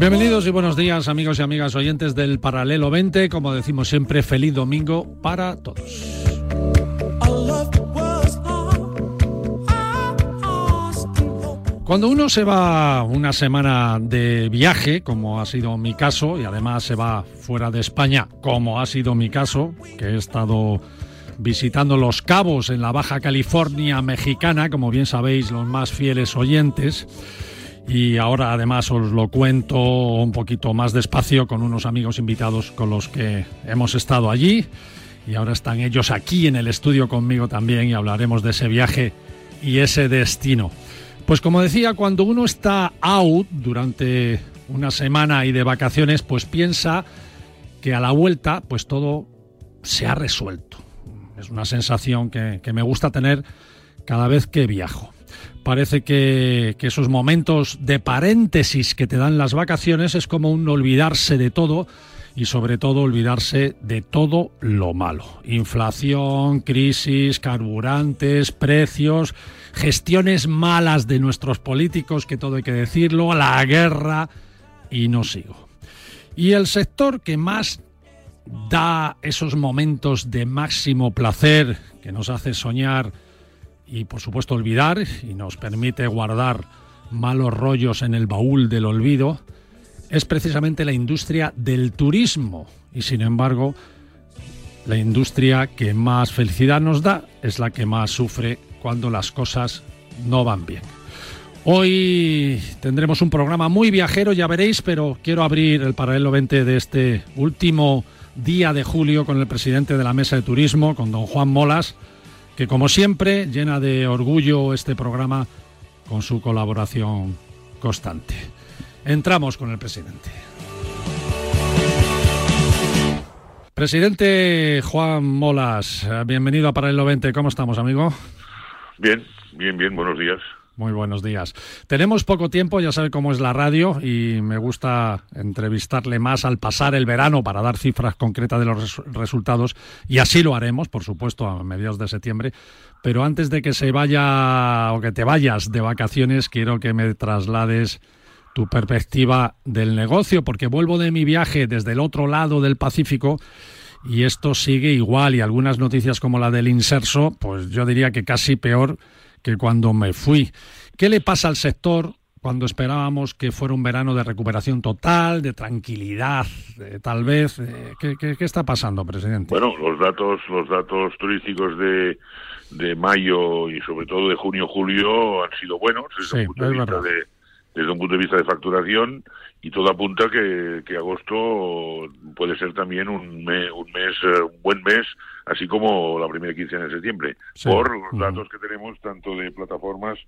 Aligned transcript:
Bienvenidos 0.00 0.46
y 0.46 0.50
buenos 0.50 0.76
días 0.76 1.08
amigos 1.08 1.38
y 1.38 1.42
amigas 1.42 1.74
oyentes 1.74 2.14
del 2.14 2.40
Paralelo 2.40 2.88
20, 2.88 3.28
como 3.28 3.52
decimos 3.52 3.86
siempre, 3.86 4.22
feliz 4.22 4.54
domingo 4.54 5.06
para 5.20 5.56
todos. 5.56 5.82
Cuando 11.84 12.08
uno 12.08 12.30
se 12.30 12.44
va 12.44 13.02
una 13.02 13.34
semana 13.34 13.98
de 14.00 14.48
viaje, 14.48 15.02
como 15.02 15.38
ha 15.38 15.44
sido 15.44 15.76
mi 15.76 15.92
caso, 15.92 16.40
y 16.40 16.44
además 16.44 16.82
se 16.82 16.94
va 16.94 17.22
fuera 17.22 17.70
de 17.70 17.80
España, 17.80 18.26
como 18.40 18.80
ha 18.80 18.86
sido 18.86 19.14
mi 19.14 19.28
caso, 19.28 19.74
que 19.98 20.06
he 20.06 20.16
estado 20.16 20.80
visitando 21.36 21.98
Los 21.98 22.22
Cabos 22.22 22.70
en 22.70 22.80
la 22.80 22.90
Baja 22.90 23.20
California 23.20 24.00
mexicana, 24.00 24.70
como 24.70 24.90
bien 24.90 25.04
sabéis 25.04 25.50
los 25.50 25.66
más 25.66 25.92
fieles 25.92 26.36
oyentes, 26.36 27.06
y 27.88 28.18
ahora 28.18 28.52
además 28.52 28.90
os 28.90 29.10
lo 29.10 29.28
cuento 29.28 29.78
un 29.78 30.32
poquito 30.32 30.74
más 30.74 30.92
despacio 30.92 31.46
con 31.46 31.62
unos 31.62 31.86
amigos 31.86 32.18
invitados 32.18 32.70
con 32.70 32.90
los 32.90 33.08
que 33.08 33.44
hemos 33.66 33.94
estado 33.94 34.30
allí 34.30 34.66
y 35.26 35.34
ahora 35.34 35.52
están 35.52 35.80
ellos 35.80 36.10
aquí 36.10 36.46
en 36.46 36.56
el 36.56 36.68
estudio 36.68 37.08
conmigo 37.08 37.48
también 37.48 37.88
y 37.88 37.94
hablaremos 37.94 38.42
de 38.42 38.50
ese 38.50 38.68
viaje 38.68 39.12
y 39.62 39.78
ese 39.78 40.08
destino. 40.08 40.70
Pues 41.26 41.40
como 41.40 41.62
decía, 41.62 41.94
cuando 41.94 42.24
uno 42.24 42.44
está 42.44 42.92
out 43.00 43.46
durante 43.50 44.40
una 44.68 44.90
semana 44.90 45.44
y 45.44 45.52
de 45.52 45.62
vacaciones, 45.62 46.22
pues 46.22 46.44
piensa 46.44 47.04
que 47.80 47.94
a 47.94 48.00
la 48.00 48.10
vuelta 48.10 48.62
pues 48.66 48.86
todo 48.86 49.26
se 49.82 50.06
ha 50.06 50.14
resuelto. 50.14 50.78
Es 51.38 51.50
una 51.50 51.64
sensación 51.64 52.30
que, 52.30 52.60
que 52.62 52.72
me 52.72 52.82
gusta 52.82 53.10
tener 53.10 53.44
cada 54.04 54.28
vez 54.28 54.46
que 54.46 54.66
viajo 54.66 55.12
parece 55.62 56.02
que, 56.02 56.76
esos 56.80 57.08
momentos 57.08 57.78
de 57.80 57.98
paréntesis 57.98 58.94
que 58.94 59.06
te 59.06 59.16
dan 59.16 59.38
las 59.38 59.54
vacaciones 59.54 60.14
es 60.14 60.26
como 60.26 60.50
un 60.50 60.68
olvidarse 60.68 61.38
de 61.38 61.50
todo 61.50 61.86
y 62.34 62.46
sobre 62.46 62.78
todo 62.78 63.02
olvidarse 63.02 63.76
de 63.80 64.02
todo 64.02 64.52
lo 64.60 64.94
malo. 64.94 65.24
Inflación, 65.44 66.60
crisis, 66.60 67.40
carburantes, 67.40 68.52
precios, 68.52 69.34
gestiones 69.72 70.46
malas 70.46 71.06
de 71.06 71.18
nuestros 71.18 71.58
políticos, 71.58 72.26
que 72.26 72.36
todo 72.36 72.56
hay 72.56 72.62
que 72.62 72.72
decirlo, 72.72 73.34
la 73.34 73.64
guerra 73.64 74.30
y 74.90 75.08
no 75.08 75.24
sigo. 75.24 75.68
Y 76.36 76.52
el 76.52 76.66
sector 76.66 77.20
que 77.20 77.36
más 77.36 77.80
da 78.68 79.16
esos 79.22 79.56
momentos 79.56 80.30
de 80.30 80.46
máximo 80.46 81.12
placer, 81.12 81.78
que 82.02 82.12
nos 82.12 82.30
hace 82.30 82.54
soñar, 82.54 83.12
y 83.90 84.04
por 84.04 84.20
supuesto 84.20 84.54
olvidar 84.54 85.04
y 85.22 85.34
nos 85.34 85.56
permite 85.56 86.06
guardar 86.06 86.64
malos 87.10 87.52
rollos 87.52 88.02
en 88.02 88.14
el 88.14 88.26
baúl 88.26 88.68
del 88.68 88.84
olvido 88.84 89.40
es 90.10 90.24
precisamente 90.24 90.84
la 90.84 90.92
industria 90.92 91.52
del 91.56 91.92
turismo 91.92 92.66
y 92.94 93.02
sin 93.02 93.20
embargo 93.20 93.74
la 94.86 94.96
industria 94.96 95.68
que 95.68 95.94
más 95.94 96.32
felicidad 96.32 96.80
nos 96.80 97.02
da 97.02 97.24
es 97.42 97.58
la 97.58 97.70
que 97.70 97.86
más 97.86 98.10
sufre 98.10 98.58
cuando 98.80 99.10
las 99.10 99.30
cosas 99.30 99.82
no 100.26 100.42
van 100.42 100.66
bien. 100.66 100.82
Hoy 101.64 102.60
tendremos 102.80 103.20
un 103.20 103.28
programa 103.28 103.68
muy 103.68 103.90
viajero, 103.90 104.32
ya 104.32 104.46
veréis, 104.46 104.80
pero 104.80 105.18
quiero 105.22 105.42
abrir 105.42 105.82
el 105.82 105.92
paralelo 105.92 106.30
20 106.30 106.64
de 106.64 106.76
este 106.76 107.22
último 107.36 108.04
día 108.34 108.72
de 108.72 108.82
julio 108.82 109.26
con 109.26 109.38
el 109.38 109.46
presidente 109.46 109.98
de 109.98 110.04
la 110.04 110.14
Mesa 110.14 110.36
de 110.36 110.42
Turismo, 110.42 110.94
con 110.94 111.12
don 111.12 111.26
Juan 111.26 111.48
Molas, 111.48 111.96
que 112.56 112.66
como 112.66 112.88
siempre 112.88 113.46
llena 113.46 113.80
de 113.80 114.06
orgullo 114.06 114.74
este 114.74 114.94
programa 114.94 115.46
con 116.08 116.22
su 116.22 116.40
colaboración 116.40 117.36
constante. 117.80 118.34
Entramos 119.04 119.56
con 119.56 119.70
el 119.70 119.78
presidente. 119.78 120.30
Presidente 123.74 124.82
Juan 124.84 125.24
Molas, 125.24 126.06
bienvenido 126.26 126.68
a 126.68 126.72
Paralelo 126.74 127.06
20. 127.06 127.32
¿Cómo 127.32 127.48
estamos, 127.48 127.78
amigo? 127.78 128.12
Bien, 128.98 129.24
bien, 129.52 129.78
bien, 129.78 129.96
buenos 129.96 130.18
días. 130.18 130.40
Muy 130.80 130.92
buenos 130.92 131.22
días. 131.22 131.52
Tenemos 131.88 132.24
poco 132.24 132.48
tiempo, 132.48 132.80
ya 132.80 132.90
sabe 132.90 133.10
cómo 133.10 133.32
es 133.32 133.38
la 133.38 133.52
radio 133.52 134.00
y 134.00 134.40
me 134.40 134.56
gusta 134.56 135.24
entrevistarle 135.34 136.18
más 136.18 136.46
al 136.46 136.56
pasar 136.56 136.94
el 136.94 137.04
verano 137.04 137.42
para 137.42 137.60
dar 137.60 137.76
cifras 137.76 138.14
concretas 138.16 138.60
de 138.60 138.64
los 138.64 138.96
resultados 139.12 139.76
y 140.08 140.20
así 140.20 140.42
lo 140.42 140.54
haremos, 140.54 140.88
por 140.88 141.04
supuesto, 141.04 141.46
a 141.46 141.62
mediados 141.62 141.98
de 141.98 142.08
septiembre. 142.08 142.54
Pero 143.02 143.24
antes 143.24 143.50
de 143.50 143.60
que 143.60 143.74
se 143.74 143.92
vaya 143.92 144.94
o 144.94 145.02
que 145.02 145.12
te 145.12 145.22
vayas 145.22 145.70
de 145.70 145.82
vacaciones, 145.82 146.48
quiero 146.48 146.80
que 146.80 146.94
me 146.94 147.14
traslades 147.14 148.00
tu 148.54 148.66
perspectiva 148.66 149.56
del 149.66 149.94
negocio, 149.94 150.44
porque 150.44 150.66
vuelvo 150.66 150.96
de 150.96 151.10
mi 151.10 151.26
viaje 151.26 151.66
desde 151.66 151.92
el 151.92 152.00
otro 152.00 152.26
lado 152.26 152.62
del 152.62 152.76
Pacífico 152.76 153.38
y 154.02 154.22
esto 154.22 154.54
sigue 154.54 154.94
igual 154.94 155.34
y 155.34 155.42
algunas 155.42 155.78
noticias 155.78 156.20
como 156.20 156.38
la 156.38 156.50
del 156.50 156.68
Inserso, 156.68 157.36
pues 157.38 157.68
yo 157.68 157.84
diría 157.84 158.12
que 158.12 158.24
casi 158.24 158.56
peor 158.56 158.96
que 159.42 159.56
cuando 159.56 159.92
me 159.92 160.12
fui. 160.12 160.50
¿Qué 160.96 161.08
le 161.08 161.20
pasa 161.20 161.48
al 161.48 161.56
sector 161.56 162.12
cuando 162.40 162.64
esperábamos 162.64 163.34
que 163.34 163.52
fuera 163.52 163.74
un 163.74 163.82
verano 163.82 164.14
de 164.14 164.24
recuperación 164.24 164.80
total, 164.80 165.42
de 165.42 165.52
tranquilidad, 165.52 166.46
tal 167.02 167.24
vez? 167.24 167.58
Eh, 167.58 167.94
¿qué, 167.98 168.36
está 168.40 168.64
pasando, 168.64 169.04
presidente? 169.04 169.54
Bueno, 169.54 169.76
los 169.76 169.98
datos, 169.98 170.40
los 170.48 170.68
datos 170.68 171.12
turísticos 171.18 171.78
de, 171.78 172.18
de 172.70 172.94
mayo 172.94 173.68
y 173.68 173.80
sobre 173.80 174.06
todo 174.06 174.28
de 174.28 174.36
junio-julio 174.36 175.44
han 175.44 175.50
sido 175.60 175.78
buenos 175.78 176.06
desde, 176.18 176.40
un 176.40 176.46
punto 176.46 176.64
de 176.64 176.72
vista 176.72 177.00
de, 177.00 177.24
desde 177.74 177.90
un 177.90 177.98
punto 177.98 178.14
de 178.14 178.18
vista 178.18 178.36
de 178.36 178.44
facturación 178.44 179.24
y 179.62 179.70
todo 179.70 179.90
apunta 179.90 180.30
que, 180.30 180.82
que 180.86 180.96
agosto 180.96 182.08
puede 182.34 182.56
ser 182.56 182.72
también 182.72 183.08
un, 183.08 183.44
mes, 183.44 183.70
un 183.70 183.90
mes, 183.92 184.16
eh, 184.22 184.42
un 184.42 184.62
buen 184.62 184.82
mes, 184.82 185.06
así 185.46 185.66
como 185.66 186.18
la 186.18 186.28
primera 186.28 186.54
quincena 186.54 186.84
de 186.84 186.92
septiembre, 186.92 187.36
por 187.64 187.90
los 187.90 188.20
datos 188.20 188.48
que 188.48 188.58
tenemos 188.58 188.98
tanto 189.00 189.36
de 189.36 189.50
plataformas 189.52 190.18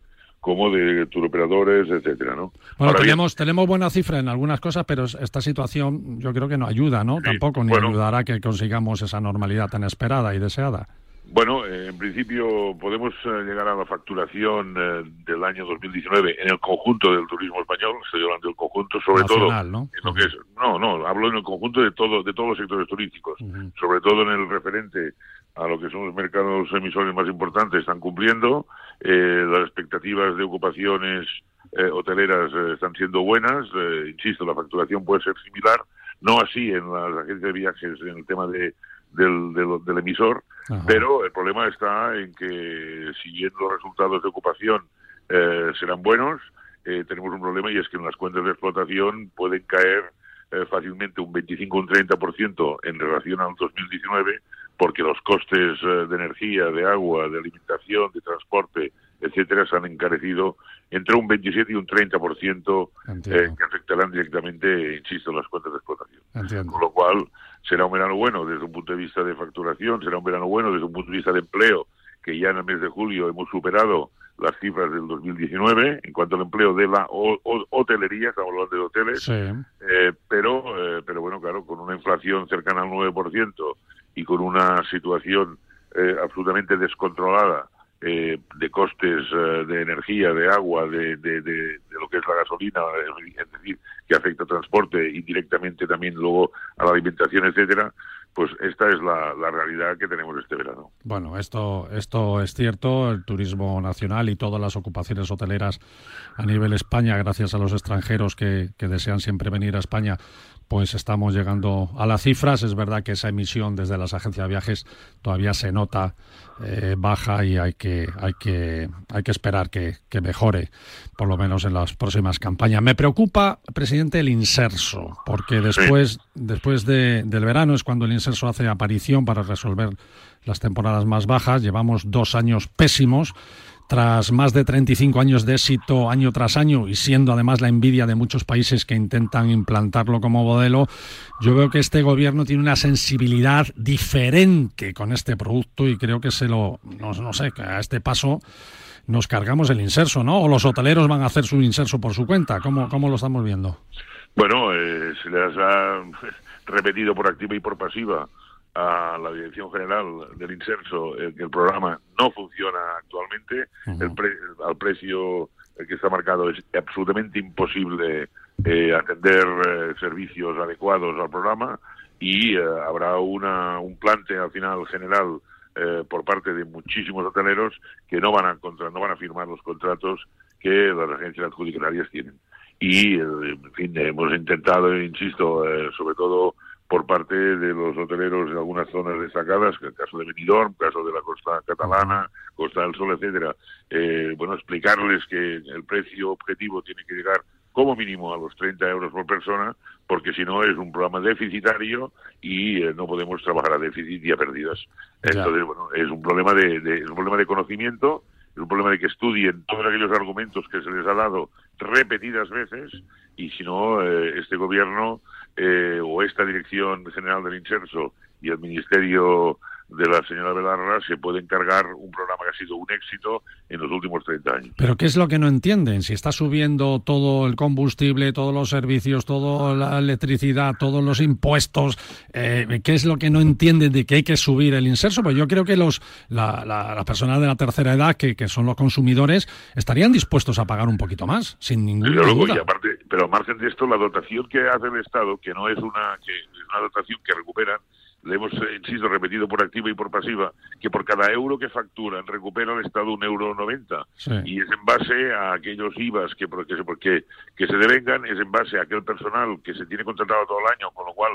como 0.40 0.70
de 0.70 1.06
turoperadores, 1.06 1.88
etcétera, 1.88 2.34
¿no? 2.34 2.52
Bueno, 2.76 2.94
tenemos, 2.94 3.37
tenemos 3.37 3.64
buena 3.64 3.88
cifra 3.90 4.19
en 4.19 4.29
algunas 4.29 4.58
cosas, 4.61 4.84
pero 4.84 5.05
esta 5.05 5.40
situación 5.40 6.20
yo 6.20 6.32
creo 6.32 6.49
que 6.49 6.58
no 6.58 6.67
ayuda, 6.67 7.05
¿no? 7.05 7.20
Tampoco 7.23 7.62
ni 7.62 7.73
ayudará 7.73 8.19
a 8.19 8.25
que 8.25 8.40
consigamos 8.40 9.02
esa 9.02 9.20
normalidad 9.20 9.70
tan 9.70 9.84
esperada 9.84 10.34
y 10.34 10.40
deseada. 10.40 10.88
Bueno, 11.32 11.64
eh, 11.64 11.87
en 11.88 11.96
principio 11.96 12.76
podemos 12.79 13.14
eh, 13.25 13.43
llegar 13.46 13.67
a 13.67 13.75
la 13.75 13.87
facturación 13.87 14.75
eh, 14.76 15.02
del 15.25 15.43
año 15.43 15.64
2019 15.64 16.37
en 16.38 16.50
el 16.50 16.61
conjunto 16.61 17.11
del 17.11 17.26
turismo 17.26 17.58
español, 17.62 17.96
estoy 18.05 18.23
hablando 18.23 18.49
del 18.49 18.56
conjunto, 18.56 19.00
sobre 19.00 19.25
todo 19.25 19.49
¿no? 19.64 19.88
en 19.96 20.05
lo 20.05 20.12
que 20.12 20.25
es, 20.25 20.37
no, 20.56 20.79
no, 20.79 21.06
hablo 21.06 21.29
en 21.29 21.37
el 21.37 21.43
conjunto 21.43 21.81
de 21.81 21.90
todo, 21.93 22.23
de 22.23 22.34
todos 22.34 22.50
los 22.50 22.58
sectores 22.58 22.87
turísticos, 22.87 23.38
sobre 23.81 24.02
todo 24.02 24.23
en 24.23 24.43
el 24.43 24.49
referente 24.50 25.14
a 25.55 25.67
lo 25.67 25.81
que 25.81 25.88
son 25.88 26.06
los 26.06 26.14
mercados 26.14 26.69
emisores 26.70 27.14
más 27.14 27.26
importantes, 27.26 27.81
están 27.81 28.00
cumpliendo, 28.00 28.67
las 29.00 29.62
expectativas 29.62 30.37
de 30.37 30.44
ocupaciones 30.44 31.26
hoteleras 31.93 32.52
están 32.75 32.93
siendo 32.93 33.23
buenas, 33.23 33.67
insisto, 34.06 34.44
la 34.44 34.55
facturación 34.55 35.02
puede 35.02 35.23
ser 35.23 35.34
similar, 35.43 35.81
no 36.20 36.40
así 36.40 36.70
en 36.70 36.93
las 36.93 37.25
agencias 37.25 37.40
de 37.40 37.52
viajes 37.52 38.00
en 38.02 38.19
el 38.19 38.26
tema 38.26 38.46
de 38.49 38.75
del, 39.14 39.53
del, 39.85 39.99
emisor, 39.99 40.44
pero 40.87 41.25
el 41.25 41.32
problema 41.32 41.69
está 41.69 42.17
en 42.17 42.32
que 42.35 43.12
si 43.23 43.31
bien 43.31 43.53
los 43.61 43.73
resultados 43.73 44.23
de 44.23 44.29
ocupación 44.29 44.82
eh, 45.29 45.73
serán 45.79 46.03
buenos, 46.03 46.41
eh, 46.85 47.05
tenemos 47.06 47.32
un 47.32 47.41
problema 47.41 47.70
y 47.70 47.79
es 47.79 47.88
que 47.88 47.97
en 47.97 48.05
las 48.05 48.17
cuentas 48.17 48.44
de 48.44 48.50
explotación 48.50 49.31
pueden 49.37 49.62
caer 49.62 50.12
eh, 50.50 50.67
fácilmente 50.69 51.20
un 51.20 51.32
25 51.32 51.76
o 51.76 51.81
un 51.81 51.88
30% 51.88 52.79
en 52.82 52.99
relación 52.99 53.41
al 53.41 53.55
2019, 53.55 54.41
porque 54.76 55.03
los 55.03 55.19
costes 55.23 55.79
eh, 55.82 56.06
de 56.08 56.15
energía, 56.15 56.67
de 56.67 56.85
agua, 56.85 57.29
de 57.29 57.38
alimentación, 57.38 58.11
de 58.12 58.20
transporte, 58.20 58.93
etcétera, 59.23 59.65
se 59.67 59.77
han 59.77 59.87
encarecido 59.87 60.57
entre 60.91 61.17
un 61.17 61.27
27 61.27 61.73
y 61.73 61.75
un 61.77 61.87
30% 61.87 62.91
eh, 63.27 63.55
que 63.57 63.65
afectarán 63.65 64.11
directamente, 64.11 64.97
insisto, 64.97 65.33
las 65.33 65.47
cuentas 65.49 65.73
de 65.73 65.79
explotación. 65.79 66.67
Con 66.67 66.81
lo 66.81 66.91
cual, 66.91 67.25
será 67.67 67.87
un 67.87 67.93
verano 67.93 68.17
bueno 68.17 68.45
desde 68.45 68.65
un 68.65 68.73
punto 68.73 68.93
de 68.93 68.99
vista 68.99 69.23
de 69.23 69.35
facturación, 69.35 70.03
será 70.03 70.19
un 70.19 70.25
verano 70.25 70.47
bueno 70.49 70.73
desde 70.73 70.85
un 70.85 70.93
punto 70.93 71.11
de 71.11 71.17
vista 71.17 71.33
de 71.33 71.39
empleo, 71.39 71.87
que 72.23 72.39
ya 72.39 72.51
en 72.51 72.59
el 72.59 72.65
mes 72.65 72.81
de 72.81 72.89
julio 72.89 73.29
hemos 73.29 73.49
superado 73.49 74.11
las 74.39 74.59
cifras 74.59 74.91
del 74.91 75.07
2019 75.07 76.01
en 76.03 76.13
cuanto 76.13 76.37
al 76.37 76.43
empleo 76.43 76.75
de 76.75 76.89
la 76.89 77.07
hotelería, 77.09 78.31
estamos 78.31 78.51
hablando 78.51 78.77
de 78.77 78.83
hoteles, 78.83 79.29
eh, 79.29 80.13
pero, 80.29 80.99
eh, 80.99 81.03
pero 81.07 81.21
bueno, 81.21 81.41
claro, 81.41 81.65
con 81.65 81.79
una 81.81 81.95
inflación 81.95 82.49
cercana 82.49 82.83
al 82.83 82.89
9% 82.89 83.53
y 84.15 84.25
con 84.25 84.41
una 84.41 84.83
situación 84.91 85.59
eh, 85.95 86.17
absolutamente 86.23 86.77
descontrolada 86.77 87.69
eh, 88.03 88.39
de 88.57 88.71
costes 88.71 89.23
eh, 89.33 89.65
de 89.67 89.83
energía, 89.83 90.33
de 90.33 90.49
agua, 90.49 90.89
de, 90.89 91.17
de, 91.17 91.41
de, 91.41 91.79
lo 91.91 92.09
que 92.09 92.19
es 92.19 92.25
la 92.27 92.35
gasolina, 92.35 92.81
es 93.39 93.53
decir, 93.53 93.79
que 94.09 94.17
afecta 94.17 94.43
al 94.43 94.49
transporte 94.49 95.11
indirectamente 95.11 95.87
también 95.87 96.15
luego 96.15 96.51
a 96.79 96.85
la 96.85 96.91
alimentación, 96.91 97.47
etcétera, 97.47 97.93
pues 98.35 98.51
esta 98.61 98.89
es 98.89 98.97
la, 98.97 99.35
la, 99.35 99.51
realidad 99.51 99.99
que 99.99 100.09
tenemos 100.09 100.37
este 100.39 100.57
verano. 100.57 100.91
Bueno, 101.05 101.39
esto, 101.39 101.89
esto 101.93 102.41
es 102.41 102.55
cierto, 102.55 103.11
el 103.11 103.25
turismo 103.25 103.81
nacional 103.81 104.31
y 104.31 104.37
todas 104.37 104.61
las 104.61 104.75
ocupaciones 104.75 105.31
hoteleras 105.31 105.79
a 106.37 106.47
nivel 106.47 106.73
España, 106.73 107.17
gracias 107.19 107.55
a 107.55 107.59
los 107.59 107.73
extranjeros 107.73 108.35
que, 108.35 108.71
que 108.79 108.89
desean 108.89 109.21
siempre 109.21 109.51
venir 109.51 109.77
a 109.77 109.81
España, 109.81 110.17
pues 110.67 110.95
estamos 110.95 111.35
llegando 111.35 111.91
a 111.99 112.07
las 112.07 112.23
cifras. 112.23 112.63
Es 112.63 112.75
verdad 112.75 113.03
que 113.03 113.13
esa 113.13 113.29
emisión 113.29 113.77
desde 113.77 113.99
las 113.99 114.15
agencias 114.15 114.47
de 114.47 114.49
viajes 114.49 114.87
todavía 115.21 115.53
se 115.53 115.71
nota 115.71 116.15
eh, 116.63 116.95
baja 116.97 117.45
y 117.45 117.57
hay 117.57 117.73
que, 117.75 118.09
hay 118.21 118.35
que, 118.35 118.89
hay 119.09 119.23
que 119.23 119.31
esperar 119.31 119.71
que, 119.71 119.97
mejore, 120.21 120.71
por 121.17 121.29
lo 121.29 121.37
menos 121.37 121.65
en 121.65 121.75
las 121.75 121.95
próximas 121.95 122.39
campañas. 122.39 122.83
Me 122.83 122.95
preocupa, 122.95 123.61
presidente, 123.73 124.21
el 124.21 124.29
inserso, 124.29 125.19
porque 125.25 125.61
después, 125.61 126.19
después 126.35 126.85
de, 126.85 127.23
del 127.25 127.45
verano 127.45 127.75
es 127.75 127.85
cuando 127.85 128.05
el 128.05 128.13
inserso 128.13 128.49
hace 128.49 128.69
aparición 128.69 129.25
para 129.25 129.43
resolver 129.43 129.91
las 130.45 130.61
temporadas 130.61 131.05
más 131.05 131.27
bajas. 131.27 131.63
Llevamos 131.63 132.11
dos 132.11 132.35
años 132.35 132.69
pésimos 132.69 133.35
tras 133.93 134.33
más 134.33 134.55
de 134.55 134.65
35 134.65 135.21
años 135.21 135.44
de 135.44 135.53
éxito 135.53 136.09
año 136.09 136.33
tras 136.33 136.56
año 136.56 136.89
y 136.89 136.94
siendo 136.94 137.31
además 137.31 137.61
la 137.61 137.69
envidia 137.69 138.06
de 138.06 138.15
muchos 138.15 138.43
países 138.43 138.87
que 138.87 138.94
intentan 138.94 139.50
implantarlo 139.50 140.23
como 140.23 140.44
modelo, 140.44 140.87
yo 141.43 141.55
veo 141.55 141.69
que 141.69 141.79
este 141.79 142.00
gobierno 142.00 142.47
tiene 142.47 142.62
una 142.62 142.75
sensibilidad 142.75 143.67
diferente 143.77 144.94
con 144.94 145.12
este 145.12 145.37
producto 145.37 145.87
y 145.89 145.99
creo 145.99 146.23
que 146.23 146.31
se 146.31 146.49
lo, 146.49 146.81
no, 147.00 147.33
sé, 147.35 147.53
que 147.53 147.61
a 147.61 147.81
este 147.81 148.00
paso 148.00 148.41
nos 149.06 149.29
cargamos 149.29 149.69
el 149.69 149.83
inserso, 149.83 150.25
¿no? 150.25 150.41
O 150.41 150.49
los 150.49 150.65
hoteleros 150.65 151.06
van 151.06 151.21
a 151.21 151.27
hacer 151.27 151.44
su 151.44 151.61
inserso 151.61 152.00
por 152.00 152.15
su 152.15 152.25
cuenta. 152.25 152.61
¿Cómo, 152.61 152.89
cómo 152.89 153.11
lo 153.11 153.17
estamos 153.17 153.44
viendo? 153.44 153.77
Bueno, 154.35 154.73
eh, 154.73 155.12
se 155.23 155.29
les 155.29 155.55
ha 155.59 156.00
repetido 156.65 157.15
por 157.15 157.27
activa 157.27 157.55
y 157.55 157.61
por 157.61 157.77
pasiva 157.77 158.27
a 158.75 159.19
la 159.21 159.33
Dirección 159.33 159.71
General 159.71 160.05
del 160.37 160.53
Inserso 160.53 161.17
el 161.17 161.35
que 161.35 161.43
el 161.43 161.51
programa 161.51 162.01
no 162.19 162.31
funciona 162.31 162.79
actualmente, 162.99 163.69
el 163.87 164.13
al 164.65 164.77
precio 164.77 165.51
que 165.77 165.95
está 165.95 166.09
marcado 166.09 166.51
es 166.51 166.63
absolutamente 166.75 167.39
imposible 167.39 168.29
eh, 168.65 168.95
atender 168.95 169.47
eh, 169.67 169.95
servicios 169.99 170.57
adecuados 170.59 171.19
al 171.19 171.31
programa 171.31 171.81
y 172.21 172.57
eh, 172.57 172.63
habrá 172.87 173.19
una, 173.19 173.81
un 173.81 173.97
plante 173.97 174.37
al 174.37 174.51
final 174.51 174.87
general 174.87 175.41
por 176.11 176.23
parte 176.23 176.53
de 176.53 176.67
muchísimos 176.67 177.25
hoteleros 177.25 177.75
que 178.07 178.21
no 178.21 178.31
van 178.31 178.45
a 178.45 178.57
contra, 178.57 178.91
no 178.91 179.01
van 179.01 179.13
a 179.13 179.17
firmar 179.17 179.49
los 179.49 179.63
contratos 179.63 180.21
que 180.61 180.69
las 180.69 181.11
agencias 181.13 181.47
adjudicatarias 181.47 182.11
tienen. 182.11 182.35
Y, 182.79 183.15
en 183.15 183.73
fin, 183.73 183.97
hemos 183.97 184.35
intentado, 184.35 184.95
insisto, 185.01 185.65
sobre 185.97 186.15
todo 186.15 186.55
por 186.93 187.06
parte 187.06 187.35
de 187.35 187.73
los 187.73 187.97
hoteleros 187.97 188.50
en 188.50 188.59
algunas 188.59 188.87
zonas 188.91 189.19
destacadas, 189.19 189.75
el 189.81 189.94
caso 189.94 190.19
de 190.19 190.27
Benidorm, 190.27 190.75
el 190.79 190.89
caso 190.89 191.03
de 191.03 191.11
la 191.11 191.23
costa 191.23 191.62
catalana, 191.67 192.29
Costa 192.55 192.83
del 192.83 192.94
Sol, 192.94 193.12
etcétera. 193.15 193.56
Eh, 193.89 194.35
bueno, 194.37 194.53
explicarles 194.53 195.25
que 195.25 195.55
el 195.55 195.85
precio 195.85 196.33
objetivo 196.33 196.83
tiene 196.83 197.03
que 197.09 197.15
llegar 197.15 197.41
como 197.73 197.97
mínimo 197.97 198.35
a 198.35 198.37
los 198.37 198.55
30 198.56 198.91
euros 198.91 199.11
por 199.11 199.25
persona, 199.25 199.75
porque 200.06 200.35
si 200.35 200.44
no 200.44 200.62
es 200.65 200.77
un 200.77 200.93
programa 200.93 201.21
deficitario 201.21 202.12
y 202.43 202.83
eh, 202.83 202.93
no 202.94 203.06
podemos 203.06 203.43
trabajar 203.43 203.73
a 203.73 203.79
déficit 203.79 204.23
y 204.23 204.31
a 204.31 204.37
pérdidas. 204.37 204.85
Entonces, 205.23 205.65
bueno, 205.65 205.89
es 205.94 206.11
un 206.11 206.21
problema 206.21 206.53
de, 206.53 206.77
es 206.77 207.09
un 207.09 207.17
problema 207.17 207.39
de 207.39 207.47
conocimiento, 207.47 208.23
es 208.50 208.59
un 208.59 208.69
problema 208.69 208.91
de 208.91 208.99
que 208.99 209.06
estudien 209.06 209.65
todos 209.65 209.87
aquellos 209.87 210.12
argumentos 210.12 210.67
que 210.71 210.83
se 210.83 210.91
les 210.91 211.06
ha 211.06 211.15
dado 211.15 211.49
repetidas 211.79 212.50
veces 212.50 212.93
y 213.35 213.49
si 213.49 213.65
no, 213.65 214.03
eh, 214.03 214.39
este 214.39 214.56
gobierno 214.56 215.23
eh, 215.57 216.01
o 216.03 216.23
esta 216.23 216.45
Dirección 216.45 217.05
General 217.13 217.43
del 217.45 217.57
Inserso 217.57 218.15
y 218.41 218.51
el 218.51 218.59
Ministerio 218.59 219.59
de 219.97 220.09
la 220.09 220.23
señora 220.27 220.53
Belarra 220.53 221.01
se 221.07 221.17
puede 221.17 221.41
encargar 221.41 221.87
un 221.95 222.11
programa 222.11 222.45
que 222.45 222.51
ha 222.51 222.59
sido 222.59 222.77
un 222.77 222.87
éxito 222.91 223.43
en 223.69 223.81
los 223.81 223.91
últimos 223.91 224.25
30 224.25 224.55
años. 224.55 224.75
Pero 224.77 224.97
¿qué 224.97 225.07
es 225.07 225.17
lo 225.17 225.29
que 225.29 225.39
no 225.39 225.49
entienden? 225.49 226.03
Si 226.03 226.15
está 226.15 226.33
subiendo 226.33 227.01
todo 227.01 227.47
el 227.47 227.57
combustible, 227.57 228.33
todos 228.33 228.55
los 228.55 228.71
servicios, 228.71 229.25
toda 229.25 229.75
la 229.75 229.99
electricidad, 229.99 230.75
todos 230.79 231.03
los 231.05 231.21
impuestos, 231.21 231.99
eh, 232.33 232.81
¿qué 232.83 232.95
es 232.95 233.05
lo 233.05 233.17
que 233.19 233.31
no 233.31 233.41
entienden 233.41 233.93
de 233.93 234.05
que 234.07 234.17
hay 234.17 234.23
que 234.23 234.37
subir 234.37 234.75
el 234.75 234.87
inserso? 234.87 235.23
Pues 235.23 235.37
yo 235.37 235.47
creo 235.47 235.65
que 235.65 235.77
los 235.77 236.01
la, 236.29 236.65
la, 236.65 237.05
personas 237.05 237.41
de 237.41 237.47
la 237.47 237.57
tercera 237.57 237.93
edad, 237.93 238.17
que, 238.17 238.35
que, 238.35 238.49
son 238.49 238.67
los 238.67 238.77
consumidores, 238.77 239.49
estarían 239.75 240.13
dispuestos 240.13 240.59
a 240.59 240.65
pagar 240.65 240.89
un 240.89 240.97
poquito 240.97 241.27
más, 241.27 241.57
sin 241.59 241.85
ninguna 241.85 242.23
duda. 242.23 242.55
aparte, 242.63 242.92
pero 243.12 243.25
al 243.25 243.31
margen 243.31 243.59
de 243.59 243.69
esto, 243.69 243.87
la 243.87 243.99
dotación 243.99 244.49
que 244.49 244.67
hace 244.67 244.87
el 244.87 244.96
Estado, 244.96 245.37
que 245.37 245.53
no 245.53 245.69
es 245.69 245.77
una, 245.77 246.19
que 246.25 246.32
es 246.32 246.48
una 246.70 246.81
dotación 246.81 247.20
que 247.22 247.34
recuperan, 247.34 247.79
le 248.22 248.37
hemos, 248.37 248.51
eh, 248.55 248.77
insisto, 248.79 249.06
repetido 249.06 249.46
por 249.46 249.63
activa 249.63 249.91
y 249.91 249.94
por 249.94 250.10
pasiva, 250.10 250.51
que 250.81 250.89
por 250.89 251.05
cada 251.05 251.31
euro 251.31 251.58
que 251.58 251.69
facturan 251.69 252.27
recupera 252.27 252.72
el 252.72 252.87
Estado 252.87 253.13
un 253.13 253.22
euro 253.22 253.55
noventa. 253.55 254.06
Y 254.46 254.63
es 254.63 254.69
en 254.72 254.82
base 254.87 255.31
a 255.31 255.53
aquellos 255.53 255.93
IVAs 255.94 256.34
que, 256.37 256.48
porque, 256.48 257.27
que 257.55 257.67
se 257.67 257.77
devengan, 257.77 258.25
es 258.25 258.41
en 258.41 258.51
base 258.51 258.79
a 258.79 258.82
aquel 258.84 259.05
personal 259.05 259.58
que 259.63 259.75
se 259.75 259.84
tiene 259.84 260.05
contratado 260.05 260.46
todo 260.46 260.60
el 260.60 260.72
año, 260.72 260.91
con 260.93 261.05
lo 261.05 261.13
cual 261.13 261.32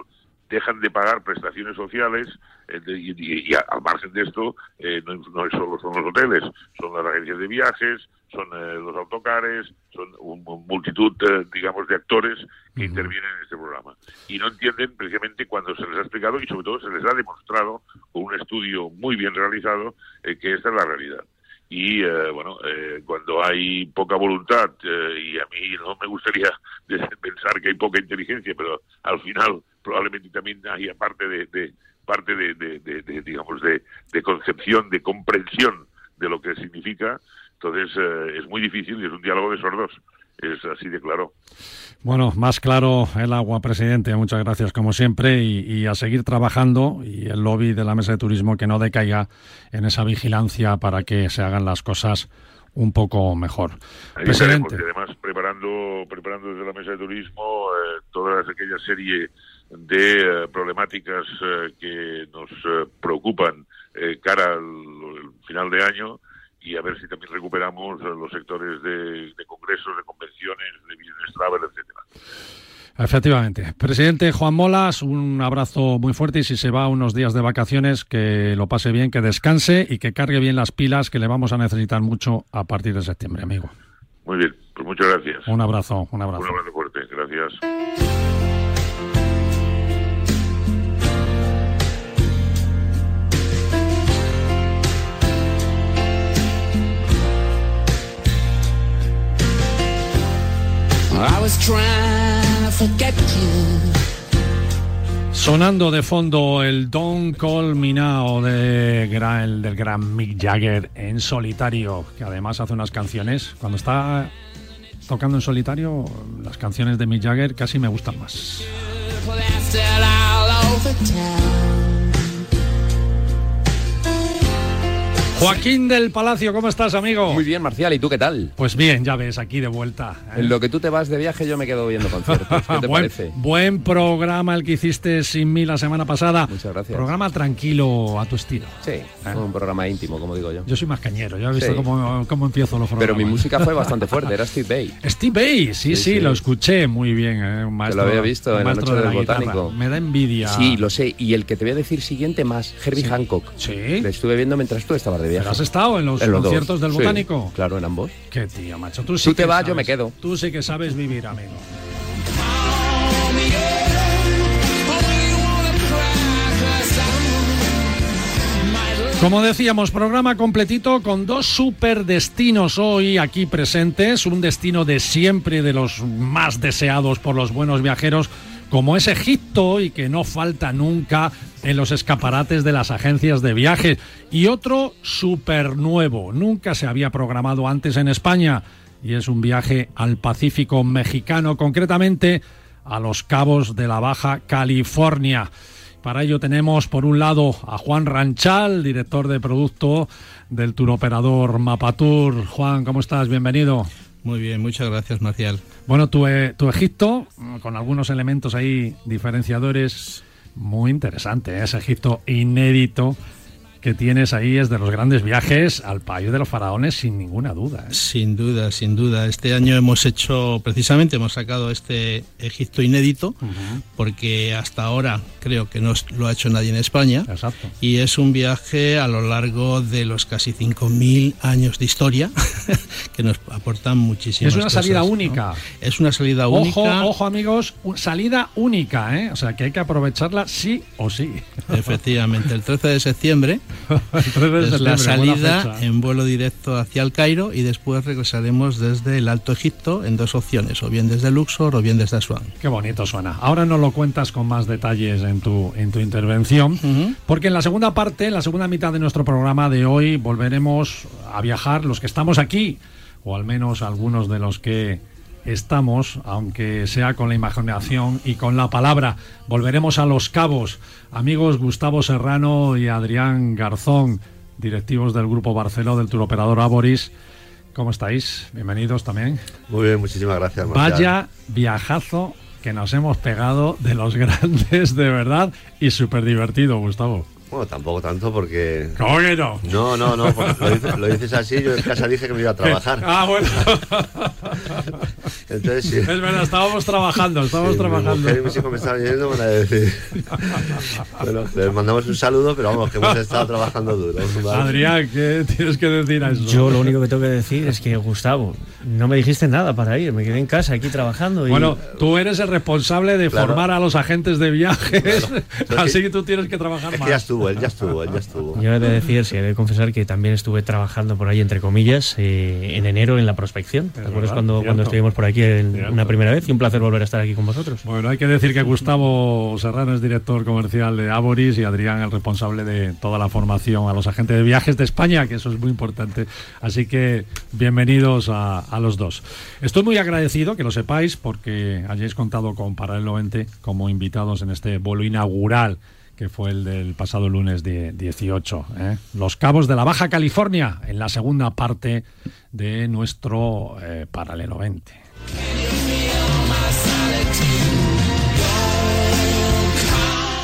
dejan 0.50 0.80
de 0.80 0.90
pagar 0.90 1.24
prestaciones 1.24 1.76
sociales 1.76 2.28
eh, 2.68 2.82
y, 2.88 3.54
al 3.54 3.82
margen 3.82 4.12
de 4.14 4.24
esto 4.24 4.56
eh, 4.80 5.02
no, 5.06 5.16
no, 5.16 5.50
solo 5.50 5.80
son 5.80 5.94
los 5.96 6.06
hoteles, 6.08 6.44
son 6.80 6.94
las 6.94 7.06
agencias 7.06 7.38
de 7.38 7.48
viajes, 7.48 8.10
son 8.32 8.48
eh, 8.54 8.74
los 8.76 8.96
autocares, 8.96 9.68
son 9.92 10.08
un, 10.20 10.44
multitud, 10.68 11.14
digamos, 11.54 11.88
de 11.88 11.96
actores 11.96 12.38
que 12.76 12.86
intervienen 12.86 13.30
en 13.38 13.44
este 13.44 13.58
programa. 13.58 13.96
Y 14.28 14.38
no 14.38 14.48
entienden 14.48 14.96
precisamente 14.96 15.46
cuando 15.46 15.76
se 15.76 15.88
les 15.88 15.98
ha 15.98 16.02
explicado 16.02 16.40
y 16.42 16.48
sobre 16.48 16.64
todo 16.64 16.80
se 16.80 16.90
les 16.90 17.06
ha 17.06 17.16
demostrado 17.16 17.82
con 18.12 18.24
un 18.24 18.36
estudio 18.36 18.90
muy 18.90 19.16
bien 19.16 19.34
realizado 19.34 19.96
que 20.24 20.54
esta 20.54 20.70
es 20.70 20.76
la 20.76 20.86
realidad 20.86 21.24
y 21.70 22.02
bueno 22.32 22.58
cuando 23.06 23.44
hay 23.44 23.88
poca 23.88 24.16
voluntad 24.16 24.72
y 24.84 25.38
a 25.38 25.46
mí 25.52 25.76
no 25.78 25.98
me 26.00 26.08
gustaría 26.08 26.50
pensar 26.88 27.62
que 27.62 27.70
hay 27.70 27.74
poca 27.74 28.00
inteligencia 28.00 28.54
pero 28.56 28.82
al 29.04 29.20
final 29.22 29.62
probablemente 29.88 30.30
también 30.30 30.62
hay 30.70 30.94
parte 30.94 31.28
de, 31.28 31.74
parte 32.06 32.36
de, 32.36 33.24
digamos 33.24 33.62
de, 33.62 34.22
concepción 34.22 34.90
de 34.90 35.02
comprensión 35.02 35.88
de 36.18 36.30
lo 36.30 36.42
que 36.42 36.54
significa 36.56 37.20
entonces 37.54 37.96
eh, 37.98 38.38
es 38.40 38.48
muy 38.48 38.62
difícil 38.62 39.02
y 39.02 39.06
es 39.06 39.12
un 39.12 39.22
diálogo 39.22 39.52
de 39.52 39.62
sordos 39.62 39.92
es 40.42 40.64
así 40.66 40.88
de 40.88 41.02
claro. 41.02 41.34
Bueno, 42.04 42.32
más 42.36 42.60
claro 42.60 43.08
el 43.16 43.34
agua, 43.34 43.60
presidente. 43.60 44.16
Muchas 44.16 44.44
gracias, 44.44 44.72
como 44.72 44.94
siempre, 44.94 45.44
y, 45.44 45.88
a 45.88 45.96
seguir 45.96 46.24
trabajando 46.24 47.02
y 47.04 47.28
el 47.28 47.42
lobby 47.42 47.74
de 47.74 47.84
la 47.84 47.96
mesa 47.96 48.12
de 48.12 48.18
turismo 48.20 48.56
que 48.56 48.68
no 48.68 48.78
decaiga 48.78 49.30
en 49.72 49.86
esa 49.86 50.04
vigilancia 50.04 50.78
para 50.78 51.02
que 51.02 51.30
se 51.30 51.42
hagan 51.42 51.66
las 51.66 51.82
cosas 51.82 52.30
un 52.76 52.94
poco 52.94 53.36
mejor. 53.36 53.72
presidente. 54.14 54.76
además, 54.76 55.10
preparando, 55.20 56.06
preparando 56.08 56.50
desde 56.50 56.66
la 56.68 56.74
mesa 56.74 56.92
de 56.92 56.98
turismo 56.98 57.70
eh, 57.72 58.04
toda 58.12 58.42
aquella 58.42 58.78
serie 58.86 59.32
de 59.70 60.44
eh, 60.44 60.48
problemáticas 60.48 61.26
eh, 61.42 61.74
que 61.80 62.28
nos 62.32 62.50
eh, 62.52 62.90
preocupan 63.02 63.66
cara 64.22 64.54
al, 64.54 65.32
final 65.48 65.72
de 65.72 65.84
año 65.84 66.20
y 66.62 66.76
a 66.76 66.84
ver 66.84 67.00
si 67.02 67.08
también 67.08 67.34
recuperamos 67.34 68.00
los 68.00 68.30
sectores 68.30 68.80
de, 68.84 69.34
congresos, 69.48 69.98
de 69.98 70.04
convenciones, 70.04 70.68
de 70.88 70.96
business 70.96 71.34
travel, 71.34 71.62
etcétera. 71.64 72.02
Efectivamente. 73.00 73.74
Presidente 73.76 74.32
Juan 74.32 74.54
Molas, 74.54 75.02
un 75.02 75.42
abrazo 75.42 75.98
muy 75.98 76.14
fuerte 76.14 76.40
y 76.40 76.44
si 76.44 76.58
se 76.58 76.70
va 76.70 76.88
unos 76.88 77.16
días 77.16 77.34
de 77.34 77.42
vacaciones, 77.42 78.06
que 78.06 78.56
lo 78.56 78.68
pase 78.68 78.92
bien, 78.92 79.10
que 79.10 79.22
descanse 79.22 79.88
y 79.90 79.98
que 79.98 80.14
cargue 80.14 80.40
bien 80.40 80.56
las 80.56 80.72
pilas, 80.72 81.10
que 81.10 81.18
le 81.18 81.26
vamos 81.26 81.52
a 81.52 81.58
necesitar 81.58 82.02
mucho 82.02 82.46
a 82.52 82.66
partir 82.66 82.94
de 82.94 83.02
septiembre, 83.02 83.42
amigo. 83.42 83.72
Muy 84.26 84.38
bien, 84.38 84.56
pues 84.76 84.86
muchas 84.86 85.08
gracias. 85.08 85.48
Un 85.48 85.62
abrazo, 85.62 86.08
un 86.12 86.22
abrazo. 86.22 86.44
Un 86.44 86.50
abrazo 86.50 86.72
fuerte, 86.72 87.00
gracias. 87.10 88.37
Sonando 105.32 105.90
de 105.90 106.04
fondo 106.04 106.62
el 106.62 106.90
Me 107.76 107.94
Now 107.94 108.42
de 108.44 109.08
gran, 109.12 109.64
del 109.64 109.76
gran 109.76 110.16
Mick 110.16 110.40
Jagger 110.40 110.92
en 110.94 111.20
solitario, 111.20 112.06
que 112.20 112.24
además 112.24 112.60
hace 112.60 112.74
unas 112.74 112.92
canciones. 112.92 113.56
Cuando 113.60 113.78
está 113.78 114.30
tocando 115.08 115.38
en 115.38 115.42
solitario, 115.42 116.06
las 116.44 116.60
canciones 116.60 117.00
de 117.00 117.08
Mick 117.08 117.24
Jagger 117.24 117.56
casi 117.56 117.80
me 117.80 117.88
gustan 117.88 118.20
más. 118.20 118.62
Joaquín 125.40 125.88
del 125.88 126.10
Palacio, 126.10 126.52
¿cómo 126.52 126.68
estás, 126.68 126.96
amigo? 126.96 127.32
Muy 127.32 127.44
bien, 127.44 127.62
Marcial, 127.62 127.94
¿y 127.94 128.00
tú 128.00 128.10
qué 128.10 128.18
tal? 128.18 128.52
Pues 128.56 128.76
bien, 128.76 129.06
ya 129.06 129.16
ves, 129.16 129.38
aquí 129.38 129.60
de 129.60 129.68
vuelta. 129.68 130.16
¿eh? 130.30 130.40
En 130.40 130.50
lo 130.50 130.60
que 130.60 130.68
tú 130.68 130.80
te 130.80 130.90
vas 130.90 131.10
de 131.10 131.18
viaje, 131.18 131.48
yo 131.48 131.58
me 131.58 131.68
quedo 131.68 131.86
viendo 131.86 132.10
conciertos. 132.10 132.48
¿Qué 132.48 132.78
te 132.82 132.88
buen, 132.88 133.04
parece? 133.04 133.32
Buen 133.36 133.84
programa 133.84 134.56
el 134.56 134.64
que 134.64 134.72
hiciste 134.72 135.24
sin 135.24 135.54
mí 135.54 135.64
la 135.64 135.78
semana 135.78 136.06
pasada. 136.06 136.48
Muchas 136.48 136.74
gracias. 136.74 136.96
Programa 136.96 137.30
tranquilo 137.30 138.20
a 138.20 138.26
tu 138.26 138.36
estilo. 138.36 138.66
Sí, 138.84 138.94
¿Eh? 138.94 139.06
un 139.36 139.54
programa 139.54 139.88
íntimo, 139.88 140.20
como 140.20 140.36
digo 140.36 140.52
yo. 140.52 140.64
Yo 140.66 140.76
soy 140.76 140.88
más 140.88 141.00
cañero, 141.00 141.38
ya 141.38 141.50
has 141.50 141.56
visto 141.56 141.70
sí. 141.70 141.76
cómo, 141.76 142.26
cómo, 142.28 142.48
empiezo 142.48 142.80
los 142.80 142.90
programas. 142.90 143.16
Pero 143.16 143.16
mi 143.16 143.32
música 143.32 143.60
fue 143.60 143.74
bastante 143.76 144.08
fuerte, 144.08 144.34
era 144.34 144.46
Steve 144.46 144.68
Bay. 144.68 144.94
Steve 145.08 145.40
Bay, 145.40 145.74
sí, 145.76 145.96
sí, 145.96 146.20
lo 146.20 146.32
escuché 146.32 146.88
muy 146.88 147.14
bien. 147.14 147.44
¿eh? 147.44 147.64
Un 147.64 147.76
maestro, 147.76 148.02
Te 148.02 148.06
lo 148.08 148.12
había 148.12 148.22
visto 148.24 148.58
en 148.58 148.66
la 148.66 148.74
noche 148.74 148.92
de 148.92 149.02
del 149.02 149.14
botánico. 149.14 149.52
Guitarra. 149.52 149.78
Me 149.78 149.88
da 149.88 149.98
envidia. 149.98 150.48
Sí, 150.48 150.78
lo 150.78 150.90
sé. 150.90 151.14
Y 151.20 151.36
el 151.36 151.46
que 151.46 151.56
te 151.56 151.64
voy 151.64 151.74
a 151.74 151.76
decir 151.76 152.02
siguiente 152.02 152.44
más, 152.44 152.74
Herbie 152.84 153.04
Hancock. 153.04 153.54
Sí. 153.58 154.02
Le 154.02 154.10
estuve 154.10 154.36
viendo 154.36 154.58
mientras 154.58 154.84
tú 154.86 154.96
estabas 154.96 155.22
de 155.22 155.27
viaje. 155.28 155.44
¿Pero 155.44 155.52
has 155.52 155.60
estado 155.60 156.00
en 156.00 156.06
los, 156.06 156.22
en 156.22 156.32
los 156.32 156.42
conciertos 156.42 156.80
dos. 156.80 156.82
del 156.82 156.92
Botánico? 156.92 157.46
Sí, 157.50 157.56
claro, 157.56 157.78
en 157.78 157.86
ambos. 157.86 158.12
Qué 158.30 158.48
tío, 158.48 158.78
macho. 158.78 159.04
Tú, 159.04 159.18
sí 159.18 159.30
tú 159.30 159.36
te 159.36 159.46
vas, 159.46 159.58
sabes, 159.58 159.68
yo 159.70 159.76
me 159.76 159.86
quedo. 159.86 160.12
Tú 160.20 160.38
sí 160.38 160.52
que 160.52 160.62
sabes 160.62 160.96
vivir, 160.96 161.28
amigo. 161.28 161.54
Como 169.20 169.42
decíamos, 169.42 169.90
programa 169.90 170.38
completito 170.38 171.02
con 171.02 171.26
dos 171.26 171.48
superdestinos 171.48 172.78
hoy 172.78 173.18
aquí 173.18 173.48
presentes. 173.48 174.28
Un 174.28 174.42
destino 174.42 174.86
de 174.86 175.00
siempre, 175.00 175.64
de 175.64 175.74
los 175.74 176.04
más 176.04 176.62
deseados 176.62 177.18
por 177.18 177.36
los 177.36 177.52
buenos 177.52 177.82
viajeros, 177.82 178.30
como 178.70 178.96
es 178.96 179.08
Egipto 179.08 179.82
y 179.82 179.90
que 179.90 180.08
no 180.08 180.24
falta 180.24 180.72
nunca 180.72 181.32
en 181.64 181.78
los 181.78 181.92
escaparates 181.92 182.64
de 182.64 182.72
las 182.72 182.92
agencias 182.92 183.42
de 183.42 183.54
viajes. 183.54 183.98
Y 184.32 184.48
otro 184.48 184.94
super 185.02 185.78
nuevo, 185.78 186.34
nunca 186.34 186.76
se 186.76 186.88
había 186.88 187.10
programado 187.10 187.68
antes 187.68 187.98
en 187.98 188.08
España 188.08 188.64
y 189.04 189.14
es 189.14 189.28
un 189.28 189.42
viaje 189.42 189.90
al 189.96 190.18
Pacífico 190.18 190.84
mexicano, 190.84 191.58
concretamente 191.58 192.42
a 192.84 193.00
los 193.00 193.24
cabos 193.24 193.76
de 193.76 193.88
la 193.88 194.00
Baja 194.00 194.42
California. 194.48 195.52
Para 196.02 196.24
ello 196.24 196.40
tenemos 196.40 196.88
por 196.88 197.06
un 197.06 197.20
lado 197.20 197.56
a 197.68 197.78
Juan 197.78 198.06
Ranchal, 198.06 198.84
director 198.84 199.28
de 199.28 199.40
producto 199.40 200.08
del 200.50 200.74
turoperador 200.74 201.60
Mapatur. 201.60 202.46
Juan, 202.46 202.86
¿cómo 202.86 203.02
estás? 203.02 203.28
Bienvenido. 203.28 203.86
Muy 204.24 204.40
bien, 204.40 204.62
muchas 204.62 204.90
gracias, 204.90 205.22
Marcial. 205.22 205.60
Bueno, 205.86 206.10
tu, 206.10 206.28
eh, 206.28 206.54
tu 206.58 206.70
Egipto, 206.70 207.28
con 207.62 207.76
algunos 207.76 208.10
elementos 208.10 208.56
ahí 208.56 208.96
diferenciadores, 209.06 210.24
muy 210.58 210.92
interesante, 210.92 211.58
¿eh? 211.58 211.64
ese 211.64 211.78
Egipto 211.78 212.22
inédito 212.26 213.16
que 213.82 213.94
tienes 213.94 214.34
ahí 214.34 214.58
es 214.58 214.70
de 214.70 214.80
los 214.80 214.90
grandes 214.92 215.24
viajes 215.24 215.82
al 215.86 216.02
país 216.02 216.32
de 216.32 216.40
los 216.40 216.48
faraones 216.48 216.96
sin 216.96 217.18
ninguna 217.18 217.54
duda. 217.54 217.86
¿eh? 217.90 217.94
Sin 217.94 218.36
duda, 218.36 218.72
sin 218.72 218.96
duda. 218.96 219.26
Este 219.28 219.54
año 219.54 219.76
hemos 219.76 220.06
hecho, 220.06 220.62
precisamente 220.64 221.16
hemos 221.18 221.34
sacado 221.34 221.72
este 221.72 222.24
Egipto 222.40 222.82
inédito, 222.82 223.30
uh 223.42 223.46
-huh. 223.46 223.82
porque 223.96 224.56
hasta 224.56 224.84
ahora 224.84 225.22
creo 225.40 225.70
que 225.70 225.80
no 225.82 225.94
lo 226.16 226.28
ha 226.28 226.32
hecho 226.32 226.50
nadie 226.50 226.70
en 226.70 226.76
España. 226.76 227.26
Exacto. 227.30 227.70
Y 227.82 227.98
es 227.98 228.18
un 228.18 228.34
viaje 228.34 229.00
a 229.00 229.08
lo 229.08 229.22
largo 229.22 229.82
de 229.82 230.06
los 230.06 230.26
casi 230.26 230.54
5.000 230.54 231.36
años 231.42 231.80
de 231.80 231.86
historia 231.86 232.30
que 233.16 233.24
nos 233.24 233.40
aportan 233.52 233.98
muchísimas 233.98 234.54
Es 234.54 234.56
una 234.56 234.66
cosas, 234.66 234.84
salida 234.86 235.00
¿no? 235.00 235.06
única. 235.06 235.54
Es 235.82 236.00
una 236.00 236.12
salida 236.12 236.48
Ojo, 236.48 236.60
única. 236.62 237.06
ojo 237.06 237.26
amigos, 237.26 237.74
salida 237.96 238.50
única, 238.56 239.18
¿eh? 239.20 239.32
O 239.32 239.36
sea 239.36 239.56
que 239.56 239.66
hay 239.66 239.72
que 239.72 239.80
aprovecharla 239.80 240.48
sí 240.48 240.84
o 240.98 241.10
sí. 241.10 241.32
Efectivamente, 241.70 242.54
el 242.54 242.62
13 242.62 242.88
de 242.88 243.00
septiembre 243.00 243.28
el 243.28 243.36
13 243.38 243.60
de 243.60 243.60
es 244.14 244.82
la 244.82 244.98
salida 244.98 245.78
en 245.82 246.02
vuelo 246.02 246.26
directo 246.26 246.78
hacia 246.78 247.04
el 247.04 247.12
Cairo 247.12 247.54
y 247.54 247.62
después 247.62 248.06
regresaremos 248.06 248.80
desde 248.80 249.18
el 249.18 249.28
Alto 249.28 249.52
Egipto 249.52 250.04
en 250.06 250.18
dos 250.18 250.36
opciones, 250.36 250.84
o 250.84 250.90
bien 250.90 251.08
desde 251.08 251.32
Luxor 251.32 251.76
o 251.76 251.82
bien 251.82 251.98
desde 251.98 252.18
Asuán. 252.18 252.44
Qué 252.62 252.68
bonito 252.68 253.06
suena. 253.06 253.38
Ahora 253.42 253.66
nos 253.66 253.80
lo 253.80 253.92
cuentas 253.92 254.32
con 254.32 254.48
más 254.48 254.68
detalles 254.68 255.22
en 255.22 255.42
tu, 255.42 255.74
en 255.76 255.92
tu 255.92 256.00
intervención, 256.00 256.74
uh 256.74 256.76
-huh. 256.76 257.16
porque 257.26 257.48
en 257.48 257.54
la 257.54 257.62
segunda 257.62 257.94
parte, 257.94 258.28
en 258.28 258.34
la 258.34 258.42
segunda 258.42 258.68
mitad 258.68 258.94
de 258.94 259.00
nuestro 259.00 259.24
programa 259.24 259.70
de 259.70 259.86
hoy, 259.86 260.18
volveremos 260.18 261.08
a 261.34 261.42
viajar 261.42 261.86
los 261.86 262.00
que 262.00 262.08
estamos 262.08 262.38
aquí, 262.38 262.78
o 263.24 263.36
al 263.36 263.46
menos 263.46 263.82
algunos 263.82 264.30
de 264.30 264.40
los 264.40 264.60
que 264.60 265.00
estamos, 265.48 266.20
aunque 266.26 266.86
sea 266.88 267.16
con 267.16 267.30
la 267.30 267.36
imaginación 267.36 268.22
y 268.24 268.36
con 268.36 268.58
la 268.58 268.70
palabra. 268.70 269.16
Volveremos 269.48 269.98
a 269.98 270.06
Los 270.06 270.30
Cabos. 270.30 270.80
Amigos 271.12 271.58
Gustavo 271.58 272.04
Serrano 272.04 272.78
y 272.78 272.90
Adrián 272.90 273.56
Garzón, 273.56 274.20
directivos 274.58 275.14
del 275.14 275.28
Grupo 275.28 275.54
Barceló 275.54 275.98
del 275.98 276.10
turoperador 276.10 276.60
Aboris. 276.60 277.12
¿Cómo 277.74 277.92
estáis? 277.92 278.48
Bienvenidos 278.54 279.04
también. 279.04 279.40
Muy 279.70 279.86
bien, 279.86 280.00
muchísimas 280.00 280.38
gracias. 280.38 280.68
Marcial. 280.68 280.92
Vaya 280.92 281.28
viajazo 281.48 282.34
que 282.62 282.74
nos 282.74 282.94
hemos 282.94 283.18
pegado 283.18 283.78
de 283.80 283.96
los 283.96 284.16
grandes, 284.18 284.96
de 284.96 285.10
verdad, 285.10 285.54
y 285.80 285.92
súper 285.92 286.26
divertido, 286.26 286.78
Gustavo. 286.80 287.26
Bueno, 287.50 287.66
tampoco 287.66 288.02
tanto 288.02 288.32
porque... 288.34 288.90
¿Cómo 288.98 289.20
que 289.20 289.36
no? 289.36 289.60
No, 289.72 289.96
no, 289.96 290.18
no, 290.18 290.34
porque 290.34 290.56
lo 290.60 290.70
dices, 290.70 290.98
lo 290.98 291.08
dices 291.08 291.34
así, 291.34 291.62
yo 291.64 291.76
en 291.76 291.82
casa 291.82 292.08
dije 292.08 292.28
que 292.28 292.34
me 292.34 292.42
iba 292.42 292.52
a 292.52 292.56
trabajar. 292.56 293.02
ah, 293.06 293.26
bueno. 293.26 293.48
Entonces 295.50 295.86
sí. 295.86 295.98
Es 295.98 296.08
verdad, 296.08 296.44
estábamos 296.44 296.84
trabajando, 296.84 297.44
estábamos 297.44 297.74
sí, 297.74 297.78
trabajando. 297.80 298.16
Mi 298.16 298.22
mujer 298.22 298.38
y 298.40 298.42
mis 298.44 298.56
hijos 298.58 298.72
me 298.72 298.78
estaban 298.78 299.02
viendo 299.02 299.30
van 299.30 299.42
a 299.42 299.46
decir... 299.46 299.94
bueno, 301.24 301.46
les 301.56 301.74
mandamos 301.74 302.06
un 302.06 302.16
saludo, 302.16 302.56
pero 302.56 302.70
vamos, 302.70 302.92
que 302.92 302.98
hemos 302.98 303.16
estado 303.18 303.48
trabajando 303.48 303.96
duro. 303.96 304.20
¿vale? 304.44 304.62
Adrián, 304.64 305.10
¿qué 305.14 305.46
tienes 305.56 305.78
que 305.78 305.88
decir 305.88 306.24
a 306.26 306.32
eso? 306.32 306.44
Yo 306.44 306.70
lo 306.70 306.80
único 306.80 307.00
que 307.00 307.08
tengo 307.08 307.22
que 307.22 307.30
decir 307.30 307.68
es 307.68 307.80
que, 307.80 307.96
Gustavo, 307.96 308.56
no 308.86 309.08
me 309.08 309.16
dijiste 309.16 309.48
nada 309.48 309.74
para 309.74 309.98
ir, 309.98 310.14
me 310.14 310.24
quedé 310.24 310.40
en 310.40 310.46
casa 310.46 310.74
aquí 310.74 310.90
trabajando. 310.90 311.48
Y... 311.48 311.52
Bueno, 311.52 311.78
tú 311.98 312.18
eres 312.18 312.40
el 312.40 312.48
responsable 312.48 313.18
de 313.18 313.30
claro. 313.30 313.48
formar 313.48 313.72
a 313.72 313.80
los 313.80 313.96
agentes 313.96 314.40
de 314.40 314.52
viajes, 314.52 315.26
claro. 315.26 315.44
así 315.84 316.02
que 316.02 316.10
tú 316.10 316.24
tienes 316.24 316.48
que 316.48 316.58
trabajar 316.58 316.94
es 316.94 317.00
más. 317.00 317.08
Que 317.08 317.12
ya 317.12 317.18
estuvo, 317.18 317.50
él 317.50 317.60
ya 317.60 317.68
estuvo, 317.68 318.04
él 318.04 318.10
ya 318.12 318.20
estuvo. 318.20 318.62
Yo 318.62 318.74
he 318.74 318.80
de 318.80 318.90
decir, 318.90 319.26
sí, 319.26 319.38
he 319.38 319.42
de 319.42 319.56
confesar 319.56 319.92
que 319.94 320.06
también 320.06 320.34
estuve 320.34 320.62
trabajando 320.62 321.18
por 321.18 321.28
ahí, 321.28 321.42
entre 321.42 321.60
comillas, 321.60 322.16
eh, 322.18 322.76
en 322.76 322.86
enero 322.86 323.18
en 323.18 323.26
la 323.26 323.36
prospección. 323.36 323.90
¿Te 323.90 324.02
acuerdas 324.02 324.32
cuando, 324.32 324.62
cuando 324.64 324.84
estuvimos 324.84 325.14
por 325.14 325.26
aquí 325.26 325.44
en 325.44 325.74
Cierto. 325.74 325.94
una 325.94 326.06
primera 326.06 326.32
vez? 326.32 326.48
Y 326.48 326.52
un 326.52 326.58
placer 326.58 326.80
volver 326.80 327.02
a 327.02 327.06
estar 327.06 327.22
aquí 327.22 327.34
con 327.34 327.46
vosotros. 327.46 327.82
Bueno, 327.84 328.10
hay 328.10 328.18
que 328.18 328.28
decir 328.28 328.54
que 328.54 328.62
Gustavo 328.62 329.56
Serrano 329.60 329.94
es 329.94 330.02
director 330.02 330.46
comercial 330.46 330.98
de 330.98 331.10
Aboris 331.10 331.58
y 331.58 331.64
Adrián 331.64 332.02
el 332.02 332.12
responsable 332.12 332.64
de 332.64 332.94
toda 332.94 333.18
la 333.18 333.30
formación 333.30 333.90
a 333.90 333.94
los 333.94 334.08
agentes 334.08 334.38
de 334.38 334.44
viajes 334.44 334.78
de 334.78 334.84
España, 334.84 335.28
que 335.28 335.36
eso 335.36 335.52
es 335.52 335.60
muy 335.60 335.70
importante. 335.70 336.28
Así 336.62 336.86
que 336.86 337.26
bienvenidos 337.52 338.30
a, 338.30 338.60
a 338.60 338.77
los 338.80 338.98
dos. 338.98 339.24
Estoy 339.62 339.84
muy 339.84 339.98
agradecido, 339.98 340.56
que 340.56 340.64
lo 340.64 340.72
sepáis, 340.72 341.18
porque 341.18 341.86
hayáis 341.88 342.16
contado 342.16 342.56
con 342.56 342.76
Paralelo 342.76 343.14
20 343.14 343.48
como 343.62 343.90
invitados 343.90 344.42
en 344.42 344.50
este 344.50 344.78
vuelo 344.78 345.04
inaugural 345.04 345.78
que 346.18 346.30
fue 346.30 346.50
el 346.50 346.64
del 346.64 346.96
pasado 346.96 347.30
lunes 347.30 347.64
18. 347.64 348.66
¿eh? 348.80 348.98
Los 349.14 349.38
Cabos 349.38 349.68
de 349.68 349.76
la 349.76 349.84
Baja 349.84 350.10
California, 350.10 350.82
en 350.88 350.98
la 350.98 351.10
segunda 351.10 351.52
parte 351.52 352.04
de 352.52 352.88
nuestro 352.88 353.78
eh, 353.82 354.08
Paralelo 354.10 354.58
20. 354.58 355.57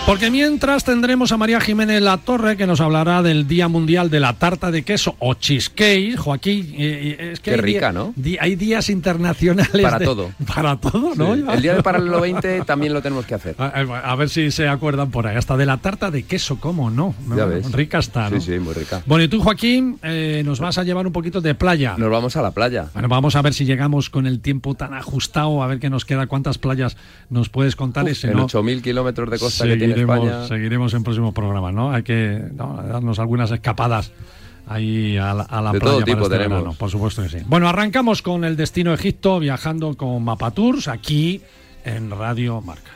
Porque 0.06 0.30
mientras 0.30 0.84
tendremos 0.84 1.32
a 1.32 1.38
María 1.38 1.62
Jiménez 1.62 2.02
La 2.02 2.18
Torre 2.18 2.58
que 2.58 2.68
nos 2.68 2.82
hablará 2.82 3.24
del 3.24 3.48
Día 3.48 3.70
Mundial 3.70 4.10
de 4.10 4.20
la 4.20 4.34
Tarta 4.34 4.70
de 4.70 4.84
Queso 4.84 5.16
o 5.20 5.34
Cheesecake. 5.34 6.18
Joaquín, 6.18 6.76
eh, 6.78 7.32
es 7.32 7.40
que 7.40 7.52
Qué 7.52 7.56
hay 7.56 7.62
rica, 7.62 7.80
día, 7.80 7.92
¿no? 7.94 8.14
Di, 8.18 8.38
hay 8.38 8.58
días 8.58 8.90
internacionales. 8.90 9.82
Para 9.82 10.00
de, 10.00 10.06
todo. 10.06 10.32
Para 10.46 10.76
todo, 10.76 11.16
¿no? 11.16 11.36
Sí. 11.36 11.46
El 11.50 11.62
día 11.62 11.76
de 11.76 11.82
Paralelo 11.84 12.20
20 12.20 12.62
también 12.66 12.94
lo 12.94 13.02
tenemos 13.02 13.26
que 13.26 13.34
hacer. 13.36 13.56
A, 13.58 13.68
a, 13.68 14.16
ver 14.18 14.28
si 14.28 14.52
se 14.52 14.68
acuerdan 14.68 15.10
por 15.10 15.26
ahí. 15.26 15.38
Hasta 15.38 15.56
de 15.56 15.66
la 15.66 15.78
tarta 15.78 16.12
de 16.12 16.24
queso, 16.24 16.60
¿cómo 16.60 16.90
no? 16.90 17.16
Ya 17.36 17.46
ves. 17.46 17.72
Rica 17.72 18.00
está, 18.00 18.30
¿no? 18.30 18.42
Sí, 18.42 18.52
sí, 18.52 18.60
muy 18.60 18.74
rica. 18.74 19.02
Bueno, 19.06 19.24
y 19.24 19.30
tú, 19.30 19.42
Joaquín, 19.42 20.00
eh, 20.04 20.44
nos 20.46 20.60
vas 20.60 20.78
a 20.78 20.84
llevar 20.84 21.08
un 21.08 21.14
poquito 21.14 21.40
de 21.40 21.56
playa. 21.56 21.96
Nos 21.98 22.12
vamos 22.12 22.36
a 22.36 22.42
la 22.42 22.52
playa. 22.52 22.88
Bueno, 22.94 23.08
vamos 23.08 23.38
a 23.38 23.42
ver 23.42 23.54
si 23.54 23.64
llegamos 23.64 24.10
con 24.10 24.28
el 24.28 24.42
tiempo 24.42 24.76
tan 24.76 24.94
ajustado, 24.94 25.64
a 25.64 25.68
ver 25.68 25.80
qué 25.80 25.90
nos 25.90 26.04
queda, 26.04 26.28
cuántas 26.28 26.58
playas 26.58 26.98
nos 27.30 27.48
puedes 27.48 27.78
contar. 27.78 28.04
Uf, 28.04 28.12
ese, 28.12 28.28
en 28.28 28.38
¿no? 28.38 28.50
8.000 28.50 28.82
kilómetros 28.82 29.30
de 29.32 29.40
costa 29.40 29.66
que 29.66 29.78
tiene 29.78 29.93
España. 30.02 30.48
Seguiremos 30.48 30.94
en 30.94 31.04
próximos 31.04 31.34
programas, 31.34 31.74
¿no? 31.74 31.92
Hay 31.92 32.04
que 32.04 32.42
¿no? 32.54 32.82
darnos 32.88 33.20
algunas 33.20 33.52
escapadas 33.52 34.12
ahí 34.68 35.18
a 35.18 35.34
la, 35.34 35.44
a 35.44 35.62
la 35.62 35.72
De 35.72 35.80
playa 35.80 35.92
todo 35.98 36.00
para 36.02 36.14
tipo 36.14 36.24
este 36.26 36.38
tenemos. 36.38 36.58
verano, 36.60 36.76
por 36.78 36.90
supuesto 36.90 37.22
que 37.24 37.30
sí. 37.30 37.38
Bueno, 37.46 37.68
arrancamos 37.68 38.22
con 38.22 38.44
el 38.44 38.56
destino 38.56 38.94
Egipto 38.94 39.40
viajando 39.40 39.96
con 39.96 40.24
Mapatours 40.24 40.88
aquí 40.88 41.42
en 41.84 42.10
Radio 42.12 42.62
Marca. 42.62 42.92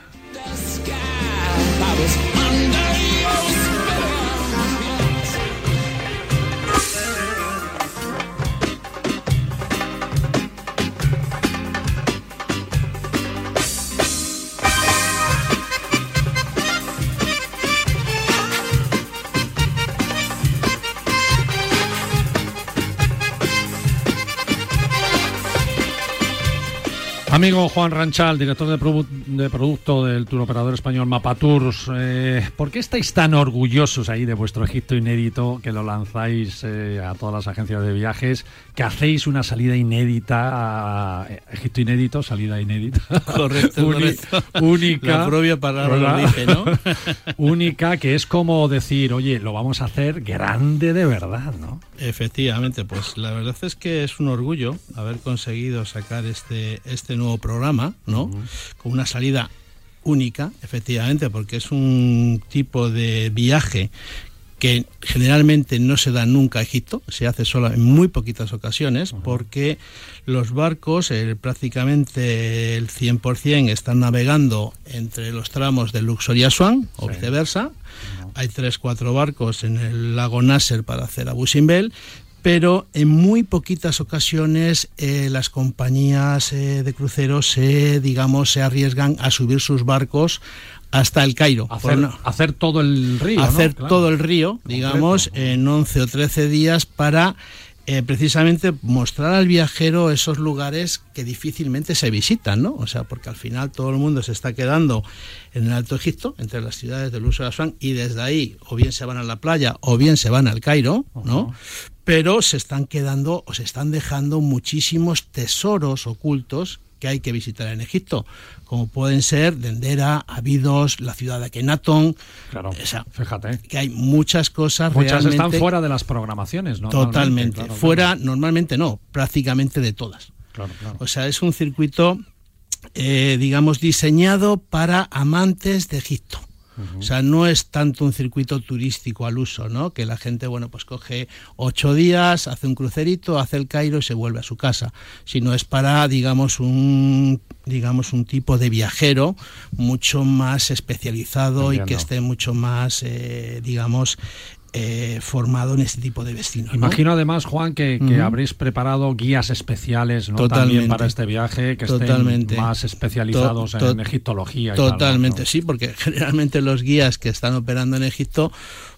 Amigo 27.38 27.68
Juan 27.68 27.92
Ranchal, 27.92 28.36
director 28.36 28.66
de, 28.66 28.78
produ- 28.84 29.06
de 29.08 29.48
producto 29.48 30.04
del 30.04 30.26
tour 30.26 30.40
operador 30.40 30.74
español 30.74 31.06
Mapatours, 31.06 31.88
eh, 31.94 32.44
¿por 32.56 32.72
qué 32.72 32.80
estáis 32.80 33.12
tan 33.14 33.32
orgullosos 33.32 34.08
ahí 34.08 34.24
de 34.24 34.34
vuestro 34.34 34.64
Egipto 34.64 34.96
inédito, 34.96 35.60
que 35.62 35.70
lo 35.70 35.84
lanzáis 35.84 36.64
eh, 36.64 37.00
a 37.00 37.14
todas 37.14 37.32
las 37.36 37.46
agencias 37.46 37.80
de 37.82 37.92
viajes, 37.92 38.44
que 38.74 38.82
hacéis 38.82 39.28
una 39.28 39.44
salida 39.44 39.76
inédita, 39.76 41.20
a 41.22 41.28
Egipto 41.52 41.80
inédito, 41.80 42.24
salida 42.24 42.60
inédita? 42.60 43.02
Correcto, 43.24 43.86
Uni- 43.86 44.16
correcto. 44.16 44.42
Única. 44.60 45.18
La 45.18 45.26
propia 45.26 45.56
palabra 45.58 45.96
lo 45.96 46.02
¿verdad? 46.02 46.18
dice, 46.26 46.46
¿no? 46.46 46.64
única, 47.36 47.98
que 47.98 48.16
es 48.16 48.26
como 48.26 48.66
decir, 48.66 49.12
oye, 49.12 49.38
lo 49.38 49.52
vamos 49.52 49.80
a 49.80 49.84
hacer 49.84 50.22
grande 50.22 50.92
de 50.92 51.06
verdad, 51.06 51.54
¿no? 51.54 51.80
Efectivamente, 52.00 52.84
pues 52.84 53.16
la 53.16 53.30
verdad 53.30 53.54
es 53.62 53.76
que 53.76 54.02
es 54.02 54.18
un 54.18 54.26
orgullo 54.28 54.74
haber 54.96 55.18
conseguido 55.18 55.84
sacar 55.84 56.24
este, 56.26 56.80
este 56.84 57.16
nuevo 57.16 57.27
programa, 57.36 57.92
¿no? 58.06 58.30
Con 58.78 58.92
una 58.92 59.04
salida 59.04 59.50
única, 60.04 60.50
efectivamente, 60.62 61.28
porque 61.28 61.56
es 61.56 61.70
un 61.70 62.42
tipo 62.48 62.88
de 62.88 63.28
viaje 63.28 63.90
que 64.58 64.86
generalmente 65.02 65.78
no 65.78 65.96
se 65.96 66.10
da 66.10 66.26
nunca 66.26 66.58
a 66.58 66.62
Egipto, 66.62 67.02
se 67.06 67.26
hace 67.28 67.44
solo 67.44 67.72
en 67.72 67.80
muy 67.82 68.08
poquitas 68.08 68.52
ocasiones, 68.52 69.12
porque 69.22 69.78
los 70.26 70.52
barcos, 70.52 71.12
prácticamente 71.40 72.76
el 72.76 72.88
100% 72.88 73.70
están 73.70 74.00
navegando 74.00 74.72
entre 74.86 75.32
los 75.32 75.50
tramos 75.50 75.92
de 75.92 76.02
Luxor 76.02 76.36
y 76.36 76.44
Asuán, 76.44 76.88
o 76.96 77.06
viceversa. 77.06 77.70
Hay 78.34 78.48
tres, 78.48 78.78
cuatro 78.78 79.14
barcos 79.14 79.62
en 79.62 79.76
el 79.76 80.16
lago 80.16 80.42
Nasser 80.42 80.82
para 80.82 81.04
hacer 81.04 81.28
Abu 81.28 81.46
Simbel, 81.46 81.92
pero 82.42 82.86
en 82.94 83.08
muy 83.08 83.42
poquitas 83.42 84.00
ocasiones 84.00 84.88
eh, 84.96 85.28
las 85.30 85.50
compañías 85.50 86.52
eh, 86.52 86.82
de 86.82 86.94
cruceros 86.94 87.50
se, 87.50 88.00
digamos, 88.00 88.50
se 88.52 88.62
arriesgan 88.62 89.16
a 89.18 89.30
subir 89.30 89.60
sus 89.60 89.84
barcos 89.84 90.40
hasta 90.90 91.22
el 91.24 91.34
Cairo. 91.34 91.66
Hacer, 91.70 91.98
una- 91.98 92.18
hacer 92.24 92.52
todo 92.52 92.80
el 92.80 93.18
río. 93.20 93.40
¿no? 93.40 93.44
hacer 93.46 93.74
Claro. 93.74 93.88
todo 93.88 94.08
el 94.08 94.18
río, 94.18 94.60
digamos, 94.64 95.30
en 95.34 95.66
11 95.68 96.00
o 96.02 96.06
13 96.06 96.48
días 96.48 96.86
para 96.86 97.36
eh, 97.90 98.02
precisamente 98.02 98.72
mostrar 98.82 99.32
al 99.34 99.46
viajero 99.48 100.10
esos 100.10 100.36
lugares 100.38 101.00
que 101.14 101.24
difícilmente 101.24 101.94
se 101.94 102.10
visitan, 102.10 102.60
¿no? 102.62 102.74
O 102.74 102.86
sea, 102.86 103.04
porque 103.04 103.30
al 103.30 103.36
final 103.36 103.70
todo 103.70 103.88
el 103.90 103.96
mundo 103.96 104.22
se 104.22 104.32
está 104.32 104.52
quedando 104.52 105.02
en 105.54 105.66
el 105.68 105.72
Alto 105.72 105.96
Egipto, 105.96 106.34
entre 106.38 106.60
las 106.60 106.76
ciudades 106.76 107.12
de 107.12 107.18
Luxor 107.20 107.46
y 107.46 107.48
Asuán, 107.48 107.74
y 107.80 107.92
desde 107.94 108.20
ahí 108.20 108.56
o 108.68 108.76
bien 108.76 108.92
se 108.92 109.06
van 109.06 109.16
a 109.16 109.22
la 109.22 109.36
playa 109.36 109.76
o 109.80 109.96
bien 109.96 110.18
se 110.18 110.28
van 110.28 110.48
al 110.48 110.60
Cairo, 110.60 111.06
¿no? 111.24 111.54
Pero 112.08 112.40
se 112.40 112.56
están 112.56 112.86
quedando 112.86 113.44
o 113.46 113.52
se 113.52 113.62
están 113.62 113.90
dejando 113.90 114.40
muchísimos 114.40 115.24
tesoros 115.24 116.06
ocultos 116.06 116.80
que 117.00 117.06
hay 117.08 117.20
que 117.20 117.32
visitar 117.32 117.68
en 117.68 117.82
Egipto, 117.82 118.24
como 118.64 118.86
pueden 118.86 119.20
ser 119.20 119.56
Dendera, 119.58 120.24
Abidos, 120.26 121.02
la 121.02 121.12
ciudad 121.12 121.38
de 121.38 121.46
Akenatón, 121.46 122.16
Claro, 122.50 122.70
o 122.70 122.86
sea, 122.86 123.04
fíjate. 123.10 123.58
que 123.58 123.76
hay 123.76 123.90
muchas 123.90 124.48
cosas 124.48 124.94
Muchas 124.94 125.22
realmente 125.22 125.36
están 125.36 125.60
fuera 125.60 125.82
de 125.82 125.90
las 125.90 126.02
programaciones, 126.02 126.80
¿no? 126.80 126.88
totalmente 126.88 127.56
Claro, 127.56 127.66
claro. 127.66 127.80
fuera 127.80 128.14
normalmente 128.16 128.78
no 128.78 128.98
prácticamente 129.12 129.82
de 129.82 129.92
todas 129.92 130.32
Claro, 130.52 130.72
claro. 130.80 130.96
o 131.00 131.06
sea 131.06 131.26
es 131.26 131.42
un 131.42 131.52
circuito 131.52 132.18
eh, 132.94 133.36
digamos 133.38 133.80
diseñado 133.80 134.56
para 134.56 135.08
amantes 135.10 135.88
de 135.88 135.98
Egipto 135.98 136.40
o 136.98 137.02
sea, 137.02 137.22
no 137.22 137.46
es 137.46 137.66
tanto 137.66 138.04
un 138.04 138.12
circuito 138.12 138.60
turístico 138.60 139.26
al 139.26 139.38
uso, 139.38 139.68
¿no? 139.68 139.90
Que 139.90 140.06
la 140.06 140.16
gente, 140.16 140.46
bueno, 140.46 140.68
pues 140.68 140.84
coge 140.84 141.28
ocho 141.56 141.94
días, 141.94 142.48
hace 142.48 142.66
un 142.66 142.74
crucerito, 142.74 143.38
hace 143.38 143.56
el 143.56 143.66
Cairo 143.66 143.98
y 143.98 144.02
se 144.02 144.14
vuelve 144.14 144.40
a 144.40 144.42
su 144.42 144.56
casa. 144.56 144.92
Sino 145.24 145.54
es 145.54 145.64
para, 145.64 146.06
digamos, 146.08 146.60
un, 146.60 147.40
digamos, 147.64 148.12
un 148.12 148.24
tipo 148.24 148.58
de 148.58 148.70
viajero 148.70 149.36
mucho 149.72 150.24
más 150.24 150.70
especializado 150.70 151.72
y 151.72 151.80
que 151.84 151.94
esté 151.94 152.20
mucho 152.20 152.54
más, 152.54 153.02
eh, 153.02 153.60
digamos, 153.62 154.18
eh, 154.72 155.18
formado 155.22 155.74
en 155.74 155.80
este 155.80 156.00
tipo 156.00 156.24
de 156.24 156.34
destinos. 156.34 156.70
¿no? 156.70 156.76
Imagino 156.76 157.12
además, 157.12 157.44
Juan, 157.46 157.74
que, 157.74 157.98
habréis 158.22 158.54
preparado 158.54 159.14
guías 159.14 159.50
especiales 159.50 160.28
¿no? 160.28 160.36
Totalmente. 160.36 160.72
también 160.74 160.88
para 160.88 161.06
este 161.06 161.24
viaje, 161.26 161.76
que 161.76 161.86
Totalmente. 161.86 162.54
estén 162.54 162.64
más 162.64 162.84
especializados 162.84 163.72
To- 163.72 163.78
to- 163.78 163.90
en 163.90 164.00
egiptología. 164.00 164.74
y 164.74 164.76
tal. 164.76 164.92
Totalmente, 164.92 165.46
sí, 165.46 165.62
porque 165.62 165.88
generalmente 165.96 166.60
los 166.60 166.82
guías 166.82 167.18
que 167.18 167.28
están 167.30 167.54
operando 167.54 167.96
en 167.96 168.02
Egipto 168.02 168.52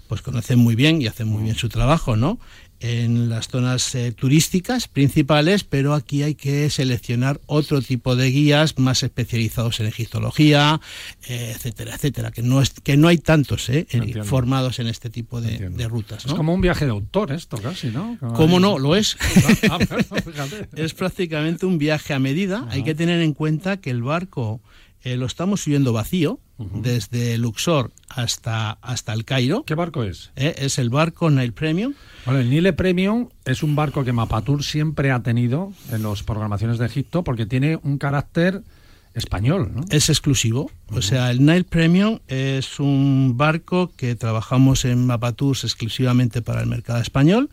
pues 0.09 0.23
conocen 0.23 0.59
muy 0.59 0.75
bien 0.75 1.01
y 1.01 1.07
hacen 1.07 1.29
muy 1.29 1.45
bien 1.45 1.55
su 1.55 1.69
trabajo, 1.69 2.17
¿no? 2.17 2.41
En 2.81 3.29
las 3.29 3.49
zonas 3.49 3.95
eh, 3.95 4.13
turísticas 4.13 4.89
principales, 4.89 5.65
pero 5.65 5.95
aquí 5.95 6.23
hay 6.23 6.35
que 6.35 6.71
seleccionar 6.71 7.41
otro 7.47 7.83
tipo 7.83 8.17
de 8.17 8.31
guías 8.31 8.79
más 8.79 9.03
especializados 9.03 9.81
en 9.81 9.87
egiptología, 9.87 10.81
eh, 11.29 11.53
etcétera, 11.55 11.95
etcétera, 11.95 12.31
que 12.31 12.43
no 12.43 12.63
es 12.63 12.71
que 12.71 12.97
no 12.97 13.09
hay 13.09 13.19
tantos 13.19 13.69
eh, 13.69 13.87
formados 14.25 14.79
en 14.79 14.87
este 14.87 15.11
tipo 15.11 15.41
de, 15.41 15.89
rutas, 15.89 16.25
Es 16.25 16.35
como 16.35 16.55
un 16.55 16.61
viaje 16.61 16.87
de 16.87 16.91
autor 16.91 17.33
esto 17.33 17.59
casi, 17.59 17.89
¿no? 17.89 18.17
Como 18.19 18.35
¿Cómo 18.51 18.61
no? 18.61 18.79
Lo 18.79 18.97
es. 18.97 19.17
Ah, 19.71 19.79
bueno, 19.87 20.05
fíjate. 20.25 20.69
es 20.75 20.95
prácticamente 20.95 21.67
un 21.67 21.79
viaje 21.79 22.15
a 22.15 22.19
medida. 22.19 22.67
Hay 22.71 22.83
que 22.83 22.95
tener 22.95 23.21
en 23.21 23.35
cuenta 23.35 23.77
que 23.77 23.91
el 23.91 24.03
barco 24.03 24.61
eh, 25.03 25.17
lo 25.17 25.27
estamos 25.27 25.63
subiendo 25.63 25.93
vacío 25.93 26.41
desde 26.75 27.39
Luxor 27.39 27.91
hasta, 28.11 28.73
hasta 28.73 29.15
el 29.15 29.25
Cairo. 29.25 29.65
¿Qué 29.65 29.75
barco 29.75 30.03
es? 30.03 30.31
Eh, 30.37 30.55
es 30.59 30.79
el 30.79 30.91
barco 30.91 31.31
Nile 31.31 31.53
Premium. 31.53 31.95
Bueno, 32.27 32.41
el 32.41 32.51
Nile 32.51 32.75
Premium 32.75 33.31
es 33.47 33.63
un 33.63 33.75
barco 33.75 34.05
que 34.05 34.13
Mapatur 34.13 34.63
siempre 34.63 35.11
ha 35.11 35.23
tenido 35.23 35.73
en 35.91 36.03
las 36.03 36.23
programaciones 36.23 36.79
de 36.79 36.85
Egipto 36.85 37.25
porque 37.25 37.47
tiene 37.47 37.79
un 37.83 37.97
carácter 37.97 38.63
español, 39.15 39.73
¿no? 39.75 39.85
Es 39.91 40.09
exclusivo. 40.09 40.71
O 40.93 41.03
sea, 41.03 41.31
el 41.31 41.41
Nile 41.45 41.65
Premium 41.65 42.19
es 42.27 42.81
un 42.81 43.35
barco 43.37 43.93
que 43.97 44.15
trabajamos 44.17 44.85
en 44.85 45.07
Mapatours 45.07 45.63
exclusivamente 45.65 46.43
para 46.43 46.61
el 46.61 46.67
mercado 46.67 47.01
español. 47.01 47.49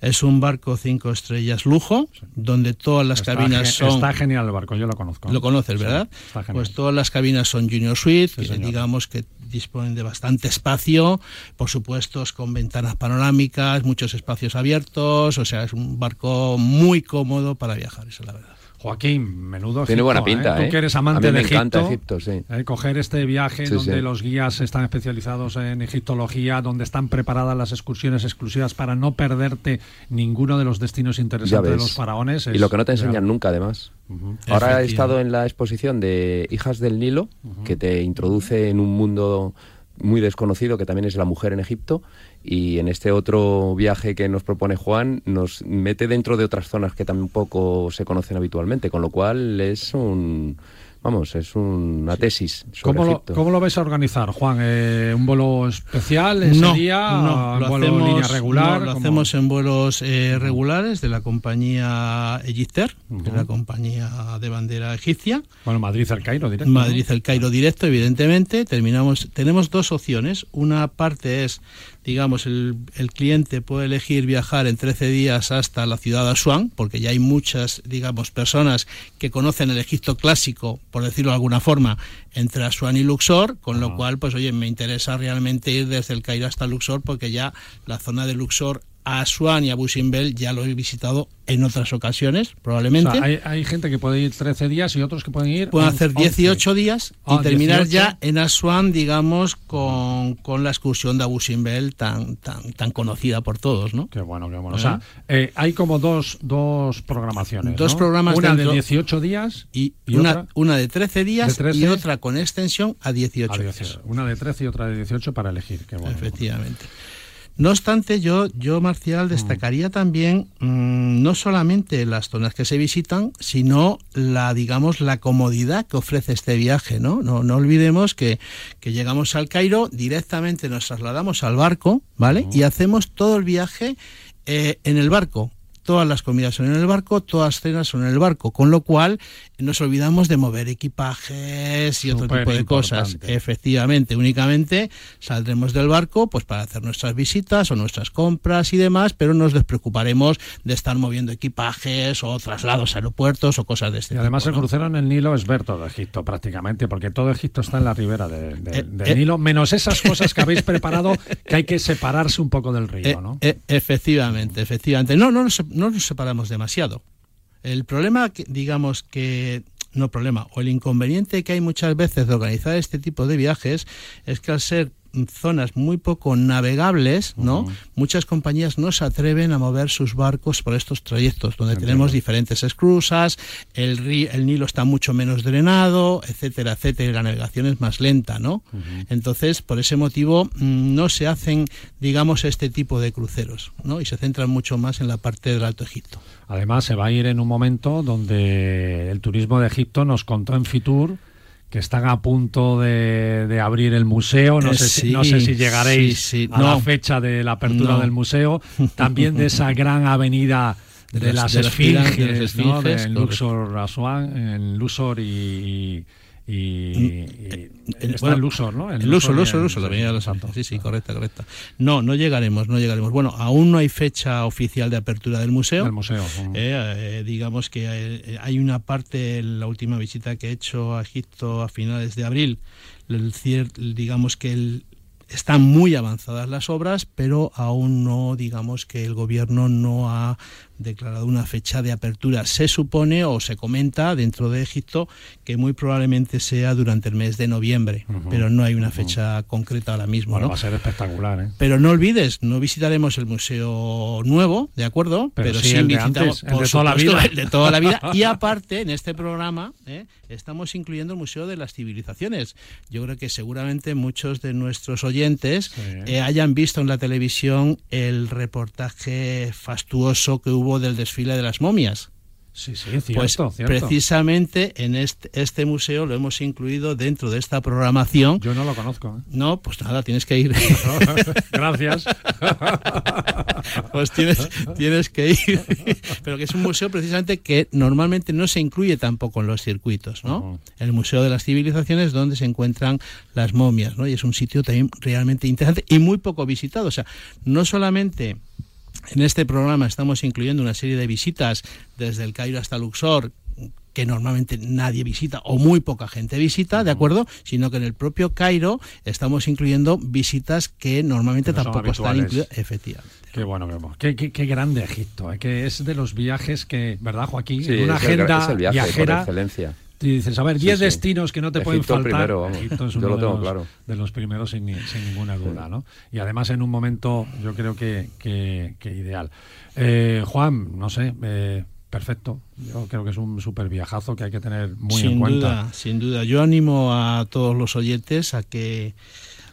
Es 0.00 0.22
un 0.22 0.40
barco 0.40 0.76
cinco 0.76 1.10
estrellas 1.10 1.64
lujo, 1.64 2.08
donde 2.34 2.74
todas 2.74 3.06
las 3.06 3.20
Está 3.20 3.36
cabinas 3.36 3.74
son... 3.74 3.88
Está 3.90 4.12
genial 4.12 4.46
el 4.46 4.52
barco, 4.52 4.74
yo 4.74 4.86
lo 4.86 4.94
conozco. 4.94 5.30
Lo 5.32 5.40
conoces, 5.40 5.78
Sí, 5.78 5.84
¿verdad? 5.84 6.08
está 6.26 6.42
genial. 6.42 6.62
pues 6.64 6.74
todas 6.74 6.94
las 6.94 7.10
cabinas 7.10 7.48
son 7.48 7.68
Junior 7.68 7.96
Suite, 7.96 8.34
que 8.46 8.58
digamos 8.58 9.06
que 9.06 9.24
disponen 9.48 9.94
de 9.94 10.02
bastante 10.02 10.48
espacio, 10.48 11.20
por 11.56 11.68
supuesto 11.68 12.24
con 12.34 12.52
ventanas 12.54 12.96
panorámicas, 12.96 13.84
muchos 13.84 14.14
espacios 14.14 14.54
abiertos, 14.56 15.38
o 15.38 15.44
sea, 15.44 15.64
es 15.64 15.72
un 15.72 15.98
barco 15.98 16.56
muy 16.58 17.02
cómodo 17.02 17.54
para 17.54 17.74
viajar, 17.74 18.08
esa 18.08 18.22
es 18.22 18.26
la 18.26 18.32
verdad. 18.32 18.56
Joaquín, 18.82 19.48
menudo 19.48 19.84
Tiene 19.86 20.00
Egipto, 20.00 20.04
buena 20.04 20.24
pinta, 20.24 20.56
Tú 20.56 20.62
¿eh? 20.62 20.68
que 20.68 20.78
eres 20.78 20.96
amante 20.96 21.30
de 21.30 21.38
Egipto. 21.38 21.54
encanta 21.54 21.80
Egipto, 21.86 22.18
sí. 22.18 22.42
eh, 22.48 22.64
coger 22.64 22.98
este 22.98 23.24
viaje 23.26 23.66
Sí, 23.66 23.74
donde 23.74 23.94
sí. 23.94 24.00
los 24.00 24.22
guías 24.22 24.60
están 24.60 24.82
especializados 24.82 25.54
en 25.54 25.82
egiptología, 25.82 26.62
donde 26.62 26.82
están 26.82 27.08
preparadas 27.08 27.56
las 27.56 27.70
excursiones 27.70 28.24
exclusivas 28.24 28.74
para 28.74 28.96
no 28.96 29.14
perderte 29.14 29.78
ninguno 30.10 30.58
de 30.58 30.64
los 30.64 30.80
destinos 30.80 31.20
interesantes 31.20 31.70
de 31.70 31.76
los 31.76 31.92
faraones. 31.94 32.48
Y 32.48 32.58
lo 32.58 32.68
que 32.70 32.76
no 32.76 32.84
te 32.84 32.90
enseñan 32.92 33.24
nunca, 33.26 33.50
además. 33.50 33.92
Ahora 34.48 34.82
he 34.82 34.86
estado 34.86 35.20
en 35.20 35.30
la 35.30 35.44
exposición 35.44 36.00
de 36.00 36.48
Hijas 36.50 36.80
del 36.80 36.98
Nilo, 36.98 37.28
que 37.64 37.76
te 37.76 38.02
introduce 38.02 38.68
en 38.68 38.80
un 38.80 38.96
mundo 38.96 39.54
muy 40.00 40.20
desconocido 40.20 40.76
que 40.78 40.86
también 40.86 41.04
es 41.04 41.14
la 41.16 41.24
mujer 41.24 41.52
en 41.52 41.60
Egipto 41.60 42.02
y 42.44 42.78
en 42.78 42.88
este 42.88 43.12
otro 43.12 43.74
viaje 43.74 44.14
que 44.14 44.28
nos 44.28 44.42
propone 44.42 44.76
Juan 44.76 45.22
nos 45.24 45.64
mete 45.64 46.08
dentro 46.08 46.36
de 46.36 46.44
otras 46.44 46.68
zonas 46.68 46.94
que 46.94 47.04
tampoco 47.04 47.90
se 47.90 48.04
conocen 48.04 48.36
habitualmente, 48.36 48.90
con 48.90 49.02
lo 49.02 49.10
cual 49.10 49.60
es 49.60 49.94
un 49.94 50.56
vamos, 51.02 51.34
es 51.34 51.56
una 51.56 52.16
tesis 52.16 52.64
sobre 52.72 52.98
¿Cómo 52.98 53.10
lo. 53.10 53.34
¿Cómo 53.34 53.50
lo 53.50 53.60
vais 53.60 53.76
a 53.76 53.80
organizar, 53.80 54.30
Juan? 54.30 54.58
Eh, 54.60 55.12
¿Un 55.14 55.26
vuelo 55.26 55.68
especial 55.68 56.42
ese 56.42 56.60
no, 56.60 56.74
día? 56.74 57.10
no, 57.10 57.54
¿Un 57.54 57.60
lo 57.60 57.68
vuelo 57.68 57.86
hacemos, 57.86 58.00
en 58.00 58.14
línea 58.14 58.28
regular? 58.28 58.80
no, 58.80 58.86
lo 58.86 58.92
¿Cómo? 58.92 59.00
hacemos 59.00 59.34
en 59.34 59.48
vuelos 59.48 60.02
eh, 60.02 60.38
regulares 60.38 61.00
de 61.00 61.08
la 61.08 61.20
compañía 61.20 62.40
Egypter, 62.44 62.94
que 63.22 63.28
es 63.30 63.34
la 63.34 63.44
compañía 63.44 64.38
de 64.40 64.48
bandera 64.48 64.94
egipcia. 64.94 65.42
Bueno, 65.64 65.80
Madrid 65.80 66.10
el 66.10 66.22
Cairo, 66.22 66.48
directo. 66.48 66.72
¿no? 66.72 66.80
Madrid 66.80 67.04
el 67.08 67.22
Cairo 67.22 67.50
directo, 67.50 67.86
evidentemente. 67.86 68.64
Terminamos, 68.64 69.28
tenemos 69.32 69.70
dos 69.70 69.92
opciones. 69.92 70.46
Una 70.52 70.86
parte 70.88 71.44
es 71.44 71.60
digamos, 72.04 72.46
el, 72.46 72.76
cliente 73.14 73.60
puede 73.60 73.86
elegir 73.86 74.26
viajar 74.26 74.66
en 74.66 74.76
13 74.76 75.08
días 75.08 75.52
hasta 75.52 75.86
la 75.86 75.96
ciudad 75.96 76.24
de 76.24 76.30
Asuán, 76.30 76.70
porque 76.74 77.00
ya 77.00 77.10
hay 77.10 77.18
muchas, 77.18 77.82
digamos, 77.84 78.30
personas 78.30 78.86
que 79.18 79.30
conocen 79.30 79.70
el 79.70 79.78
Egipto 79.78 80.16
clásico, 80.16 80.80
por 80.90 81.04
decirlo 81.04 81.30
de 81.30 81.36
alguna 81.36 81.60
forma, 81.60 81.98
entre 82.34 82.64
Asuán 82.64 82.96
y 82.96 83.02
Luxor, 83.02 83.58
con 83.58 83.80
lo 83.80 83.96
cual, 83.96 84.18
pues 84.18 84.34
oye, 84.34 84.52
me 84.52 84.66
interesa 84.66 85.16
realmente 85.16 85.70
ir 85.70 85.86
desde 85.86 86.14
el 86.14 86.22
Cairo 86.22 86.46
hasta 86.46 86.66
Luxor, 86.66 87.02
porque 87.02 87.30
ya 87.30 87.52
la 87.86 87.98
zona 87.98 88.26
de 88.26 88.34
Luxor 88.34 88.82
a 89.04 89.26
Swan 89.26 89.64
y 89.64 89.70
a 89.70 89.74
Busimbel 89.74 90.34
ya 90.34 90.52
lo 90.52 90.64
he 90.64 90.74
visitado 90.74 91.28
en 91.46 91.64
otras 91.64 91.92
ocasiones, 91.92 92.54
probablemente. 92.62 93.40
hay, 93.44 93.64
gente 93.64 93.90
que 93.90 93.98
puede 93.98 94.20
ir 94.20 94.32
13 94.32 94.68
días 94.68 94.94
y 94.94 95.02
otros 95.02 95.24
que 95.24 95.30
pueden 95.30 95.50
ir. 95.50 95.70
Pueden 95.70 95.88
hacer 95.88 96.14
18 96.14 96.74
días 96.74 97.12
y 97.26 97.34
ah, 97.34 97.40
terminar 97.42 97.86
ya 97.86 98.16
en 98.20 98.38
Asuán, 98.38 98.92
digamos, 98.92 99.56
con, 99.56 100.36
la 100.62 100.70
excursión 100.70 101.18
de 101.18 101.24
Abu 101.24 101.40
Simbel 101.40 101.94
tan, 101.94 102.36
tan, 102.36 102.72
tan 102.72 102.90
conocida 102.92 103.40
por 103.40 103.58
todos, 103.58 103.92
¿no? 103.92 104.08
Qué 104.08 104.20
bueno, 104.20 104.48
qué 104.50 104.56
bueno. 104.56 104.76
O 104.76 104.78
sea, 104.78 105.00
eh, 105.28 105.52
hay 105.56 105.72
como 105.72 105.98
dos, 105.98 106.38
dos 106.42 107.02
programaciones. 107.02 107.76
Dos 107.76 107.94
programas 107.94 108.36
Una 108.36 108.54
de 108.54 108.70
18 108.70 109.20
días 109.20 109.66
y, 109.72 109.94
una, 110.08 110.46
una 110.54 110.76
de 110.76 110.88
13 110.88 111.24
días 111.24 111.58
y 111.74 111.86
otra 111.86 112.18
con 112.18 112.36
extensión 112.36 112.96
a 113.00 113.12
18, 113.12 113.62
días. 113.62 113.98
Una 114.04 114.24
de 114.24 114.36
13 114.36 114.64
y 114.64 114.66
otra 114.68 114.86
de 114.86 114.96
18 114.96 115.32
para 115.32 115.50
elegir. 115.50 115.80
Qué 115.86 115.96
bueno, 115.96 116.16
Efectivamente. 116.16 116.86
No 117.56 117.70
obstante, 117.70 118.20
yo, 118.20 118.46
yo 118.56 118.80
Marcial, 118.80 119.28
destacaría 119.28 119.90
también 119.90 120.48
mm, 120.60 121.22
no 121.22 121.34
solamente 121.34 122.06
las 122.06 122.28
zonas 122.28 122.54
que 122.54 122.64
se 122.64 122.78
visitan, 122.78 123.32
sino 123.40 123.98
la, 124.14 124.54
digamos, 124.54 125.00
la 125.00 125.18
comodidad 125.18 125.86
que 125.86 125.98
ofrece 125.98 126.32
este 126.32 126.56
viaje, 126.56 126.98
¿no? 126.98 127.22
No, 127.22 127.42
no 127.42 127.56
olvidemos 127.56 128.14
que, 128.14 128.40
que 128.80 128.92
llegamos 128.92 129.36
al 129.36 129.48
Cairo, 129.48 129.88
directamente 129.92 130.68
nos 130.68 130.86
trasladamos 130.86 131.44
al 131.44 131.56
barco, 131.56 132.02
¿vale? 132.16 132.46
Y 132.52 132.62
hacemos 132.62 133.10
todo 133.10 133.36
el 133.36 133.44
viaje 133.44 133.96
eh, 134.46 134.78
en 134.84 134.96
el 134.96 135.10
barco 135.10 135.50
todas 135.82 136.06
las 136.06 136.22
comidas 136.22 136.54
son 136.54 136.66
en 136.66 136.76
el 136.76 136.86
barco, 136.86 137.20
todas 137.20 137.48
las 137.48 137.60
cenas 137.60 137.88
son 137.88 138.02
en 138.02 138.08
el 138.08 138.18
barco, 138.18 138.50
con 138.52 138.70
lo 138.70 138.82
cual 138.82 139.18
nos 139.58 139.80
olvidamos 139.80 140.28
de 140.28 140.36
mover 140.36 140.68
equipajes 140.68 142.04
y 142.04 142.10
otro 142.10 142.28
tipo 142.28 142.52
de 142.52 142.64
cosas. 142.64 143.18
Efectivamente, 143.22 144.16
únicamente 144.16 144.90
saldremos 145.18 145.72
del 145.72 145.88
barco 145.88 146.28
pues 146.28 146.44
para 146.44 146.62
hacer 146.62 146.82
nuestras 146.82 147.14
visitas 147.14 147.70
o 147.70 147.76
nuestras 147.76 148.10
compras 148.10 148.72
y 148.72 148.76
demás, 148.76 149.12
pero 149.12 149.34
nos 149.34 149.52
despreocuparemos 149.52 150.38
de 150.64 150.74
estar 150.74 150.96
moviendo 150.96 151.32
equipajes 151.32 152.22
o 152.24 152.38
traslados 152.38 152.94
a 152.94 152.98
aeropuertos 152.98 153.58
o 153.58 153.64
cosas 153.64 153.92
de 153.92 153.98
este 153.98 154.14
y 154.14 154.18
además 154.18 154.46
el 154.46 154.52
crucero 154.52 154.86
en 154.86 154.96
el 154.96 155.08
Nilo 155.08 155.34
es 155.34 155.46
ver 155.46 155.64
todo 155.64 155.86
Egipto 155.86 156.24
prácticamente, 156.24 156.88
porque 156.88 157.10
todo 157.10 157.30
Egipto 157.30 157.60
está 157.60 157.78
en 157.78 157.84
la 157.84 157.94
ribera 157.94 158.28
de, 158.28 158.50
eh, 158.50 158.84
del 158.86 159.08
eh, 159.08 159.14
Nilo, 159.14 159.38
menos 159.38 159.72
esas 159.72 160.00
cosas 160.02 160.34
que 160.34 160.40
habéis 160.40 160.62
preparado 160.72 161.14
que 161.46 161.56
hay 161.56 161.64
que 161.64 161.78
separarse 161.78 162.42
un 162.42 162.50
poco 162.50 162.72
del 162.72 162.88
río, 162.88 163.06
eh, 163.06 163.18
¿no? 163.20 163.38
efectivamente, 163.68 164.60
efectivamente. 164.60 165.16
No, 165.16 165.30
no, 165.30 165.44
no, 165.44 165.50
no 165.72 165.90
nos 165.90 166.06
separamos 166.06 166.48
demasiado. 166.48 167.02
El 167.62 167.84
problema, 167.84 168.32
digamos 168.46 169.02
que 169.02 169.62
no 169.92 170.10
problema, 170.10 170.48
o 170.52 170.60
el 170.60 170.68
inconveniente 170.68 171.44
que 171.44 171.52
hay 171.52 171.60
muchas 171.60 171.94
veces 171.96 172.26
de 172.26 172.34
organizar 172.34 172.76
este 172.76 172.98
tipo 172.98 173.26
de 173.26 173.36
viajes 173.36 173.86
es 174.24 174.40
que 174.40 174.52
al 174.52 174.60
ser 174.60 174.90
zonas 175.30 175.76
muy 175.76 175.96
poco 175.96 176.36
navegables, 176.36 177.34
¿no? 177.36 177.66
Muchas 177.94 178.26
compañías 178.26 178.78
no 178.78 178.92
se 178.92 179.04
atreven 179.04 179.52
a 179.52 179.58
mover 179.58 179.90
sus 179.90 180.14
barcos 180.14 180.62
por 180.62 180.74
estos 180.74 181.02
trayectos, 181.02 181.56
donde 181.56 181.76
tenemos 181.76 182.12
diferentes 182.12 182.62
esclusas, 182.62 183.38
el, 183.74 184.28
el 184.30 184.46
Nilo 184.46 184.66
está 184.66 184.84
mucho 184.84 185.12
menos 185.14 185.42
drenado, 185.42 186.22
etcétera, 186.26 186.72
etcétera, 186.72 187.10
y 187.10 187.12
la 187.12 187.22
navegación 187.22 187.66
es 187.66 187.80
más 187.80 188.00
lenta, 188.00 188.38
¿no? 188.38 188.62
Entonces, 189.08 189.62
por 189.62 189.78
ese 189.78 189.96
motivo, 189.96 190.44
mm, 190.44 190.94
no 190.94 191.08
se 191.08 191.26
hacen, 191.26 191.66
digamos, 192.00 192.44
este 192.44 192.70
tipo 192.70 193.00
de 193.00 193.12
cruceros, 193.12 193.72
¿no? 193.84 194.00
Y 194.00 194.06
se 194.06 194.16
centran 194.16 194.50
mucho 194.50 194.78
más 194.78 195.00
en 195.00 195.08
la 195.08 195.16
parte 195.16 195.50
del 195.50 195.64
Alto 195.64 195.84
Egipto. 195.84 196.20
Además, 196.48 196.84
se 196.84 196.94
va 196.94 197.06
a 197.06 197.12
ir 197.12 197.26
en 197.26 197.40
un 197.40 197.48
momento 197.48 198.02
donde 198.02 199.10
el 199.10 199.20
turismo 199.20 199.60
de 199.60 199.66
Egipto 199.66 200.04
nos 200.04 200.24
contó 200.24 200.54
en 200.54 200.64
Fitur 200.64 201.18
que 201.72 201.78
están 201.78 202.06
a 202.06 202.20
punto 202.20 202.78
de, 202.78 203.58
abrir 203.64 203.94
el 203.94 204.04
museo. 204.04 204.60
No, 204.60 204.72
eh, 204.72 204.76
sé, 204.76 204.88
si, 204.90 205.10
no 205.10 205.24
sé 205.24 205.40
si 205.40 205.54
llegaréis 205.54 206.34
a 206.50 206.60
la 206.60 206.78
fecha 206.78 207.18
de 207.18 207.42
la 207.42 207.52
apertura 207.52 207.98
del 207.98 208.10
museo. 208.10 208.60
También 208.94 209.34
de 209.36 209.46
esa 209.46 209.72
gran 209.72 210.06
avenida 210.06 210.76
de, 211.12 211.32
las, 211.32 211.54
esfinges, 211.54 212.56
¿no? 212.56 212.86
en 212.86 213.14
Luxor, 213.14 213.78
Asuán, 213.78 214.36
en 214.36 214.76
Luxor 214.76 215.18
y 215.18 215.22
y, 215.22 216.04
mm, 216.46 217.24
está 218.00 218.32
el 218.32 218.40
Lusor, 218.40 218.74
¿no? 218.74 218.92
El, 218.92 219.08
Lusor, 219.08 219.34
Lusor, 219.34 219.62
Lusor, 219.62 219.82
la 219.82 219.88
Avenida 219.88 220.08
de 220.08 220.12
los 220.14 220.24
Santos. 220.24 220.50
Sí, 220.54 220.64
sí, 220.64 220.78
correcta, 220.78 221.14
correcta. 221.14 221.44
No, 221.78 222.02
no 222.02 222.14
llegaremos, 222.14 222.68
no 222.68 222.78
llegaremos. 222.78 223.10
Bueno, 223.10 223.30
aún 223.36 223.70
no 223.70 223.78
hay 223.78 223.88
fecha 223.88 224.44
oficial 224.46 224.90
de 224.90 224.96
apertura 224.96 225.40
del 225.40 225.52
museo. 225.52 225.84
Del 225.84 225.92
museo. 225.92 226.24
Eh, 226.54 226.94
eh, 226.96 227.22
digamos 227.24 227.70
que 227.70 227.88
hay, 227.88 228.38
hay, 228.40 228.58
una 228.58 228.78
parte, 228.80 229.38
en 229.38 229.60
la 229.60 229.66
última 229.66 229.98
visita 229.98 230.36
que 230.36 230.48
he 230.48 230.52
hecho 230.52 230.96
a 230.96 231.02
Egipto 231.02 231.62
a 231.62 231.68
finales 231.68 232.14
de 232.14 232.24
abril, 232.24 232.58
el, 233.08 233.32
digamos 233.94 234.36
que 234.36 234.52
el, 234.52 234.84
están 235.28 235.62
muy 235.62 235.94
avanzadas 235.94 236.48
las 236.48 236.70
obras, 236.70 237.06
pero 237.06 237.52
aún 237.54 238.04
no, 238.04 238.36
digamos 238.36 238.86
que 238.86 239.04
el 239.04 239.14
gobierno 239.14 239.68
no 239.68 240.10
ha 240.10 240.38
declarado 240.82 241.26
una 241.26 241.46
fecha 241.46 241.82
de 241.82 241.92
apertura. 241.92 242.46
Se 242.46 242.68
supone 242.68 243.24
o 243.24 243.40
se 243.40 243.56
comenta 243.56 244.14
dentro 244.14 244.50
de 244.50 244.62
Egipto 244.62 245.08
que 245.44 245.56
muy 245.56 245.72
probablemente 245.72 246.40
sea 246.40 246.74
durante 246.74 247.08
el 247.08 247.14
mes 247.14 247.36
de 247.36 247.48
noviembre, 247.48 248.06
pero 248.30 248.50
no 248.50 248.64
hay 248.64 248.74
una 248.74 248.90
fecha 248.90 249.42
concreta 249.44 249.92
ahora 249.92 250.06
mismo. 250.06 250.40
Va 250.40 250.54
a 250.54 250.56
ser 250.56 250.74
espectacular. 250.74 251.40
¿eh? 251.40 251.48
Pero 251.58 251.78
no 251.78 251.90
olvides, 251.90 252.42
no 252.42 252.60
visitaremos 252.60 253.18
el 253.18 253.26
museo 253.26 254.22
nuevo, 254.24 254.70
¿de 254.76 254.84
acuerdo? 254.84 255.30
Pero, 255.34 255.54
sí, 255.54 255.76
el 255.76 255.88
de 255.88 255.98
antes, 255.98 256.42
de 256.42 256.68
toda 256.68 256.84
la 256.84 256.94
vida. 256.94 257.22
de 257.34 257.46
toda 257.46 257.70
la 257.70 257.80
vida. 257.80 258.00
Y 258.12 258.22
aparte, 258.22 258.80
en 258.80 258.90
este 258.90 259.14
programa 259.14 259.72
¿eh? 259.86 260.06
estamos 260.28 260.74
incluyendo 260.74 261.14
el 261.14 261.18
Museo 261.18 261.46
de 261.46 261.56
las 261.56 261.72
Civilizaciones. 261.72 262.56
Yo 262.90 263.02
creo 263.04 263.16
que 263.16 263.28
seguramente 263.28 263.94
muchos 263.94 264.40
de 264.40 264.54
nuestros 264.54 265.04
oyentes 265.04 265.72
eh, 266.06 266.20
hayan 266.20 266.54
visto 266.54 266.80
en 266.80 266.88
la 266.88 266.98
televisión 266.98 267.78
el 267.90 268.28
reportaje 268.28 269.50
fastuoso 269.52 270.40
que 270.40 270.50
hubo 270.50 270.71
del 270.78 270.96
desfile 270.96 271.36
de 271.36 271.42
las 271.42 271.60
momias. 271.60 272.12
Sí, 272.54 272.76
sí, 272.76 272.90
cierto, 272.90 273.14
pues 273.14 273.32
cierto. 273.32 273.64
precisamente 273.64 274.74
en 274.76 274.94
este, 274.94 275.30
este, 275.32 275.64
museo 275.64 276.04
lo 276.04 276.14
hemos 276.14 276.42
incluido 276.42 276.94
dentro 276.94 277.30
de 277.30 277.38
esta 277.38 277.62
programación. 277.62 278.40
Yo 278.40 278.52
no 278.52 278.64
lo 278.64 278.74
conozco. 278.74 279.16
¿eh? 279.18 279.22
No, 279.30 279.62
pues 279.62 279.80
nada, 279.80 280.02
tienes 280.02 280.26
que 280.26 280.38
ir. 280.38 280.54
Gracias. 281.50 282.04
pues 283.92 284.10
tienes, 284.10 284.50
tienes 284.76 285.08
que 285.08 285.30
ir. 285.30 285.62
Pero 286.22 286.36
que 286.36 286.44
es 286.44 286.54
un 286.54 286.60
museo 286.60 286.90
precisamente 286.90 287.38
que 287.40 287.68
normalmente 287.72 288.34
no 288.34 288.46
se 288.46 288.60
incluye 288.60 288.98
tampoco 288.98 289.40
en 289.40 289.46
los 289.46 289.62
circuitos, 289.62 290.22
¿no? 290.22 290.60
El 290.78 290.92
Museo 290.92 291.22
de 291.22 291.30
las 291.30 291.44
Civilizaciones 291.44 292.12
donde 292.12 292.36
se 292.36 292.44
encuentran 292.44 292.98
las 293.32 293.54
momias, 293.54 293.96
¿no? 293.96 294.06
Y 294.06 294.12
es 294.12 294.24
un 294.24 294.34
sitio 294.34 294.62
también 294.62 294.90
realmente 295.00 295.48
interesante 295.48 295.86
y 295.88 295.98
muy 296.00 296.18
poco 296.18 296.44
visitado. 296.44 296.88
O 296.88 296.90
sea, 296.90 297.06
no 297.46 297.64
solamente 297.64 298.36
en 299.10 299.22
este 299.22 299.46
programa 299.46 299.86
estamos 299.86 300.24
incluyendo 300.24 300.62
una 300.62 300.74
serie 300.74 300.96
de 300.96 301.06
visitas 301.06 301.62
desde 301.98 302.24
el 302.24 302.32
Cairo 302.32 302.58
hasta 302.58 302.78
Luxor 302.78 303.32
que 303.92 304.06
normalmente 304.06 304.58
nadie 304.58 305.04
visita 305.04 305.40
o 305.44 305.58
muy 305.58 305.80
poca 305.80 306.08
gente 306.08 306.38
visita, 306.38 306.82
¿de 306.84 306.90
acuerdo? 306.90 307.26
Sino 307.44 307.70
que 307.70 307.76
en 307.76 307.82
el 307.82 307.94
propio 307.94 308.32
Cairo 308.32 308.80
estamos 309.04 309.48
incluyendo 309.48 309.98
visitas 309.98 310.68
que 310.68 311.02
normalmente 311.02 311.52
tampoco 311.52 311.90
están 311.90 312.16
incluidas. 312.16 312.48
Efectivamente. 312.52 313.14
Qué 313.32 313.44
bueno, 313.44 313.66
qué, 313.98 314.14
qué, 314.14 314.30
qué, 314.30 314.44
grande 314.44 314.84
Egipto, 314.84 315.32
¿eh? 315.32 315.38
que 315.38 315.66
es 315.66 315.84
de 315.84 315.94
los 315.94 316.14
viajes 316.14 316.66
que, 316.66 316.98
¿verdad, 317.00 317.26
Joaquín? 317.26 317.64
en 317.64 317.84
una 317.84 317.96
agenda 317.96 318.46
el, 318.50 318.56
viajera. 318.58 319.20
excelencia. 319.20 319.74
Y 320.02 320.10
dices, 320.10 320.38
a 320.38 320.42
ver, 320.42 320.58
10 320.58 320.80
destinos 320.80 321.32
que 321.32 321.40
no 321.40 321.52
te 321.52 321.60
pueden 321.60 321.84
faltar. 321.84 322.10
Primero, 322.10 322.48
Egipto 322.48 322.86
es 322.86 322.96
uno 322.96 323.16
de, 323.16 323.22
los, 323.22 323.66
de, 323.86 323.96
los, 323.96 324.12
primeros 324.12 324.50
sin, 324.50 324.66
sin 324.86 325.04
ninguna 325.06 325.36
duda, 325.36 325.68
¿no? 325.68 325.84
Y 326.10 326.18
además 326.18 326.50
en 326.50 326.62
un 326.62 326.70
momento, 326.70 327.26
yo 327.42 327.54
creo 327.54 327.76
que, 327.76 328.08
que, 328.18 328.76
ideal. 328.84 329.30
Eh, 329.76 330.22
Juan, 330.26 330.78
no 330.78 330.90
sé, 330.90 331.14
eh, 331.22 331.64
perfecto. 331.90 332.40
Yo 332.56 332.86
creo 332.88 333.04
que 333.04 333.10
es 333.10 333.16
un 333.16 333.40
súper 333.40 333.68
viajazo 333.68 334.16
que 334.16 334.24
hay 334.24 334.30
que 334.30 334.40
tener 334.40 334.76
muy 334.76 335.02
en 335.02 335.18
cuenta. 335.18 335.62
Duda, 335.62 335.72
sin 335.72 335.98
duda. 335.98 336.24
Yo 336.24 336.42
animo 336.42 336.92
a 336.92 337.26
todos 337.28 337.56
los 337.56 337.76
oyentes 337.76 338.34
a 338.34 338.42
que, 338.42 338.94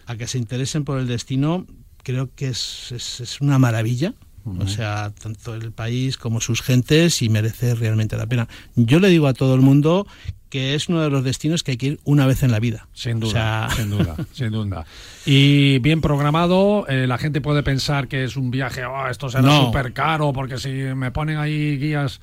a 0.05 0.15
que 0.15 0.27
se 0.27 0.37
interesen 0.37 0.83
por 0.85 0.99
el 0.99 1.07
destino. 1.07 1.65
Creo 2.03 2.29
que 2.35 2.47
es, 2.47 2.91
es, 2.91 3.19
es 3.19 3.41
una 3.41 3.59
maravilla. 3.59 4.13
O 4.57 4.67
sea, 4.67 5.13
tanto 5.21 5.53
el 5.53 5.71
país 5.71 6.17
como 6.17 6.41
sus 6.41 6.61
gentes 6.61 7.21
y 7.21 7.29
merece 7.29 7.75
realmente 7.75 8.17
la 8.17 8.25
pena. 8.25 8.47
Yo 8.75 8.99
le 8.99 9.09
digo 9.09 9.27
a 9.27 9.33
todo 9.33 9.53
el 9.53 9.61
mundo 9.61 10.07
que 10.49 10.75
es 10.75 10.89
uno 10.89 11.01
de 11.01 11.09
los 11.09 11.23
destinos 11.23 11.63
que 11.63 11.71
hay 11.71 11.77
que 11.77 11.85
ir 11.85 11.99
una 12.03 12.25
vez 12.25 12.43
en 12.43 12.51
la 12.51 12.59
vida. 12.59 12.87
Sin 12.93 13.19
duda, 13.19 13.69
sin 13.75 13.89
duda, 13.89 14.15
sin 14.33 14.51
duda. 14.51 14.85
Y 15.25 15.79
bien 15.79 16.01
programado, 16.01 16.87
eh, 16.87 17.07
la 17.07 17.17
gente 17.17 17.41
puede 17.41 17.63
pensar 17.63 18.07
que 18.07 18.23
es 18.23 18.35
un 18.35 18.51
viaje, 18.51 18.85
oh, 18.85 19.07
esto 19.07 19.29
será 19.29 19.65
súper 19.65 19.93
caro, 19.93 20.33
porque 20.33 20.57
si 20.57 20.69
me 20.69 21.11
ponen 21.11 21.37
ahí 21.37 21.77
guías 21.77 22.19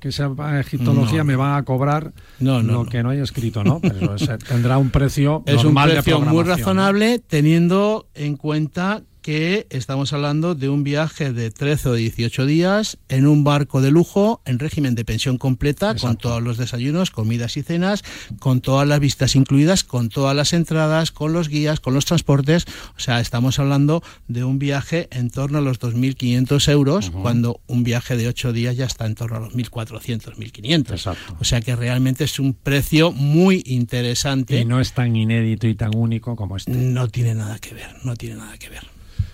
que 0.00 0.10
sepan 0.12 0.56
egiptología 0.58 1.24
me 1.24 1.36
va 1.36 1.58
a 1.58 1.62
cobrar 1.62 2.12
lo 2.40 2.86
que 2.86 3.02
no 3.02 3.10
hay 3.10 3.20
escrito, 3.20 3.62
¿no? 3.62 3.80
Pero 3.80 4.16
tendrá 4.48 4.78
un 4.78 4.90
precio 4.90 5.42
es 5.46 5.62
un 5.62 5.74
precio 5.74 6.20
muy 6.20 6.42
razonable 6.42 7.18
teniendo 7.18 8.08
en 8.14 8.36
cuenta 8.36 9.02
que 9.30 9.68
estamos 9.70 10.12
hablando 10.12 10.56
de 10.56 10.68
un 10.68 10.82
viaje 10.82 11.32
de 11.32 11.52
13 11.52 11.90
o 11.90 11.92
18 11.94 12.46
días 12.46 12.98
en 13.08 13.28
un 13.28 13.44
barco 13.44 13.80
de 13.80 13.92
lujo 13.92 14.42
en 14.44 14.58
régimen 14.58 14.96
de 14.96 15.04
pensión 15.04 15.38
completa, 15.38 15.94
con 15.94 16.16
todos 16.16 16.42
los 16.42 16.58
desayunos, 16.58 17.12
comidas 17.12 17.56
y 17.56 17.62
cenas, 17.62 18.02
con 18.40 18.60
todas 18.60 18.88
las 18.88 18.98
vistas 18.98 19.36
incluidas, 19.36 19.84
con 19.84 20.08
todas 20.08 20.34
las 20.34 20.52
entradas, 20.52 21.12
con 21.12 21.32
los 21.32 21.48
guías, 21.48 21.78
con 21.78 21.94
los 21.94 22.06
transportes. 22.06 22.64
O 22.96 22.98
sea, 22.98 23.20
estamos 23.20 23.60
hablando 23.60 24.02
de 24.26 24.42
un 24.42 24.58
viaje 24.58 25.06
en 25.12 25.30
torno 25.30 25.58
a 25.58 25.60
los 25.60 25.78
2.500 25.78 26.68
euros, 26.68 27.10
cuando 27.10 27.60
un 27.68 27.84
viaje 27.84 28.16
de 28.16 28.26
8 28.26 28.52
días 28.52 28.76
ya 28.76 28.86
está 28.86 29.06
en 29.06 29.14
torno 29.14 29.36
a 29.36 29.40
los 29.40 29.54
1.400, 29.54 30.34
1.500. 30.34 31.16
O 31.38 31.44
sea 31.44 31.60
que 31.60 31.76
realmente 31.76 32.24
es 32.24 32.40
un 32.40 32.52
precio 32.52 33.12
muy 33.12 33.62
interesante. 33.64 34.58
Y 34.58 34.64
no 34.64 34.80
es 34.80 34.92
tan 34.92 35.14
inédito 35.14 35.68
y 35.68 35.76
tan 35.76 35.94
único 35.94 36.34
como 36.34 36.56
este. 36.56 36.72
No 36.72 37.06
tiene 37.06 37.36
nada 37.36 37.60
que 37.60 37.74
ver, 37.74 37.94
no 38.02 38.16
tiene 38.16 38.34
nada 38.34 38.58
que 38.58 38.70
ver. 38.70 38.89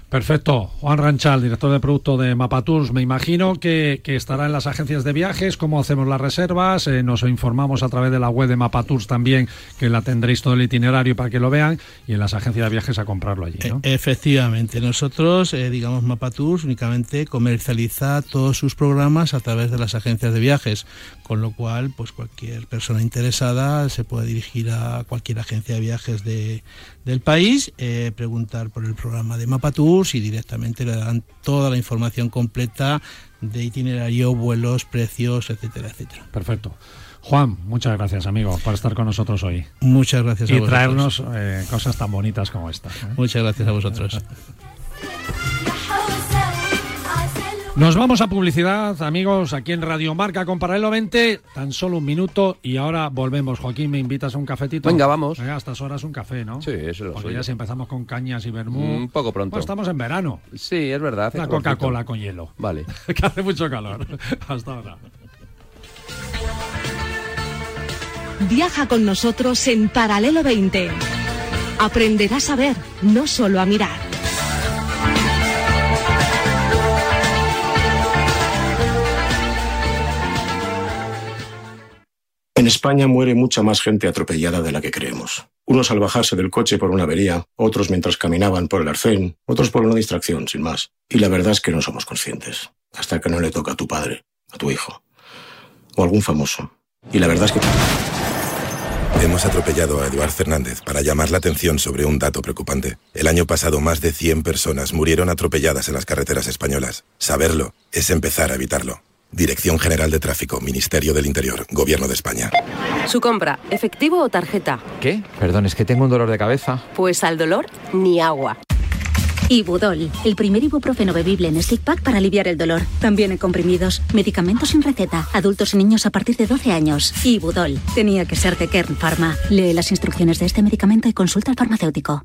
Perfecto. 0.09 0.71
Juan 0.81 0.99
Ranchal, 0.99 1.43
director 1.43 1.73
de 1.73 1.81
producto 1.81 2.17
de 2.17 2.37
Mapatours. 2.37 2.93
Me 2.93 3.03
imagino 3.03 3.57
que, 3.57 4.01
estará 4.05 4.47
en 4.47 4.53
las 4.53 4.69
agencias 4.69 5.03
de 5.03 5.13
viajes, 5.13 5.57
cómo 5.57 5.81
hacemos 5.81 6.07
las 6.07 6.21
reservas. 6.21 6.87
Eh, 6.87 7.03
nos 7.03 7.23
informamos 7.25 7.83
a 7.83 7.89
través 7.89 8.13
de 8.13 8.21
la 8.21 8.29
web 8.29 8.49
de 8.49 8.55
Mapatours 8.55 9.09
también, 9.09 9.49
que 9.81 9.91
la 9.91 10.03
tendréis 10.03 10.43
todo 10.43 10.55
el 10.55 10.63
itinerario 10.63 11.17
para 11.17 11.29
que 11.29 11.41
lo 11.41 11.51
vean, 11.51 11.81
y 12.07 12.13
en 12.13 12.21
las 12.21 12.35
agencias 12.35 12.67
de 12.67 12.71
viajes 12.71 13.01
a 13.01 13.05
comprarlo 13.05 13.47
allí. 13.47 13.59
¿no? 13.69 13.81
E, 13.83 13.95
efectivamente. 13.95 14.81
Nosotros, 14.81 15.53
eh, 15.55 15.71
digamos, 15.71 16.05
Mapatours 16.05 16.63
únicamente 16.63 17.27
comercializa 17.27 18.23
todos 18.23 18.57
sus 18.57 18.77
programas 18.77 19.35
a 19.35 19.41
través 19.41 19.73
de 19.73 19.79
las 19.79 19.97
agencias 19.97 20.33
de 20.33 20.39
viajes, 20.39 20.87
con 21.25 21.41
lo 21.41 21.51
cual, 21.51 21.93
pues 21.97 22.13
cualquier 22.13 22.69
persona 22.69 23.03
interesada 23.03 23.89
se 23.89 24.05
puede 24.05 24.29
dirigir 24.29 24.71
a 24.71 25.05
cualquier 25.09 25.41
agencia 25.41 25.75
de 25.75 25.81
viajes 25.81 26.23
de, 26.23 26.63
del 27.05 27.21
país, 27.21 27.73
eh, 27.79 28.13
preguntar 28.15 28.71
por 28.71 28.85
el 28.85 28.95
programa 28.95 29.37
de 29.37 29.49
Mapatours 29.49 29.96
y 30.15 30.21
directamente 30.21 30.85
le 30.85 30.97
dan 30.97 31.25
toda 31.43 31.71
la 31.71 31.77
información 31.77 32.29
completa 32.29 33.01
de 33.41 33.65
itinerario, 33.65 34.35
vuelos, 34.35 34.85
precios, 34.85 35.51
etcétera, 35.51 35.89
etcétera. 35.89 36.27
Perfecto. 36.33 36.75
Juan, 37.23 37.59
muchas 37.65 37.97
gracias, 37.97 38.27
amigo, 38.27 38.57
por 38.63 38.75
estar 38.75 38.95
con 38.95 39.07
nosotros 39.07 39.43
hoy. 39.43 39.67
Muchas 39.81 40.23
gracias 40.23 40.51
a 40.51 40.55
y 40.55 40.61
traernos 40.61 41.23
eh, 41.35 41.65
cosas 41.69 41.97
tan 41.97 42.11
bonitas 42.11 42.51
como 42.51 42.71
esta. 42.71 42.89
¿eh? 42.89 43.15
Muchas 43.17 43.43
gracias 43.43 43.67
a 43.67 43.73
vosotros. 43.73 44.21
Nos 47.77 47.95
vamos 47.95 48.23
a 48.23 48.29
publicidad, 48.29 49.03
amigos, 49.03 49.53
aquí 49.53 49.73
en 49.73 49.83
Radio 49.83 50.15
Marca 50.15 50.47
con 50.47 50.59
Paralelo 50.59 50.89
20. 50.89 51.43
Tan 51.55 51.73
solo 51.73 51.99
un 51.99 52.07
minuto 52.07 52.57
y 52.63 52.79
ahora 52.79 53.11
volvemos. 53.11 53.59
Joaquín, 53.59 53.91
¿me 53.91 53.99
invitas 53.99 54.35
a 54.35 54.39
un 54.39 54.47
cafetito? 54.47 54.89
Venga, 54.89 55.07
vamos. 55.07 55.39
Venga, 55.39 55.57
a 55.57 55.59
estas 55.59 55.83
horas 55.83 56.03
un 56.03 56.11
café, 56.11 56.43
¿no? 56.43 56.63
Sí, 56.63 56.71
eso 56.71 57.05
lo 57.05 57.13
Porque 57.13 57.35
ya 57.35 57.43
si 57.43 57.53
empezamos 57.53 57.87
con 57.87 58.07
cañas 58.07 58.47
y 58.47 58.51
vermú... 58.51 58.81
Un 58.81 59.11
poco 59.11 59.31
pronto. 59.31 59.51
Pues 59.53 59.65
estamos 59.65 59.87
en 59.89 59.99
verano. 59.99 60.41
Sí, 60.55 60.91
es 60.91 61.01
verdad. 61.03 61.31
Una 61.35 61.49
Coca-Cola 61.49 62.07
con 62.07 62.19
hielo. 62.19 62.49
Vale. 62.57 62.87
que 63.15 63.27
hace 63.27 63.43
mucho 63.43 63.69
calor. 63.69 64.07
Hasta 64.49 64.73
ahora. 64.73 64.97
Viaja 68.49 68.89
con 68.89 69.05
nosotros 69.05 69.69
en 69.69 69.91
Paralelo 69.91 70.43
20. 70.43 70.91
Aprenderás 71.79 72.49
a 72.49 72.57
ver, 72.57 72.77
no 73.03 73.27
solo 73.27 73.61
a 73.61 73.67
mirar. 73.67 74.06
En 82.57 82.67
España 82.67 83.07
muere 83.07 83.35
mucha 83.35 83.63
más 83.63 83.83
gente 83.83 84.09
atropellada 84.09 84.63
de 84.63 84.73
la 84.73 84.81
que 84.81 84.91
creemos. 84.91 85.45
Unos 85.67 85.91
al 85.91 86.01
bajarse 86.01 86.37
del 86.37 86.51
coche 86.51 86.79
por 86.79 86.91
una 86.91 87.03
avería, 87.03 87.45
otros 87.55 87.91
mientras 87.91 88.17
caminaban 88.17 88.67
por 88.67 88.81
el 88.81 88.89
arcén, 88.89 89.37
otros 89.45 89.71
por 89.71 89.85
una 89.85 89.95
distracción, 89.95 90.49
sin 90.49 90.63
más. 90.63 90.91
Y 91.07 91.19
la 91.19 91.29
verdad 91.29 91.53
es 91.53 91.61
que 91.61 91.71
no 91.71 91.83
somos 91.83 92.07
conscientes. 92.07 92.71
Hasta 92.97 93.21
que 93.21 93.29
no 93.29 93.41
le 93.41 93.51
toca 93.51 93.73
a 93.73 93.77
tu 93.77 93.87
padre, 93.87 94.25
a 94.51 94.57
tu 94.57 94.71
hijo, 94.71 95.03
o 95.97 96.03
algún 96.03 96.23
famoso. 96.23 96.73
Y 97.13 97.19
la 97.19 97.27
verdad 97.27 97.45
es 97.45 97.53
que... 97.53 97.61
Hemos 99.23 99.45
atropellado 99.45 100.01
a 100.01 100.07
Eduard 100.07 100.31
Fernández 100.31 100.81
para 100.81 101.03
llamar 101.03 101.31
la 101.31 101.39
atención 101.39 101.79
sobre 101.79 102.07
un 102.07 102.19
dato 102.19 102.41
preocupante. 102.41 102.97
El 103.13 103.29
año 103.29 103.47
pasado 103.47 103.81
más 103.81 104.01
de 104.01 104.13
100 104.13 104.43
personas 104.43 104.95
murieron 104.95 105.29
atropelladas 105.29 105.89
en 105.89 105.95
las 105.95 106.07
carreteras 106.07 106.47
españolas. 106.47 107.05
Saberlo 107.19 107.75
es 107.93 108.09
empezar 108.09 108.51
a 108.51 108.55
evitarlo. 108.55 109.03
Dirección 109.31 109.79
General 109.79 110.11
de 110.11 110.19
Tráfico, 110.19 110.61
Ministerio 110.61 111.13
del 111.13 111.27
Interior, 111.27 111.67
Gobierno 111.71 112.09
de 112.09 112.15
España. 112.15 112.51
Su 113.07 113.21
compra, 113.21 113.59
efectivo 113.71 114.21
o 114.21 114.29
tarjeta. 114.29 114.81
¿Qué? 115.01 115.23
Perdón, 115.39 115.67
es 115.67 115.75
que 115.75 115.85
tengo 115.85 116.05
un 116.05 116.11
dolor 116.11 116.31
de 116.31 116.39
cabeza. 116.39 116.83
Pues 116.95 117.23
al 117.25 117.37
dolor, 117.37 117.67
ni 117.93 118.21
agua. 118.21 118.59
Ibudol, 119.49 120.11
el 120.25 120.35
primer 120.35 120.65
ibuprofeno 120.65 121.13
bebible 121.13 121.47
en 121.47 121.63
stick 121.63 121.81
pack 121.81 122.03
para 122.03 122.19
aliviar 122.19 122.49
el 122.49 122.57
dolor. 122.57 122.83
También 123.01 123.31
en 123.31 123.39
comprimidos, 123.39 124.03
medicamentos 124.13 124.71
sin 124.71 124.83
receta, 124.83 125.29
adultos 125.33 125.73
y 125.75 125.77
niños 125.77 126.05
a 126.05 126.11
partir 126.11 126.37
de 126.37 126.47
12 126.47 126.73
años. 126.73 127.15
Ibudol, 127.25 127.79
tenía 127.95 128.25
que 128.25 128.35
ser 128.35 128.59
de 128.59 128.67
Kern 128.67 128.97
Pharma. 128.97 129.37
Lee 129.51 129.73
las 129.73 129.93
instrucciones 129.93 130.41
de 130.41 130.47
este 130.47 130.63
medicamento 130.63 131.09
y 131.09 131.13
consulta 131.13 131.53
al 131.53 131.57
farmacéutico. 131.57 132.25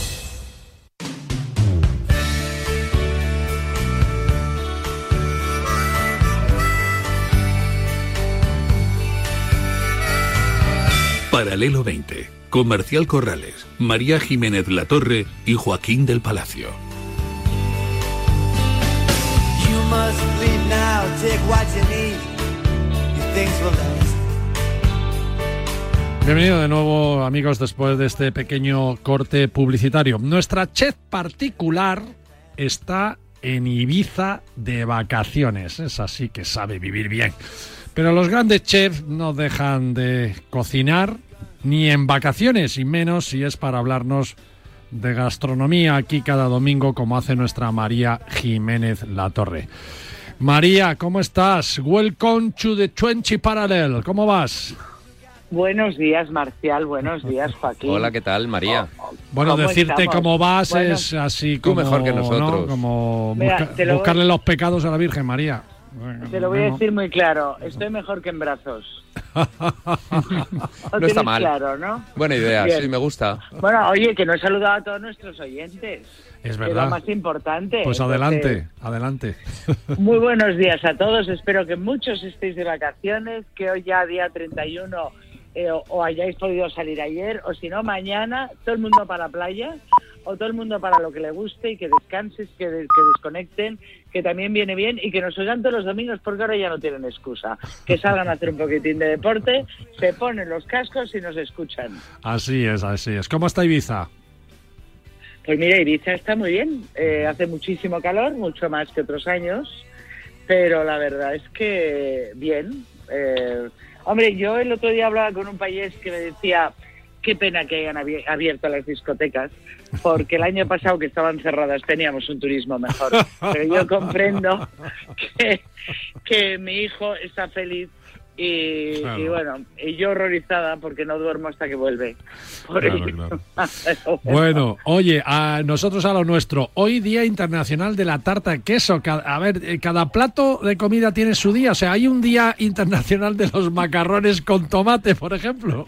Paralelo 11.43 11.83
20, 11.83 12.29
Comercial 12.51 13.07
Corrales, 13.07 13.65
María 13.79 14.19
Jiménez 14.19 14.67
Latorre 14.67 15.25
y 15.43 15.55
Joaquín 15.55 16.05
del 16.05 16.21
Palacio. 16.21 16.67
Bienvenido 26.25 26.61
de 26.61 26.67
nuevo 26.67 27.23
amigos 27.23 27.57
después 27.57 27.97
de 27.97 28.05
este 28.05 28.31
pequeño 28.31 28.97
corte 28.97 29.47
publicitario. 29.47 30.19
Nuestra 30.19 30.71
chef 30.71 30.93
particular 31.09 32.03
está 32.55 33.17
en 33.41 33.65
Ibiza 33.65 34.43
de 34.55 34.85
vacaciones. 34.85 35.79
Es 35.79 35.99
así 35.99 36.29
que 36.29 36.45
sabe 36.45 36.77
vivir 36.77 37.09
bien. 37.09 37.33
Pero 37.95 38.11
los 38.11 38.29
grandes 38.29 38.61
chefs 38.61 39.03
no 39.05 39.33
dejan 39.33 39.95
de 39.95 40.35
cocinar 40.51 41.17
ni 41.63 41.89
en 41.89 42.07
vacaciones, 42.07 42.77
y 42.77 42.85
menos 42.85 43.25
si 43.25 43.43
es 43.43 43.57
para 43.57 43.79
hablarnos 43.79 44.35
de 44.91 45.13
gastronomía 45.13 45.95
aquí 45.95 46.21
cada 46.21 46.45
domingo, 46.45 46.93
como 46.93 47.17
hace 47.17 47.35
nuestra 47.35 47.71
María 47.71 48.19
Jiménez 48.29 49.07
La 49.07 49.29
Torre. 49.29 49.67
María, 50.39 50.95
¿cómo 50.95 51.19
estás? 51.19 51.79
Welcome 51.79 52.51
to 52.59 52.75
the 52.75 52.89
20 52.89 53.39
Parallel. 53.39 54.03
¿Cómo 54.03 54.25
vas? 54.25 54.75
Buenos 55.51 55.97
días, 55.97 56.31
Marcial. 56.31 56.85
Buenos 56.85 57.27
días, 57.27 57.53
Joaquín. 57.53 57.91
Hola, 57.91 58.09
¿qué 58.09 58.21
tal, 58.21 58.47
María? 58.47 58.87
bueno, 59.33 59.57
decirte 59.57 60.07
cómo 60.07 60.37
vas 60.37 60.73
es 60.73 61.13
así 61.13 61.59
como... 61.59 61.75
mejor 61.75 62.03
que 62.03 62.13
nosotros. 62.13 62.67
Como 62.67 63.35
buscarle 63.93 64.25
los 64.25 64.39
pecados 64.41 64.85
a 64.85 64.91
la 64.91 64.97
Virgen 64.97 65.25
María. 65.25 65.63
Te 66.29 66.39
lo 66.39 66.49
voy 66.49 66.59
a 66.59 66.71
decir 66.71 66.91
muy 66.91 67.09
claro, 67.09 67.57
estoy 67.61 67.89
mejor 67.89 68.21
que 68.21 68.29
en 68.29 68.39
brazos. 68.39 69.03
no 70.99 71.07
está 71.07 71.21
mal. 71.23 71.41
Claro, 71.41 71.77
¿no? 71.77 72.03
Buena 72.15 72.35
idea, 72.35 72.67
sí, 72.69 72.87
me 72.87 72.97
gusta. 72.97 73.39
Bueno, 73.59 73.89
oye, 73.89 74.15
que 74.15 74.25
no 74.25 74.33
he 74.33 74.39
saludado 74.39 74.75
a 74.75 74.83
todos 74.83 75.01
nuestros 75.01 75.39
oyentes. 75.39 76.07
Es 76.43 76.57
verdad. 76.57 76.85
lo 76.85 76.89
más 76.91 77.07
importante. 77.09 77.81
Pues 77.83 77.99
adelante, 77.99 78.67
adelante. 78.81 79.35
Muy 79.97 80.17
buenos 80.17 80.57
días 80.57 80.83
a 80.85 80.95
todos. 80.95 81.27
Espero 81.27 81.65
que 81.65 81.75
muchos 81.75 82.23
estéis 82.23 82.55
de 82.55 82.63
vacaciones, 82.63 83.45
que 83.53 83.69
hoy 83.69 83.83
ya 83.83 84.05
día 84.05 84.29
31 84.29 85.11
eh, 85.53 85.69
o, 85.71 86.03
hayáis 86.03 86.37
podido 86.37 86.69
salir 86.69 87.01
ayer, 87.01 87.41
o 87.45 87.53
si 87.53 87.67
no, 87.67 87.83
mañana, 87.83 88.49
todo 88.63 88.75
el 88.75 88.81
mundo 88.81 89.05
para 89.05 89.25
la 89.25 89.29
playa, 89.29 89.75
o 90.23 90.35
todo 90.35 90.47
el 90.47 90.53
mundo 90.53 90.79
para 90.79 90.99
lo 90.99 91.11
que 91.11 91.19
le 91.19 91.31
guste 91.31 91.71
y 91.71 91.77
que 91.77 91.89
descanses, 91.89 92.49
que, 92.57 92.65
que 92.65 93.01
desconecten, 93.13 93.79
que 94.11 94.21
también 94.21 94.53
viene 94.53 94.75
bien 94.75 94.99
y 95.01 95.11
que 95.11 95.21
nos 95.21 95.37
oigan 95.37 95.61
todos 95.61 95.75
los 95.75 95.85
domingos 95.85 96.19
porque 96.23 96.43
ahora 96.43 96.57
ya 96.57 96.69
no 96.69 96.79
tienen 96.79 97.05
excusa. 97.05 97.57
Que 97.85 97.97
salgan 97.97 98.27
a 98.27 98.33
hacer 98.33 98.49
un 98.49 98.57
poquitín 98.57 98.99
de 98.99 99.07
deporte, 99.07 99.65
se 99.99 100.13
ponen 100.13 100.49
los 100.49 100.65
cascos 100.65 101.13
y 101.15 101.21
nos 101.21 101.35
escuchan. 101.37 101.97
Así 102.23 102.65
es, 102.65 102.83
así 102.83 103.11
es. 103.11 103.27
¿Cómo 103.27 103.47
está 103.47 103.65
Ibiza? 103.65 104.09
Pues 105.45 105.57
mira, 105.57 105.81
Ibiza 105.81 106.13
está 106.13 106.35
muy 106.35 106.51
bien. 106.51 106.83
Eh, 106.95 107.25
hace 107.25 107.47
muchísimo 107.47 107.99
calor, 108.01 108.33
mucho 108.33 108.69
más 108.69 108.89
que 108.91 109.01
otros 109.01 109.27
años, 109.27 109.85
pero 110.47 110.83
la 110.83 110.97
verdad 110.97 111.35
es 111.35 111.47
que 111.49 112.31
bien. 112.35 112.85
Eh, 113.11 113.69
hombre, 114.03 114.35
yo 114.35 114.57
el 114.57 114.71
otro 114.71 114.89
día 114.89 115.07
hablaba 115.07 115.31
con 115.31 115.47
un 115.47 115.57
país 115.57 115.93
que 115.95 116.11
me 116.11 116.19
decía, 116.19 116.71
qué 117.21 117.35
pena 117.35 117.65
que 117.65 117.77
hayan 117.77 117.97
abi- 117.97 118.23
abierto 118.27 118.67
las 118.69 118.85
discotecas, 118.85 119.51
porque 120.01 120.37
el 120.37 120.43
año 120.43 120.67
pasado 120.67 120.97
que 120.99 121.05
estaban 121.05 121.39
cerradas 121.39 121.81
teníamos 121.83 122.27
un 122.29 122.39
turismo 122.39 122.79
mejor. 122.79 123.11
Pero 123.53 123.75
yo 123.75 123.87
comprendo 123.87 124.67
que, 125.37 125.61
que 126.25 126.57
mi 126.57 126.79
hijo 126.83 127.15
está 127.15 127.47
feliz 127.49 127.89
y, 128.37 129.01
Claro. 129.01 129.19
y 129.21 129.27
bueno, 129.27 129.65
y 129.77 129.95
yo 129.97 130.11
horrorizada 130.11 130.77
porque 130.77 131.05
no 131.05 131.19
duermo 131.19 131.49
hasta 131.49 131.67
que 131.67 131.75
vuelve. 131.75 132.15
Claro, 132.67 132.99
claro. 133.03 133.39
Bueno, 134.23 134.77
oye, 134.85 135.21
a 135.25 135.61
nosotros 135.63 136.05
a 136.05 136.13
lo 136.13 136.23
nuestro. 136.23 136.71
Hoy 136.73 136.99
Día 136.99 137.25
Internacional 137.25 137.95
de 137.95 138.05
la 138.05 138.19
Tarta 138.19 138.51
de 138.51 138.61
Queso. 138.61 139.01
A 139.05 139.39
ver, 139.39 139.61
eh, 139.63 139.79
cada 139.79 140.09
plato 140.11 140.59
de 140.63 140.77
comida 140.77 141.11
tiene 141.13 141.35
su 141.35 141.51
día. 141.53 141.71
O 141.71 141.75
sea, 141.75 141.91
hay 141.91 142.07
un 142.07 142.21
Día 142.21 142.55
Internacional 142.57 143.37
de 143.37 143.49
los 143.53 143.71
macarrones 143.71 144.41
con 144.41 144.67
tomate, 144.69 145.15
por 145.15 145.33
ejemplo. 145.33 145.85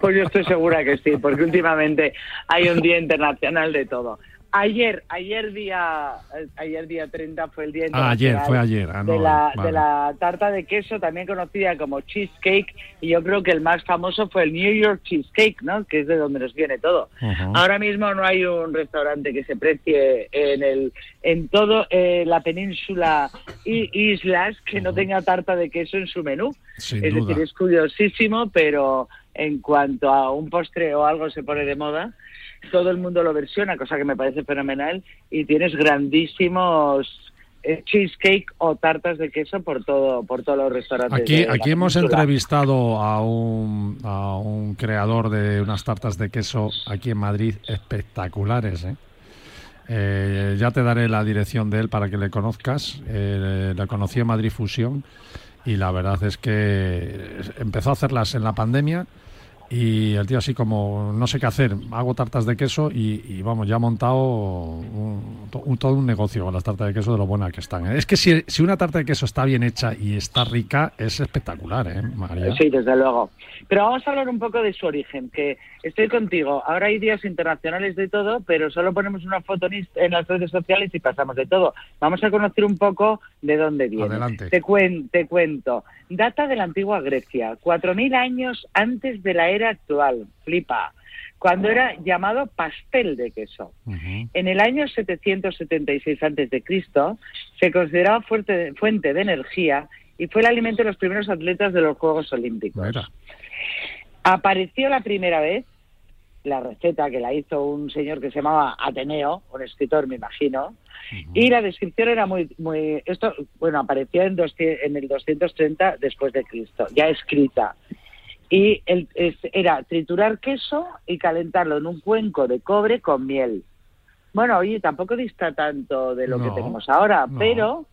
Pues 0.00 0.16
yo 0.16 0.24
estoy 0.24 0.44
segura 0.44 0.84
que 0.84 0.98
sí, 0.98 1.12
porque 1.20 1.44
últimamente 1.44 2.12
hay 2.48 2.68
un 2.68 2.80
día 2.80 2.98
internacional 2.98 3.72
de 3.72 3.86
todo. 3.86 4.18
Ayer, 4.58 5.02
ayer 5.08 5.52
día, 5.52 6.12
eh, 6.34 6.46
ayer 6.56 6.86
día 6.86 7.06
30 7.08 7.48
fue 7.48 7.64
el 7.64 7.72
día 7.72 7.86
Ah, 7.92 8.10
ayer, 8.10 8.38
fue 8.46 8.58
ayer. 8.58 8.88
Ah, 8.90 9.02
no, 9.02 9.12
de, 9.12 9.18
la, 9.18 9.52
vale. 9.54 9.66
de 9.68 9.72
la 9.72 10.14
tarta 10.18 10.50
de 10.50 10.64
queso, 10.64 10.98
también 10.98 11.26
conocida 11.26 11.76
como 11.76 12.00
cheesecake, 12.00 12.74
y 13.02 13.08
yo 13.08 13.22
creo 13.22 13.42
que 13.42 13.50
el 13.50 13.60
más 13.60 13.84
famoso 13.84 14.28
fue 14.28 14.44
el 14.44 14.52
New 14.52 14.72
York 14.74 15.02
Cheesecake, 15.04 15.60
¿no? 15.62 15.84
Que 15.84 16.00
es 16.00 16.06
de 16.06 16.16
donde 16.16 16.38
nos 16.38 16.54
viene 16.54 16.78
todo. 16.78 17.10
Ahora 17.54 17.78
mismo 17.78 18.12
no 18.14 18.24
hay 18.24 18.44
un 18.46 18.72
restaurante 18.72 19.32
que 19.32 19.44
se 19.44 19.56
precie 19.56 20.28
en 20.32 20.62
el 20.62 20.92
en 21.22 21.48
todo 21.48 21.86
eh, 21.90 22.24
la 22.26 22.40
península 22.40 23.30
y 23.64 23.90
islas 24.12 24.56
que 24.62 24.80
no 24.80 24.94
tenga 24.94 25.20
tarta 25.22 25.54
de 25.56 25.68
queso 25.70 25.96
en 25.98 26.06
su 26.06 26.22
menú. 26.22 26.54
Sin 26.78 27.04
es 27.04 27.12
duda. 27.14 27.26
decir, 27.28 27.42
es 27.42 27.52
curiosísimo, 27.52 28.48
pero 28.50 29.08
en 29.34 29.58
cuanto 29.58 30.08
a 30.08 30.30
un 30.32 30.48
postre 30.48 30.94
o 30.94 31.04
algo 31.04 31.28
se 31.30 31.42
pone 31.42 31.64
de 31.64 31.76
moda, 31.76 32.14
todo 32.70 32.90
el 32.90 32.98
mundo 32.98 33.22
lo 33.22 33.32
versiona, 33.32 33.76
cosa 33.76 33.96
que 33.96 34.04
me 34.04 34.16
parece 34.16 34.44
fenomenal, 34.44 35.02
y 35.30 35.44
tienes 35.44 35.74
grandísimos 35.74 37.26
eh, 37.62 37.82
cheesecake 37.84 38.46
o 38.58 38.76
tartas 38.76 39.18
de 39.18 39.30
queso 39.30 39.60
por 39.60 39.84
todo 39.84 40.22
por 40.22 40.44
todos 40.44 40.58
los 40.58 40.72
restaurantes. 40.72 41.20
Aquí, 41.20 41.42
aquí 41.42 41.72
hemos 41.72 41.96
entrevistado 41.96 43.02
a 43.02 43.20
un, 43.22 43.98
a 44.04 44.36
un 44.36 44.74
creador 44.76 45.30
de 45.30 45.60
unas 45.60 45.82
tartas 45.82 46.16
de 46.16 46.30
queso 46.30 46.70
aquí 46.86 47.10
en 47.10 47.18
Madrid 47.18 47.56
espectaculares. 47.66 48.84
¿eh? 48.84 48.94
Eh, 49.88 50.56
ya 50.58 50.70
te 50.70 50.82
daré 50.82 51.08
la 51.08 51.24
dirección 51.24 51.68
de 51.70 51.80
él 51.80 51.88
para 51.88 52.08
que 52.08 52.16
le 52.16 52.30
conozcas. 52.30 53.02
Eh, 53.08 53.74
la 53.76 53.86
conocí 53.88 54.20
en 54.20 54.28
Madrid 54.28 54.50
Fusión 54.50 55.02
y 55.64 55.76
la 55.76 55.90
verdad 55.90 56.22
es 56.22 56.36
que 56.38 57.40
empezó 57.58 57.90
a 57.90 57.94
hacerlas 57.94 58.36
en 58.36 58.44
la 58.44 58.52
pandemia 58.52 59.06
y 59.70 60.14
el 60.14 60.26
tío 60.26 60.38
así 60.38 60.54
como 60.54 61.12
no 61.14 61.26
sé 61.26 61.38
qué 61.40 61.46
hacer, 61.46 61.72
hago 61.92 62.14
tartas 62.14 62.46
de 62.46 62.56
queso 62.56 62.90
y, 62.92 63.22
y 63.28 63.42
vamos, 63.42 63.66
ya 63.66 63.76
ha 63.76 63.78
montado 63.78 64.22
un- 64.22 65.48
to- 65.50 65.60
un- 65.60 65.76
todo 65.78 65.94
un 65.94 66.06
negocio 66.06 66.44
con 66.44 66.54
las 66.54 66.64
tartas 66.64 66.88
de 66.88 66.94
queso 66.94 67.12
de 67.12 67.18
lo 67.18 67.26
buenas 67.26 67.52
que 67.52 67.60
están. 67.60 67.86
¿eh? 67.86 67.98
Es 67.98 68.06
que 68.06 68.16
si, 68.16 68.42
si 68.46 68.62
una 68.62 68.76
tarta 68.76 68.98
de 68.98 69.04
queso 69.04 69.24
está 69.24 69.44
bien 69.44 69.62
hecha 69.62 69.92
y 69.94 70.16
está 70.16 70.44
rica, 70.44 70.92
es 70.98 71.20
espectacular, 71.20 71.86
¿eh, 71.88 72.02
María? 72.14 72.54
Sí, 72.56 72.68
desde 72.70 72.96
luego. 72.96 73.30
Pero 73.68 73.84
vamos 73.84 74.06
a 74.06 74.10
hablar 74.10 74.28
un 74.28 74.38
poco 74.38 74.62
de 74.62 74.72
su 74.72 74.86
origen, 74.86 75.30
que 75.30 75.58
estoy 75.82 76.08
contigo. 76.08 76.62
Ahora 76.66 76.86
hay 76.86 76.98
días 76.98 77.24
internacionales 77.24 77.96
de 77.96 78.08
todo, 78.08 78.40
pero 78.40 78.70
solo 78.70 78.92
ponemos 78.92 79.24
una 79.24 79.40
foto 79.40 79.66
en 79.70 80.10
las 80.10 80.26
redes 80.28 80.50
sociales 80.50 80.90
y 80.94 81.00
pasamos 81.00 81.34
de 81.36 81.46
todo. 81.46 81.74
Vamos 82.00 82.22
a 82.22 82.30
conocer 82.30 82.64
un 82.64 82.76
poco 82.76 83.20
de 83.42 83.56
dónde 83.56 83.88
viene. 83.88 84.04
Adelante. 84.06 84.48
Te, 84.50 84.62
cuen- 84.62 85.08
te 85.10 85.26
cuento. 85.26 85.84
Data 86.08 86.46
de 86.46 86.54
la 86.56 86.64
antigua 86.64 87.00
Grecia, 87.00 87.56
4.000 87.62 88.14
años 88.14 88.66
antes 88.74 89.22
de 89.24 89.34
la 89.34 89.48
era 89.50 89.55
actual. 89.64 90.26
Flipa. 90.44 90.92
Cuando 91.38 91.68
era 91.68 91.94
llamado 92.02 92.46
pastel 92.46 93.16
de 93.16 93.30
queso. 93.30 93.72
En 94.32 94.48
el 94.48 94.58
año 94.60 94.88
776 94.88 96.22
a.C. 96.22 96.62
se 97.60 97.70
consideraba 97.70 98.20
fuerte- 98.22 98.72
fuente 98.74 99.12
de 99.12 99.20
energía 99.20 99.88
y 100.18 100.26
fue 100.28 100.40
el 100.42 100.48
alimento 100.48 100.82
de 100.82 100.88
los 100.88 100.96
primeros 100.96 101.28
atletas 101.28 101.72
de 101.74 101.82
los 101.82 101.98
Juegos 101.98 102.32
Olímpicos. 102.32 102.86
Mira. 102.86 103.08
Apareció 104.24 104.88
la 104.88 105.00
primera 105.00 105.40
vez 105.40 105.64
la 106.42 106.60
receta 106.60 107.10
que 107.10 107.18
la 107.20 107.34
hizo 107.34 107.64
un 107.64 107.90
señor 107.90 108.20
que 108.20 108.30
se 108.30 108.36
llamaba 108.36 108.76
Ateneo, 108.78 109.42
un 109.52 109.62
escritor, 109.62 110.06
me 110.06 110.14
imagino, 110.14 110.74
y 111.34 111.50
la 111.50 111.60
descripción 111.60 112.08
era 112.08 112.24
muy, 112.26 112.48
muy, 112.58 113.02
esto, 113.04 113.34
bueno, 113.58 113.80
apareció 113.80 114.22
en, 114.22 114.36
200 114.36 114.84
en 114.84 114.96
el 114.96 115.08
230 115.08 115.96
después 115.98 116.32
de 116.32 116.44
Cristo, 116.44 116.86
ya 116.94 117.08
escrita. 117.08 117.74
Y 118.48 118.82
el- 118.86 119.08
es- 119.14 119.36
era 119.52 119.82
triturar 119.82 120.38
queso 120.38 120.86
y 121.06 121.18
calentarlo 121.18 121.78
en 121.78 121.86
un 121.86 122.00
cuenco 122.00 122.46
de 122.46 122.60
cobre 122.60 123.00
con 123.00 123.26
miel. 123.26 123.64
Bueno, 124.32 124.58
oye, 124.58 124.80
tampoco 124.80 125.16
dista 125.16 125.52
tanto 125.52 126.14
de 126.14 126.28
lo 126.28 126.38
No, 126.38 126.44
que 126.44 126.50
tenemos 126.60 126.88
ahora, 126.88 127.26
no. 127.26 127.38
pero 127.38 127.86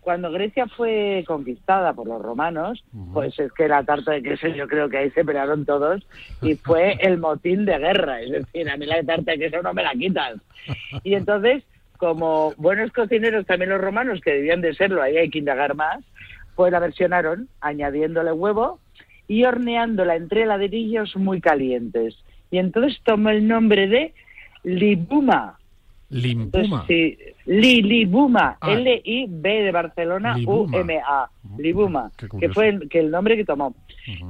cuando 0.00 0.30
Grecia 0.32 0.66
fue 0.66 1.24
conquistada 1.26 1.92
por 1.92 2.06
los 2.08 2.22
romanos, 2.22 2.82
pues 3.12 3.38
es 3.38 3.52
que 3.52 3.68
la 3.68 3.84
tarta 3.84 4.12
de 4.12 4.22
queso 4.22 4.48
yo 4.48 4.66
creo 4.66 4.88
que 4.88 4.98
ahí 4.98 5.10
se 5.10 5.24
pelearon 5.24 5.64
todos 5.64 6.04
y 6.40 6.54
fue 6.56 6.92
el 7.00 7.18
motín 7.18 7.64
de 7.66 7.78
guerra. 7.78 8.20
Es 8.20 8.30
decir, 8.30 8.68
a 8.70 8.76
mí 8.76 8.86
la 8.86 9.02
tarta 9.02 9.32
de 9.32 9.38
queso 9.38 9.62
no 9.62 9.74
me 9.74 9.82
la 9.82 9.92
quitas. 9.92 10.40
Y 11.04 11.14
entonces, 11.14 11.62
como 11.98 12.52
buenos 12.56 12.90
cocineros 12.92 13.46
también 13.46 13.70
los 13.70 13.80
romanos, 13.80 14.20
que 14.24 14.32
debían 14.32 14.60
de 14.60 14.74
serlo, 14.74 15.02
ahí 15.02 15.16
hay 15.18 15.30
que 15.30 15.38
indagar 15.38 15.74
más, 15.76 16.02
pues 16.56 16.72
la 16.72 16.80
versionaron 16.80 17.48
añadiéndole 17.60 18.32
huevo 18.32 18.78
y 19.32 19.44
horneándola 19.44 20.16
entre 20.16 20.44
ladrillos 20.44 21.16
muy 21.16 21.40
calientes. 21.40 22.22
Y 22.50 22.58
entonces 22.58 23.00
tomó 23.02 23.30
el 23.30 23.48
nombre 23.48 23.88
de 23.88 24.12
libuma. 24.62 25.58
Limpuma. 26.10 26.84
Sí, 26.86 27.16
Li, 27.46 27.80
Libuma, 27.80 28.58
Ah. 28.60 28.72
L-I-B 28.72 29.62
de 29.62 29.72
Barcelona, 29.72 30.36
Libuma. 30.36 30.76
U-M-A, 30.76 31.30
Libuma, 31.56 32.10
que 32.38 32.50
fue 32.50 32.68
el, 32.68 32.88
que 32.90 32.98
el 32.98 33.10
nombre 33.10 33.38
que 33.38 33.46
tomó. 33.46 33.74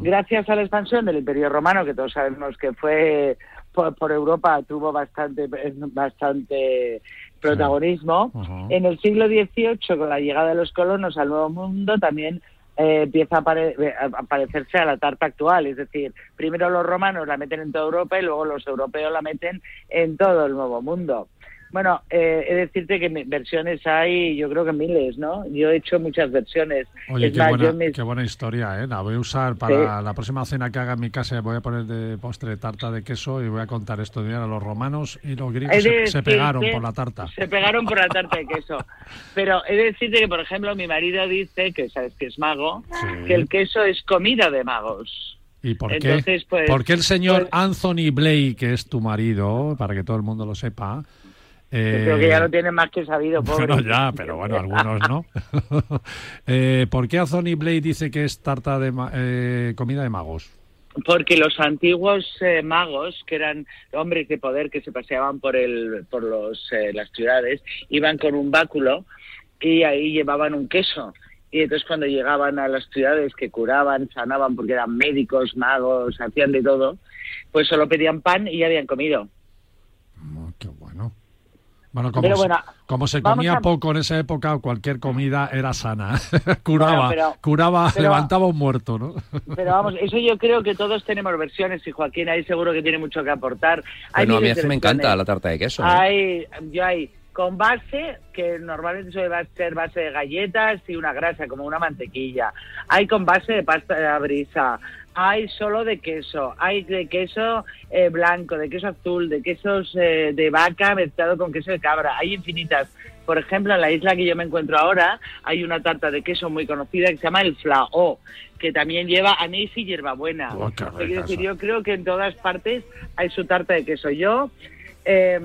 Gracias 0.01 0.49
a 0.49 0.55
la 0.55 0.63
expansión 0.63 1.05
del 1.05 1.17
Imperio 1.19 1.49
Romano, 1.49 1.85
que 1.85 1.95
todos 1.95 2.13
sabemos 2.13 2.57
que 2.59 2.73
fue 2.75 3.37
por, 3.73 3.93
por 3.97 4.13
Europa, 4.13 4.63
tuvo 4.63 4.93
bastante, 4.93 5.49
bastante 5.93 7.03
protagonismo. 7.41 8.31
En 8.71 8.87
el 8.87 9.01
siglo 9.01 9.27
XVIII, 9.27 9.99
con 9.99 10.09
la 10.09 10.21
llegada 10.21 10.51
de 10.51 10.55
los 10.55 10.73
colonos 10.73 11.19
al 11.19 11.31
Nuevo 11.31 11.51
Mundo, 11.51 11.99
también 11.99 12.41
eh, 12.77 13.03
empieza 13.03 13.37
a, 13.37 13.41
apare- 13.41 13.77
a 14.01 14.23
parecerse 14.23 14.79
a 14.79 14.85
la 14.85 14.97
tarta 14.97 15.27
actual. 15.27 15.67
Es 15.67 15.77
decir, 15.77 16.13
primero 16.37 16.71
los 16.71 16.85
romanos 16.85 17.27
la 17.27 17.37
meten 17.37 17.61
en 17.61 17.73
toda 17.73 17.85
Europa 17.85 18.19
y 18.19 18.23
luego 18.23 18.45
los 18.45 18.67
europeos 18.67 19.13
la 19.13 19.23
meten 19.23 19.63
en 19.89 20.17
todo 20.17 20.47
el 20.47 20.53
Nuevo 20.53 20.81
Mundo. 20.83 21.29
Bueno, 21.73 22.03
eh, 22.11 22.45
he 22.47 22.55
de 22.55 22.61
decirte 22.67 23.01
que 23.01 23.09
versiones 23.27 23.87
hay, 23.87 24.37
yo 24.37 24.51
creo 24.51 24.65
que 24.65 24.73
miles, 24.73 25.17
¿no? 25.17 25.47
Yo 25.49 25.71
he 25.71 25.77
hecho 25.77 25.99
muchas 25.99 26.31
versiones. 26.31 26.87
Oye, 27.09 27.29
Es 27.29 27.33
qué 27.33 27.39
más, 27.39 27.49
buena, 27.49 27.65
yo 27.65 27.71
en 27.71 27.79
mis- 27.79 27.93
qué 27.93 28.03
buena 28.03 28.23
historia, 28.25 28.83
¿eh? 28.83 28.87
La 28.87 29.01
voy 29.01 29.15
a 29.15 29.19
usar 29.19 29.57
para 29.57 30.03
la 30.03 30.13
próxima 30.13 30.45
cena 30.45 30.71
que 30.71 30.79
haga 30.79 30.93
en 30.93 31.01
mi 31.01 31.11
casa. 31.11 31.41
Voy 31.41 31.57
a 31.57 31.61
poner 31.61 31.85
de 31.85 32.19
postre 32.19 32.59
tarta 32.59 32.91
de 32.91 33.03
queso 33.03 33.43
y 33.43 33.49
voy 33.49 33.63
a 33.63 33.67
contar 33.67 34.01
esto 34.01 34.23
de 34.23 34.35
a 34.35 34.47
los 34.47 34.63
romanos 34.63 35.19
y 35.23 35.35
los 35.35 35.53
griegos 35.53 35.83
se, 36.11 36.23
pegaron 36.23 36.63
por 36.73 36.83
la 36.83 36.93
tarta. 36.93 37.27
Se 37.29 37.49
pegaron 37.49 37.87
por 37.87 37.99
la 37.99 38.09
tarta 38.09 38.37
de 38.37 38.47
queso. 38.47 38.79
Pero 39.35 39.63
he 39.67 39.75
de 39.75 39.85
decirte 39.85 40.19
que, 40.21 40.29
por 40.29 40.41
ejemplo, 40.41 40.75
mi 40.77 40.87
marido 40.87 41.27
dice, 41.27 41.73
que 41.73 41.89
sabes 41.89 42.15
que 42.15 42.27
es 42.27 42.39
mago, 42.39 42.83
que 43.27 43.35
el 43.35 43.49
queso 43.49 43.83
es 43.83 44.03
comida 44.03 44.51
de 44.51 44.63
magos. 44.65 45.39
¿Y 45.63 45.75
por 45.75 45.97
qué? 45.99 46.23
Pues, 46.49 46.67
¿Por 46.69 46.85
qué 46.85 46.93
el 46.93 47.03
señor 47.03 47.43
pues- 47.43 47.49
Anthony 47.53 48.11
Blake, 48.13 48.57
que 48.59 48.73
es 48.73 48.89
tu 48.89 49.01
marido, 49.01 49.77
para 49.79 49.95
que 49.95 50.03
todo 50.03 50.17
el 50.17 50.23
mundo 50.23 50.45
lo 50.45 50.55
sepa? 50.55 51.05
Eh, 51.73 52.03
Creo 52.05 52.19
que 52.19 52.29
ya 52.29 52.39
lo 52.41 52.49
tienen 52.51 52.75
más 52.75 52.91
que 52.91 53.05
sabido, 53.05 53.43
pobre. 53.43 53.67
Bueno, 53.67 53.81
ya, 53.89 54.13
pero 54.15 54.37
bueno, 54.37 54.57
algunos 54.59 55.01
no. 55.09 55.25
eh, 56.47 56.87
¿Por 56.91 57.09
qué 57.09 57.19
Anthony 57.19 57.55
Blake 57.57 57.81
dice 57.81 58.11
que 58.11 58.25
es 58.25 58.41
tarta 58.43 58.79
de 58.79 58.93
ma- 58.93 59.11
eh, 59.15 59.73
comida 59.77 60.03
de 60.03 60.11
magos? 60.11 60.51
Porque 61.07 61.37
los 61.39 61.59
antiguos 61.59 62.27
eh, 62.43 62.63
magos, 62.63 63.23
que 63.27 63.37
eran 63.37 63.67
hombres 63.93 64.29
de 64.29 64.37
poder 64.39 64.69
que 64.71 64.83
se 64.83 64.93
paseaban 64.93 65.41
por 65.41 65.57
el, 65.57 66.05
por 66.11 66.23
los, 66.23 66.71
eh, 66.73 66.93
las 66.93 67.11
ciudades, 67.13 67.63
iban 67.89 68.19
con 68.19 68.35
un 68.35 68.51
báculo 68.51 69.07
y 69.61 69.85
ahí 69.85 70.13
llevaban 70.13 70.53
un 70.53 70.69
queso. 70.69 71.15
Y 71.51 71.61
entonces 71.63 71.87
cuando 71.87 72.07
llegaban 72.07 72.59
a 72.59 72.69
las 72.69 72.87
ciudades 72.91 73.35
que 73.35 73.51
curaban, 73.51 74.09
sanaban, 74.13 74.55
porque 74.57 74.73
eran 74.73 74.97
médicos, 74.97 75.57
magos, 75.57 76.21
hacían 76.21 76.53
de 76.53 76.63
todo, 76.63 76.99
pues 77.51 77.69
solo 77.69 77.89
pedían 77.89 78.21
pan 78.21 78.47
y 78.49 78.59
ya 78.59 78.67
habían 78.67 78.87
comido. 78.87 79.29
Bueno, 81.93 82.11
como, 82.11 82.23
Pero 82.23 82.37
se, 82.37 82.41
bueno, 82.49 82.57
como 82.87 83.07
se 83.07 83.21
vamos 83.21 83.37
comía 83.37 83.53
a- 83.55 83.61
poco 83.61 83.91
en 83.91 83.99
esa 83.99 84.19
época, 84.19 84.57
cualquier 84.59 84.99
comida 84.99 85.51
era 85.53 85.73
sana. 85.75 86.15
curaba, 86.63 86.93
Bueno, 86.93 87.09
pero- 87.11 87.37
curaba, 87.43 87.91
pero- 87.93 88.03
levantaba 88.05 88.47
un 88.47 88.57
muerto, 88.57 88.99
¿no? 88.99 89.15
Pero 89.55 89.73
vamos, 89.73 89.95
eso 90.01 90.17
yo 90.19 90.39
creo 90.39 90.63
que 90.63 90.75
todos 90.75 91.05
tenemos 91.05 91.37
versiones 91.39 91.87
y 91.87 91.91
Joaquín 91.91 92.29
ahí 92.31 92.45
seguro 92.45 92.73
que 92.73 92.83
tiene 92.83 92.99
mucho 92.99 93.23
que 93.23 93.31
aportar. 93.31 93.83
Hay 94.13 94.25
Bueno, 94.25 94.39
a 94.39 94.41
mí 94.41 94.49
es 94.49 94.61
que 94.61 94.67
me 94.67 94.75
encanta 94.75 95.15
la 95.15 95.25
tarta 95.25 95.51
de 95.51 95.59
queso. 95.59 95.83
¿eh? 95.83 95.87
Hay, 95.87 96.47
yo 96.71 96.85
hay 96.85 97.11
con 97.35 97.57
base, 97.57 98.19
que 98.35 98.59
normalmente 98.59 99.11
suele 99.11 99.35
ser 99.57 99.75
base 99.75 100.01
de 100.01 100.11
galletas 100.11 100.83
y 100.87 100.97
una 100.97 101.15
grasa, 101.15 101.47
como 101.49 101.65
una 101.65 101.79
mantequilla. 101.79 102.53
Hay 102.89 103.07
con 103.07 103.25
base 103.25 103.55
de 103.55 103.63
pasta 103.63 103.95
de 103.95 104.03
la 104.03 104.19
brisa. 104.19 104.79
Hay 105.15 105.49
solo 105.49 105.85
de 105.85 105.99
queso. 105.99 106.55
Hay 106.59 106.83
de 106.83 107.07
queso 107.07 107.65
eh, 107.91 108.09
blanco, 108.09 108.57
de 108.57 108.71
queso 108.71 108.89
azul, 108.89 109.29
de 109.29 109.43
quesos 109.43 109.95
eh, 109.95 110.33
de 110.35 110.51
vaca 110.51 110.95
mezclado 110.95 111.37
con 111.37 111.53
queso 111.53 111.71
de 111.71 111.81
cabra. 111.81 112.17
Hay 112.19 112.35
infinitas. 112.35 112.89
Por 113.27 113.39
ejemplo, 113.39 113.75
en 113.75 113.81
la 113.81 113.91
isla 113.91 114.17
que 114.17 114.25
yo 114.25 114.35
me 114.35 114.45
encuentro 114.45 114.79
ahora 114.79 115.21
hay 115.45 115.63
una 115.63 115.81
tarta 115.81 116.11
de 116.11 116.23
queso 116.23 116.51
muy 116.51 116.67
conocida 116.67 117.09
que 117.09 117.19
se 117.19 117.25
llama 117.25 117.43
el 117.43 117.55
flao, 117.57 118.19
que 118.59 118.73
también 118.73 119.07
lleva 119.07 119.35
anís 119.39 119.71
y 119.77 119.85
hierbabuena. 119.85 120.57
Oh, 120.57 120.71
decir, 120.99 121.41
yo 121.41 121.57
creo 121.57 121.83
que 121.83 121.95
en 121.95 122.05
todas 122.05 122.35
partes 122.37 122.85
hay 123.17 123.31
su 123.31 123.45
tarta 123.45 123.75
de 123.75 123.85
queso. 123.85 124.11
Yo, 124.11 124.51
eh, 125.05 125.41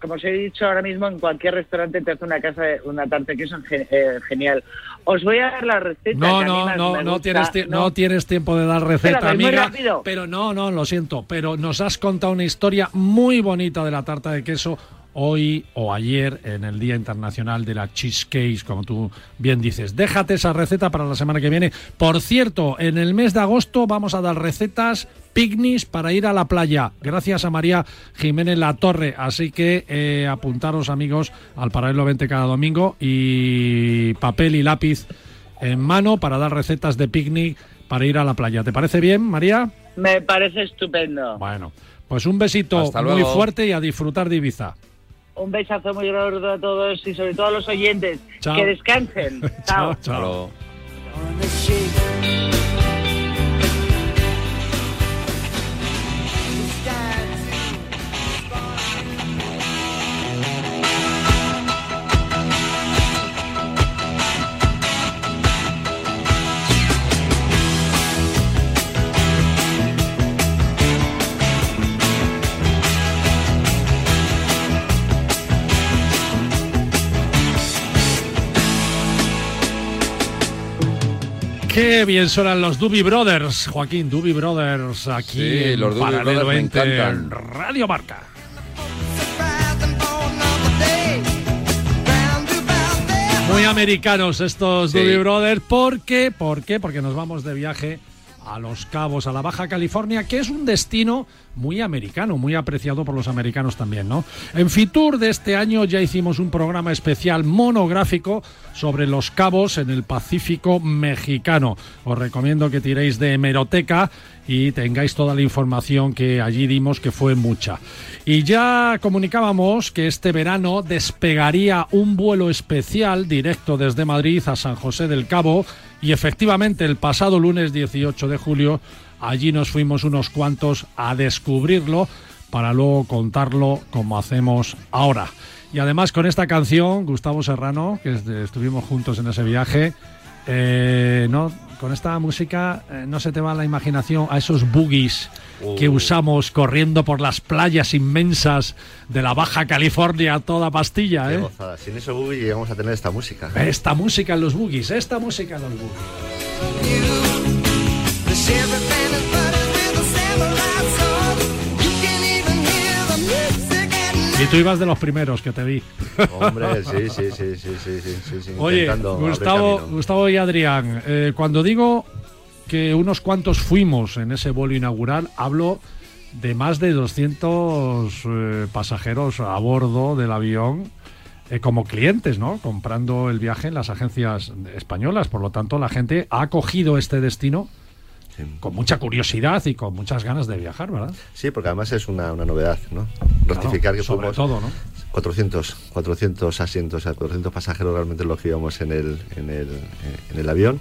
como 0.00 0.14
os 0.14 0.24
he 0.24 0.30
dicho 0.32 0.66
ahora 0.66 0.82
mismo, 0.82 1.06
en 1.06 1.18
cualquier 1.18 1.54
restaurante 1.54 2.00
te 2.00 2.12
hace 2.12 2.24
una 2.24 2.40
casa 2.40 2.62
de, 2.62 2.80
una 2.84 3.06
tarta 3.06 3.32
de 3.32 3.36
queso 3.36 3.56
eh, 3.70 4.18
genial. 4.28 4.62
Os 5.04 5.22
voy 5.24 5.38
a 5.38 5.50
dar 5.50 5.64
la 5.64 5.80
receta. 5.80 6.18
No, 6.18 6.44
no, 6.44 6.66
más 6.66 6.76
no, 6.76 7.02
no 7.02 7.20
tienes, 7.20 7.50
ti- 7.50 7.64
no 7.68 7.92
tienes 7.92 8.26
tiempo 8.26 8.56
de 8.56 8.66
dar 8.66 8.84
receta, 8.86 9.34
muy 9.34 9.46
amiga. 9.46 9.70
Pero 10.04 10.26
no, 10.26 10.54
no, 10.54 10.70
lo 10.70 10.84
siento. 10.84 11.24
Pero 11.26 11.56
nos 11.56 11.80
has 11.80 11.98
contado 11.98 12.32
una 12.32 12.44
historia 12.44 12.88
muy 12.92 13.40
bonita 13.40 13.84
de 13.84 13.90
la 13.90 14.02
tarta 14.04 14.30
de 14.32 14.44
queso 14.44 14.78
hoy 15.14 15.64
o 15.74 15.92
ayer 15.92 16.40
en 16.44 16.64
el 16.64 16.78
Día 16.78 16.94
Internacional 16.94 17.64
de 17.64 17.74
la 17.74 17.92
Cheesecake, 17.92 18.64
como 18.64 18.84
tú 18.84 19.10
bien 19.38 19.60
dices. 19.60 19.96
Déjate 19.96 20.34
esa 20.34 20.52
receta 20.52 20.90
para 20.90 21.04
la 21.04 21.14
semana 21.14 21.40
que 21.40 21.50
viene. 21.50 21.72
Por 21.96 22.20
cierto, 22.20 22.76
en 22.78 22.98
el 22.98 23.14
mes 23.14 23.34
de 23.34 23.40
agosto 23.40 23.86
vamos 23.86 24.14
a 24.14 24.20
dar 24.20 24.40
recetas 24.40 25.08
picnics 25.32 25.84
para 25.84 26.12
ir 26.12 26.26
a 26.26 26.32
la 26.32 26.46
playa, 26.46 26.92
gracias 27.00 27.44
a 27.44 27.50
María 27.50 27.86
Jiménez 28.14 28.58
La 28.58 28.74
Torre. 28.76 29.14
Así 29.16 29.50
que 29.50 29.84
eh, 29.88 30.28
apuntaros, 30.30 30.88
amigos, 30.88 31.32
al 31.56 31.70
Paralelo 31.70 32.04
20 32.04 32.28
cada 32.28 32.44
domingo 32.44 32.96
y 33.00 34.14
papel 34.14 34.54
y 34.54 34.62
lápiz 34.62 35.06
en 35.60 35.80
mano 35.80 36.18
para 36.18 36.38
dar 36.38 36.52
recetas 36.52 36.96
de 36.96 37.08
picnic 37.08 37.56
para 37.88 38.04
ir 38.06 38.18
a 38.18 38.24
la 38.24 38.34
playa. 38.34 38.64
¿Te 38.64 38.72
parece 38.72 39.00
bien, 39.00 39.22
María? 39.22 39.70
Me 39.96 40.20
parece 40.20 40.62
estupendo. 40.62 41.38
Bueno, 41.38 41.72
pues 42.08 42.26
un 42.26 42.38
besito 42.38 42.90
muy 43.02 43.22
fuerte 43.22 43.66
y 43.66 43.72
a 43.72 43.80
disfrutar 43.80 44.28
de 44.28 44.36
Ibiza. 44.36 44.74
Un 45.34 45.50
besazo 45.50 45.94
muy 45.94 46.10
gordo 46.10 46.52
a 46.52 46.58
todos 46.58 47.06
y 47.06 47.14
sobre 47.14 47.34
todo 47.34 47.46
a 47.46 47.50
los 47.52 47.68
oyentes. 47.68 48.20
Chao. 48.40 48.56
Que 48.56 48.66
descansen. 48.66 49.40
Chao. 49.66 49.94
chao. 50.02 50.50
Qué 81.74 82.04
bien 82.04 82.28
suenan 82.28 82.60
los 82.60 82.78
Doobie 82.78 83.02
Brothers, 83.02 83.66
Joaquín, 83.68 84.10
Doobie 84.10 84.34
Brothers, 84.34 85.08
aquí 85.08 85.38
Sí, 85.38 85.62
en 85.72 85.80
los 85.80 85.94
Doobie 85.94 86.12
Paralelo 86.12 86.40
Brothers 86.44 86.48
me 86.48 86.54
20 86.54 86.78
encantan. 86.80 87.24
en 87.24 87.30
Radio 87.30 87.88
Marca. 87.88 88.22
Muy 93.50 93.64
americanos 93.64 94.40
estos 94.40 94.92
Sí. 94.92 94.98
Doobie 94.98 95.18
Brothers, 95.18 95.60
¿por 95.60 96.00
qué? 96.00 96.30
¿Por 96.30 96.62
qué? 96.62 96.80
Porque 96.80 97.02
nos 97.02 97.14
vamos 97.14 97.44
de 97.44 97.52
viaje 97.54 98.00
a 98.46 98.58
Los 98.58 98.86
Cabos, 98.86 99.26
a 99.26 99.32
la 99.32 99.42
Baja 99.42 99.68
California, 99.68 100.24
que 100.24 100.38
es 100.38 100.48
un 100.48 100.64
destino 100.64 101.26
muy 101.54 101.80
americano, 101.80 102.38
muy 102.38 102.54
apreciado 102.54 103.04
por 103.04 103.14
los 103.14 103.28
americanos 103.28 103.76
también, 103.76 104.08
¿no? 104.08 104.24
En 104.54 104.70
Fitur 104.70 105.18
de 105.18 105.28
este 105.28 105.56
año 105.56 105.84
ya 105.84 106.00
hicimos 106.00 106.38
un 106.38 106.50
programa 106.50 106.92
especial 106.92 107.44
monográfico 107.44 108.42
sobre 108.72 109.06
Los 109.06 109.30
Cabos 109.30 109.78
en 109.78 109.90
el 109.90 110.02
Pacífico 110.02 110.80
mexicano. 110.80 111.76
Os 112.04 112.18
recomiendo 112.18 112.70
que 112.70 112.80
tiréis 112.80 113.18
de 113.18 113.34
hemeroteca 113.34 114.10
y 114.48 114.72
tengáis 114.72 115.14
toda 115.14 115.34
la 115.34 115.42
información 115.42 116.14
que 116.14 116.40
allí 116.40 116.66
dimos, 116.66 117.00
que 117.00 117.12
fue 117.12 117.34
mucha. 117.34 117.78
Y 118.24 118.42
ya 118.42 118.98
comunicábamos 119.00 119.92
que 119.92 120.06
este 120.06 120.32
verano 120.32 120.82
despegaría 120.82 121.86
un 121.92 122.16
vuelo 122.16 122.50
especial 122.50 123.28
directo 123.28 123.76
desde 123.76 124.04
Madrid 124.04 124.42
a 124.46 124.56
San 124.56 124.74
José 124.74 125.06
del 125.06 125.26
Cabo 125.26 125.64
y 126.02 126.12
efectivamente 126.12 126.84
el 126.84 126.96
pasado 126.96 127.38
lunes 127.38 127.72
18 127.72 128.28
de 128.28 128.36
julio 128.36 128.80
allí 129.20 129.52
nos 129.52 129.70
fuimos 129.70 130.04
unos 130.04 130.28
cuantos 130.28 130.86
a 130.96 131.14
descubrirlo 131.14 132.08
para 132.50 132.74
luego 132.74 133.04
contarlo 133.04 133.80
como 133.90 134.18
hacemos 134.18 134.76
ahora. 134.90 135.28
Y 135.72 135.78
además 135.78 136.12
con 136.12 136.26
esta 136.26 136.46
canción, 136.46 137.06
Gustavo 137.06 137.42
Serrano, 137.42 137.98
que 138.02 138.12
estuvimos 138.44 138.84
juntos 138.84 139.18
en 139.18 139.28
ese 139.28 139.42
viaje, 139.42 139.94
eh, 140.46 141.28
no, 141.30 141.50
con 141.82 141.92
esta 141.92 142.16
música 142.20 142.84
eh, 142.90 143.04
no 143.08 143.18
se 143.18 143.32
te 143.32 143.40
va 143.40 143.54
la 143.54 143.64
imaginación 143.64 144.28
a 144.30 144.38
esos 144.38 144.70
boogies 144.70 145.28
que 145.78 145.88
Uh. 145.88 145.94
usamos 145.96 146.50
corriendo 146.52 147.04
por 147.04 147.20
las 147.20 147.40
playas 147.40 147.92
inmensas 147.92 148.76
de 149.08 149.20
la 149.20 149.34
Baja 149.34 149.66
California 149.66 150.34
a 150.34 150.40
toda 150.40 150.70
pastilla, 150.70 151.26
Qué 151.28 151.34
¿eh? 151.34 151.38
gozada. 151.38 151.76
Sin 151.76 151.96
eso, 151.96 152.14
Boogie, 152.14 152.40
llegamos 152.40 152.70
a 152.70 152.76
tener 152.76 152.92
esta 152.94 153.10
música. 153.10 153.50
Esta 153.56 153.94
música 153.94 154.34
en 154.34 154.40
los 154.42 154.54
boogies, 154.54 154.92
esta 154.92 155.18
música 155.18 155.56
en 155.56 155.62
los 155.62 155.72
boogies. 155.72 157.02
Y 164.42 164.46
tú 164.46 164.56
ibas 164.56 164.80
de 164.80 164.86
los 164.86 164.98
primeros 164.98 165.40
que 165.40 165.52
te 165.52 165.62
vi. 165.62 165.82
Hombre, 166.40 166.82
sí, 166.82 167.08
sí, 167.08 167.30
sí, 167.30 167.56
sí, 167.56 167.76
sí, 167.78 168.00
sí, 168.00 168.42
sí 168.42 168.52
Oye, 168.58 168.92
Gustavo, 168.96 169.80
Gustavo 169.88 170.28
y 170.28 170.36
Adrián, 170.36 171.00
eh, 171.06 171.32
cuando 171.36 171.62
digo 171.62 172.04
que 172.66 172.92
unos 172.92 173.20
cuantos 173.20 173.60
fuimos 173.60 174.16
en 174.16 174.32
ese 174.32 174.50
vuelo 174.50 174.74
inaugural, 174.74 175.28
hablo 175.36 175.78
de 176.40 176.54
más 176.54 176.80
de 176.80 176.90
200 176.90 178.12
eh, 178.24 178.66
pasajeros 178.72 179.38
a 179.38 179.56
bordo 179.58 180.16
del 180.16 180.32
avión 180.32 180.90
eh, 181.50 181.60
como 181.60 181.84
clientes, 181.84 182.38
¿no? 182.38 182.58
Comprando 182.58 183.30
el 183.30 183.38
viaje 183.38 183.68
en 183.68 183.74
las 183.74 183.90
agencias 183.90 184.52
españolas. 184.74 185.28
Por 185.28 185.40
lo 185.40 185.50
tanto, 185.50 185.78
la 185.78 185.88
gente 185.88 186.26
ha 186.30 186.42
acogido 186.42 186.98
este 186.98 187.20
destino 187.20 187.68
con 188.60 188.74
mucha 188.74 188.98
curiosidad 188.98 189.64
y 189.66 189.74
con 189.74 189.94
muchas 189.94 190.24
ganas 190.24 190.46
de 190.46 190.56
viajar, 190.56 190.90
¿verdad? 190.90 191.14
Sí, 191.34 191.50
porque 191.50 191.68
además 191.68 191.92
es 191.92 192.08
una, 192.08 192.32
una 192.32 192.44
novedad, 192.44 192.78
¿no? 192.90 193.06
Ratificar 193.46 193.94
que 193.94 194.02
sobre 194.02 194.28
todo, 194.36 194.60
¿no? 194.60 194.70
400, 195.12 195.74
400 195.92 196.60
asientos, 196.60 196.98
o 196.98 197.02
sea, 197.02 197.12
400 197.14 197.52
pasajeros 197.52 197.92
realmente 197.94 198.24
los 198.24 198.40
que 198.40 198.48
íbamos 198.48 198.80
en 198.80 198.92
el, 198.92 199.20
en 199.36 199.50
el, 199.50 199.68
en 200.32 200.38
el 200.38 200.48
avión. 200.48 200.80